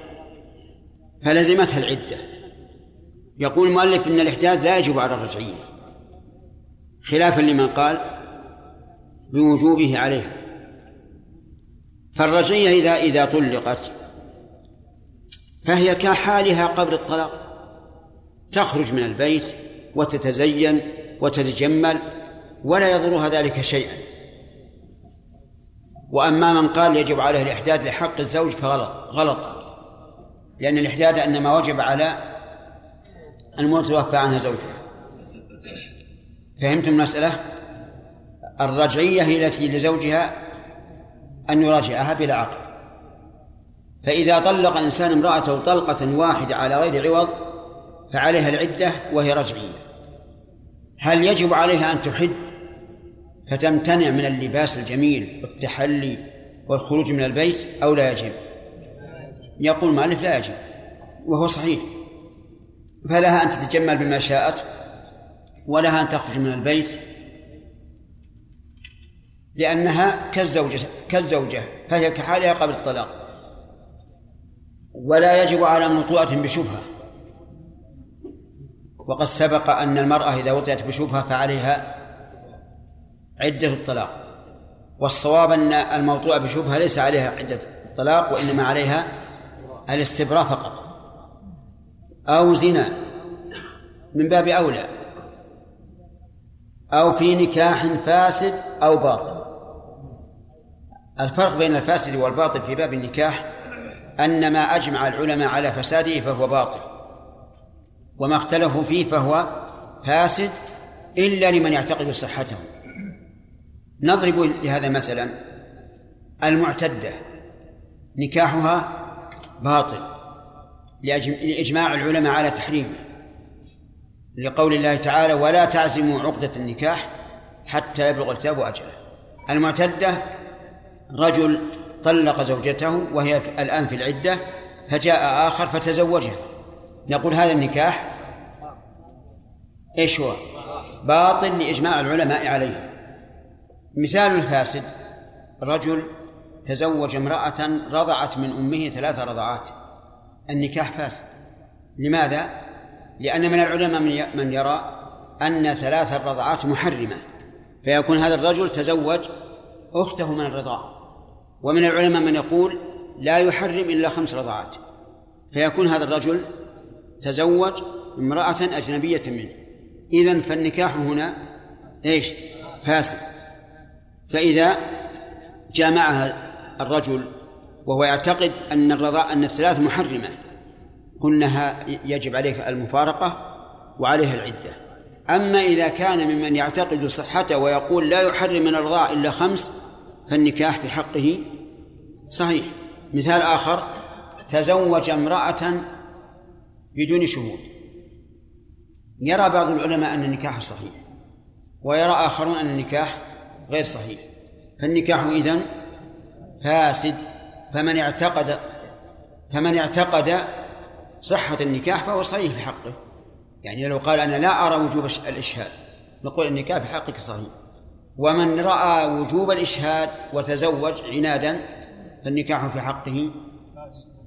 فلزمتها 1.24 1.78
العدة. 1.78 2.18
يقول 3.38 3.68
المؤلف 3.68 4.06
إن 4.06 4.20
الإحداث 4.20 4.64
لا 4.64 4.78
يجب 4.78 4.98
على 4.98 5.14
الرجعية 5.14 5.54
خلافا 7.02 7.40
لمن 7.40 7.66
قال 7.66 8.23
بوجوبه 9.32 9.98
عليها. 9.98 10.32
فالرجعية 12.16 12.80
إذا 12.80 12.96
إذا 12.96 13.24
طلقت 13.24 13.92
فهي 15.64 15.94
كحالها 15.94 16.66
قبل 16.66 16.94
الطلاق. 16.94 17.44
تخرج 18.52 18.92
من 18.92 19.02
البيت 19.02 19.56
وتتزين 19.94 20.80
وتتجمل 21.20 21.98
ولا 22.64 22.90
يضرها 22.96 23.28
ذلك 23.28 23.60
شيئا. 23.60 23.92
وأما 26.10 26.60
من 26.60 26.68
قال 26.68 26.96
يجب 26.96 27.20
عليه 27.20 27.42
الإحداد 27.42 27.82
لحق 27.82 28.20
الزوج 28.20 28.52
فغلط 28.52 28.90
غلط. 28.90 29.38
لأن 30.60 30.78
الإحداد 30.78 31.18
إنما 31.18 31.56
وجب 31.56 31.80
على 31.80 32.34
المتوفى 33.58 34.16
عنها 34.16 34.38
زوجها. 34.38 34.82
فهمتم 36.60 36.90
المسألة؟ 36.90 37.40
الرجعية 38.60 39.22
هي 39.22 39.46
التي 39.46 39.68
لزوجها 39.68 40.32
أن 41.50 41.62
يراجعها 41.62 42.14
بلا 42.14 42.34
عقد 42.34 42.64
فإذا 44.06 44.38
طلق 44.38 44.76
الإنسان 44.76 45.12
امرأته 45.12 45.58
طلقة 45.58 46.16
واحدة 46.16 46.56
على 46.56 46.80
غير 46.80 47.06
عوض 47.06 47.28
فعليها 48.12 48.48
العدة 48.48 48.92
وهي 49.12 49.32
رجعية. 49.32 49.84
هل 50.98 51.24
يجب 51.24 51.54
عليها 51.54 51.92
أن 51.92 52.02
تحد؟ 52.02 52.30
فتمتنع 53.50 54.10
من 54.10 54.24
اللباس 54.26 54.78
الجميل 54.78 55.40
والتحلي 55.42 56.18
والخروج 56.68 57.12
من 57.12 57.24
البيت 57.24 57.66
أو 57.82 57.94
لا 57.94 58.12
يجب؟ 58.12 58.32
يقول 59.60 59.92
مالك 59.92 60.22
لا 60.22 60.38
يجب 60.38 60.54
وهو 61.26 61.46
صحيح. 61.46 61.78
فلها 63.10 63.42
أن 63.42 63.48
تتجمل 63.48 63.98
بما 63.98 64.18
شاءت 64.18 64.64
ولها 65.66 66.02
أن 66.02 66.08
تخرج 66.08 66.38
من 66.38 66.52
البيت 66.52 66.88
لأنها 69.54 70.30
كالزوجة 70.30 70.86
كالزوجة 71.08 71.62
فهي 71.88 72.10
كحالها 72.10 72.52
قبل 72.52 72.72
الطلاق. 72.72 73.08
ولا 74.94 75.42
يجب 75.42 75.64
على 75.64 75.88
مطوءة 75.88 76.34
بشبهة. 76.34 76.80
وقد 78.98 79.24
سبق 79.24 79.70
أن 79.70 79.98
المرأة 79.98 80.34
إذا 80.34 80.52
وطئت 80.52 80.82
بشبهة 80.82 81.22
فعليها 81.22 81.94
عدة 83.40 83.68
الطلاق. 83.68 84.24
والصواب 84.98 85.52
أن 85.52 85.72
الموطوءة 85.72 86.38
بشبهة 86.38 86.78
ليس 86.78 86.98
عليها 86.98 87.30
عدة 87.30 87.58
الطلاق 87.84 88.32
وإنما 88.32 88.62
عليها 88.62 89.06
الاستبراء 89.90 90.44
فقط. 90.44 90.84
أو 92.28 92.54
زنا 92.54 92.88
من 94.14 94.28
باب 94.28 94.48
أولى. 94.48 95.03
أو 96.94 97.12
في 97.12 97.36
نكاح 97.36 97.86
فاسد 97.86 98.54
أو 98.82 98.96
باطل. 98.96 99.44
الفرق 101.20 101.56
بين 101.56 101.76
الفاسد 101.76 102.16
والباطل 102.16 102.62
في 102.62 102.74
باب 102.74 102.92
النكاح 102.92 103.52
أن 104.20 104.52
ما 104.52 104.76
أجمع 104.76 105.08
العلماء 105.08 105.48
على 105.48 105.72
فساده 105.72 106.20
فهو 106.20 106.48
باطل 106.48 106.80
وما 108.18 108.36
اختلفوا 108.36 108.82
فيه 108.82 109.08
فهو 109.08 109.46
فاسد 110.06 110.50
إلا 111.18 111.50
لمن 111.50 111.72
يعتقد 111.72 112.10
صحته. 112.10 112.56
نضرب 114.02 114.38
لهذا 114.38 114.88
مثلا 114.88 115.30
المعتدة. 116.44 117.12
نكاحها 118.16 118.88
باطل 119.62 120.00
لإجماع 121.02 121.94
العلماء 121.94 122.32
على 122.32 122.50
تحريمه. 122.50 122.94
لقول 124.38 124.74
الله 124.74 124.96
تعالى 124.96 125.34
ولا 125.34 125.64
تعزموا 125.64 126.20
عقدة 126.20 126.50
النكاح 126.56 127.08
حتى 127.66 128.10
يبلغ 128.10 128.30
الكتاب 128.30 128.60
أجله. 128.60 128.92
المعتدة 129.50 130.08
رجل 131.18 131.60
طلق 132.02 132.42
زوجته 132.42 133.14
وهي 133.14 133.36
الآن 133.36 133.86
في 133.86 133.94
العدة 133.94 134.38
فجاء 134.90 135.46
آخر 135.46 135.66
فتزوجها. 135.66 136.36
نقول 137.08 137.34
هذا 137.34 137.52
النكاح 137.52 138.14
إيش 139.98 140.20
هو؟ 140.20 140.32
باطل 141.04 141.58
لإجماع 141.58 142.00
العلماء 142.00 142.46
عليه. 142.46 142.90
مثال 143.96 144.32
الفاسد 144.32 144.82
رجل 145.62 146.02
تزوج 146.64 147.16
امرأة 147.16 147.88
رضعت 147.92 148.38
من 148.38 148.50
أمه 148.50 148.88
ثلاث 148.88 149.18
رضعات. 149.18 149.68
النكاح 150.50 150.92
فاسد. 150.92 151.24
لماذا؟ 151.98 152.63
لأن 153.20 153.50
من 153.50 153.60
العلماء 153.60 154.00
من 154.36 154.52
يرى 154.52 155.00
أن 155.42 155.74
ثلاث 155.74 156.12
الرضعات 156.12 156.66
محرمة 156.66 157.16
فيكون 157.84 158.18
هذا 158.18 158.34
الرجل 158.34 158.70
تزوج 158.70 159.20
أخته 159.94 160.32
من 160.32 160.46
الرضاعة 160.46 160.94
ومن 161.62 161.84
العلماء 161.84 162.22
من 162.22 162.34
يقول 162.34 162.78
لا 163.18 163.38
يحرم 163.38 163.90
إلا 163.90 164.08
خمس 164.08 164.34
رضعات 164.34 164.76
فيكون 165.52 165.86
هذا 165.86 166.04
الرجل 166.04 166.40
تزوج 167.22 167.82
امرأة 168.18 168.56
أجنبية 168.62 169.22
منه. 169.26 169.50
إذن 170.12 170.40
فالنكاح 170.40 170.96
هنا 170.96 171.34
إيش؟ 172.04 172.32
فاسد. 172.82 173.18
فإذا 174.30 174.76
جامعها 175.74 176.52
الرجل 176.80 177.20
وهو 177.86 178.04
يعتقد 178.04 178.52
أن 178.72 178.92
الرضاء 178.92 179.32
أن 179.32 179.44
الثلاث 179.44 179.80
محرمة 179.80 180.28
قلنا 181.20 181.76
يجب 182.04 182.36
عليه 182.36 182.68
المفارقة 182.68 183.56
وعليها 183.98 184.34
العدة. 184.34 184.84
أما 185.30 185.60
إذا 185.60 185.88
كان 185.88 186.34
ممن 186.34 186.56
يعتقد 186.56 187.06
صحته 187.06 187.58
ويقول 187.58 188.10
لا 188.10 188.20
يحرم 188.20 188.62
من 188.62 188.74
الرضاء 188.74 189.12
إلا 189.12 189.30
خمس 189.30 189.72
فالنكاح 190.30 190.84
بحقه 190.84 191.38
صحيح. 192.28 192.64
مثال 193.14 193.42
آخر 193.42 193.82
تزوج 194.48 195.10
امرأة 195.10 195.72
بدون 196.96 197.26
شهود. 197.26 197.58
يرى 199.20 199.50
بعض 199.50 199.70
العلماء 199.70 200.14
أن 200.14 200.24
النكاح 200.24 200.60
صحيح 200.60 200.92
ويرى 201.82 202.12
آخرون 202.12 202.56
أن 202.56 202.66
النكاح 202.66 203.22
غير 203.70 203.84
صحيح. 203.84 204.18
فالنكاح 204.80 205.24
إذن 205.24 205.60
فاسد. 206.64 207.14
فمن 207.74 207.98
اعتقد 207.98 208.58
فمن 209.52 209.78
اعتقد 209.78 210.38
صحة 211.24 211.56
النكاح 211.60 212.04
فهو 212.04 212.22
صحيح 212.22 212.52
في 212.52 212.60
حقه. 212.60 212.92
يعني 213.62 213.88
لو 213.88 213.98
قال 213.98 214.20
أنا 214.20 214.38
لا 214.38 214.66
أرى 214.66 214.84
وجوب 214.84 215.04
الإشهاد 215.28 215.70
نقول 216.24 216.46
النكاح 216.46 216.82
في 216.82 216.88
حقك 216.88 217.18
صحيح. 217.18 217.48
ومن 218.16 218.60
رأى 218.60 219.06
وجوب 219.20 219.50
الإشهاد 219.50 220.08
وتزوج 220.32 220.94
عنادا 221.04 221.60
فالنكاح 222.24 222.72
في 222.72 222.80
حقه 222.80 223.30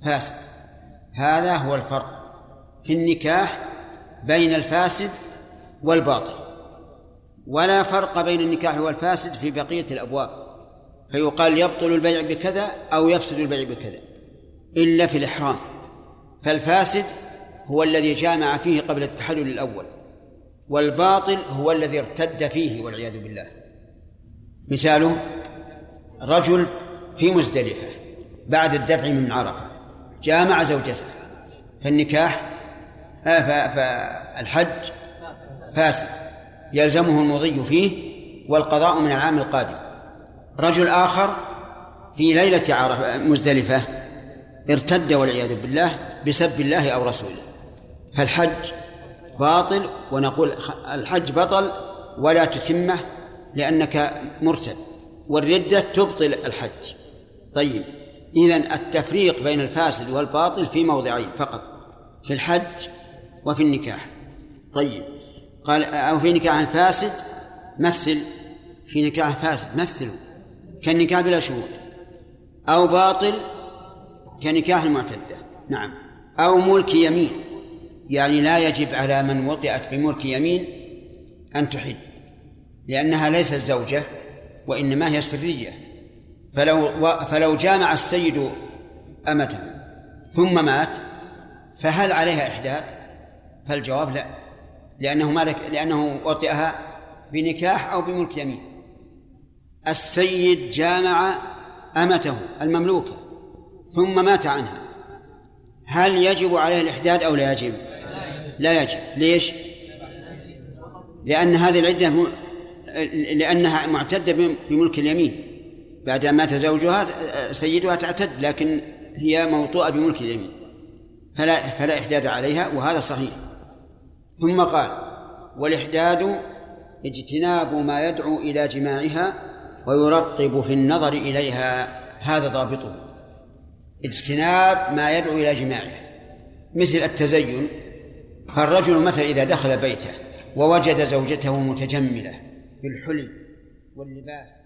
فاسد. 0.06 0.36
هذا 1.16 1.56
هو 1.56 1.76
الفرق 1.76 2.06
في 2.84 2.94
النكاح 2.94 3.68
بين 4.24 4.54
الفاسد 4.54 5.10
والباطل. 5.84 6.48
ولا 7.48 7.84
فرق 7.84 8.22
بين 8.22 8.40
النكاح 8.40 8.78
والفاسد 8.78 9.34
في 9.34 9.52
بقية 9.52 9.86
الأبواب. 9.92 10.30
فيقال 11.12 11.58
يبطل 11.58 11.86
البيع 11.86 12.22
بكذا 12.22 12.68
أو 12.94 13.10
يفسد 13.10 13.40
البيع 13.40 13.70
بكذا 13.70 14.00
إلا 14.78 15.08
في 15.08 15.18
الإحرام. 15.18 15.77
فالفاسد 16.44 17.06
هو 17.66 17.84
الذي 17.84 18.14
جامع 18.14 18.58
فيه 18.58 18.82
قبل 18.82 19.04
التحلل 19.04 19.48
الأول 19.48 19.86
والباطل 20.70 21.38
هو 21.50 21.72
الذي 21.72 22.00
ارتد 22.00 22.48
فيه 22.48 22.84
والعياذ 22.84 23.24
بالله. 23.24 23.48
مثاله 24.68 25.18
رجل 26.22 26.66
في 27.18 27.32
مزدلفة 27.32 27.88
بعد 28.48 28.74
الدفع 28.74 29.10
من 29.10 29.32
عرفة 29.32 29.68
جامع 30.24 30.64
زوجته 30.64 31.06
فالنكاح 31.84 32.42
آه، 33.26 33.68
فالحج 33.68 34.92
فاسد 35.76 36.08
يلزمه 36.74 37.22
المضي 37.22 37.66
فيه 37.66 38.18
والقضاء 38.50 39.00
من 39.00 39.12
العام 39.12 39.38
القادم. 39.38 39.76
رجل 40.60 40.88
آخر 40.88 41.36
في 42.18 42.34
ليلة 42.34 42.76
عرفة 42.76 43.18
مزدلفة 43.18 43.82
ارتد 44.70 45.14
والعياذ 45.14 45.62
بالله 45.62 45.98
بسب 46.28 46.62
الله 46.62 46.90
أو 46.90 47.04
رسوله. 47.04 47.42
فالحج 48.14 48.72
باطل 49.40 49.90
ونقول 50.12 50.52
الحج 50.94 51.32
بطل 51.32 51.72
ولا 52.20 52.46
تتمه 52.46 53.00
لأنك 53.56 54.22
مرتد 54.42 54.76
والردة 55.28 55.80
تبطل 55.80 56.34
الحج. 56.34 56.94
طيب 57.56 57.84
إذن 58.36 58.72
التفريق 58.72 59.44
بين 59.44 59.62
الفاسد 59.62 60.10
والباطل 60.10 60.66
في 60.66 60.84
موضعين 60.84 61.30
فقط 61.38 61.62
في 62.28 62.34
الحج 62.34 62.88
وفي 63.46 63.64
النكاح. 63.64 64.10
طيب 64.74 65.04
قال 65.66 65.84
أو 65.84 66.20
في 66.20 66.34
نكاح 66.34 66.64
فاسد 66.64 67.12
مثل 67.80 68.18
في 68.88 69.02
نكاح 69.02 69.36
فاسد 69.46 69.68
مثلوا 69.78 70.16
كالنكاح 70.84 71.22
بلا 71.22 71.40
شهود 71.40 71.70
أو 72.70 72.88
باطل 72.88 73.34
كنكاح 74.44 74.84
المعتدة. 74.84 75.38
نعم. 75.70 76.07
أو 76.40 76.58
ملك 76.58 76.96
يمين. 76.96 77.32
يعني 78.10 78.42
لا 78.42 78.60
يجب 78.60 78.88
على 78.94 79.24
من 79.24 79.48
وطئت 79.48 79.82
بملك 79.92 80.26
يمين 80.26 80.68
أن 81.56 81.70
تحل 81.70 81.96
لأنها 82.88 83.30
ليست 83.30 83.56
زوجة 83.56 84.04
وإنما 84.68 85.08
هي 85.08 85.22
سرية. 85.22 85.74
فلو 86.56 87.08
فلو 87.26 87.56
جامع 87.56 87.94
السيد 87.94 88.50
أمته 89.28 89.60
ثم 90.34 90.66
مات 90.66 90.98
فهل 91.80 92.12
عليها 92.12 92.48
إحداث؟ 92.48 92.84
فالجواب 93.68 94.10
لا 94.10 94.26
لأنه 95.00 95.32
مالك 95.32 95.58
لأنه 95.72 96.20
وطئها 96.26 96.76
بنكاح 97.34 97.94
أو 97.94 98.02
بملك 98.02 98.38
يمين. 98.38 98.60
السيد 99.88 100.70
جامع 100.70 101.36
أمته 101.98 102.36
المملوكة 102.62 103.18
ثم 103.96 104.26
مات 104.26 104.48
عنها. 104.48 104.87
هل 105.88 106.24
يجب 106.24 106.56
عليه 106.56 106.82
الإحداد 106.82 107.24
أو 107.24 107.36
لا 107.36 107.52
يجب؟ 107.52 107.74
لا 108.60 108.82
يجب. 108.82 108.98
ليش؟ 109.18 109.54
لأن 111.26 111.56
هذه 111.56 111.80
العدة 111.80 112.10
م... 112.10 112.28
لأنها 113.38 113.88
معتدة 113.88 114.34
بملك 114.70 115.00
اليمين. 115.00 115.44
بعد 116.06 116.26
أن 116.26 116.36
مات 116.36 116.54
زوجها 116.54 117.08
سيدها 117.54 117.96
تعتد 117.96 118.30
لكن 118.42 118.82
هي 119.16 119.48
موطوءة 119.48 119.90
بملك 119.90 120.22
اليمين. 120.22 120.52
فلا 121.38 121.68
فلا 121.68 122.00
إحداد 122.00 122.26
عليها 122.26 122.68
وهذا 122.76 123.00
صحيح. 123.00 123.30
ثم 124.42 124.62
قال 124.62 124.90
والإحداد 125.58 126.40
اجتناب 127.06 127.74
ما 127.74 128.08
يدعو 128.08 128.40
إلى 128.40 128.68
جماعها 128.68 129.34
ويرقب 129.88 130.62
في 130.62 130.74
النظر 130.74 131.14
إليها. 131.14 132.02
هذا 132.20 132.48
ضابطه. 132.48 133.07
اجتناب 134.06 134.96
ما 134.96 135.18
يدعو 135.18 135.38
إلى 135.38 135.54
جماعها 135.54 136.02
مثل 136.76 136.98
التزين 136.98 137.68
فالرجل 138.56 139.04
مثلا 139.04 139.26
إذا 139.26 139.44
دخل 139.44 139.78
بيته 139.78 140.10
ووجد 140.56 141.04
زوجته 141.04 141.60
متجملة 141.60 142.42
بالحلي 142.84 143.30
واللباس 143.96 144.57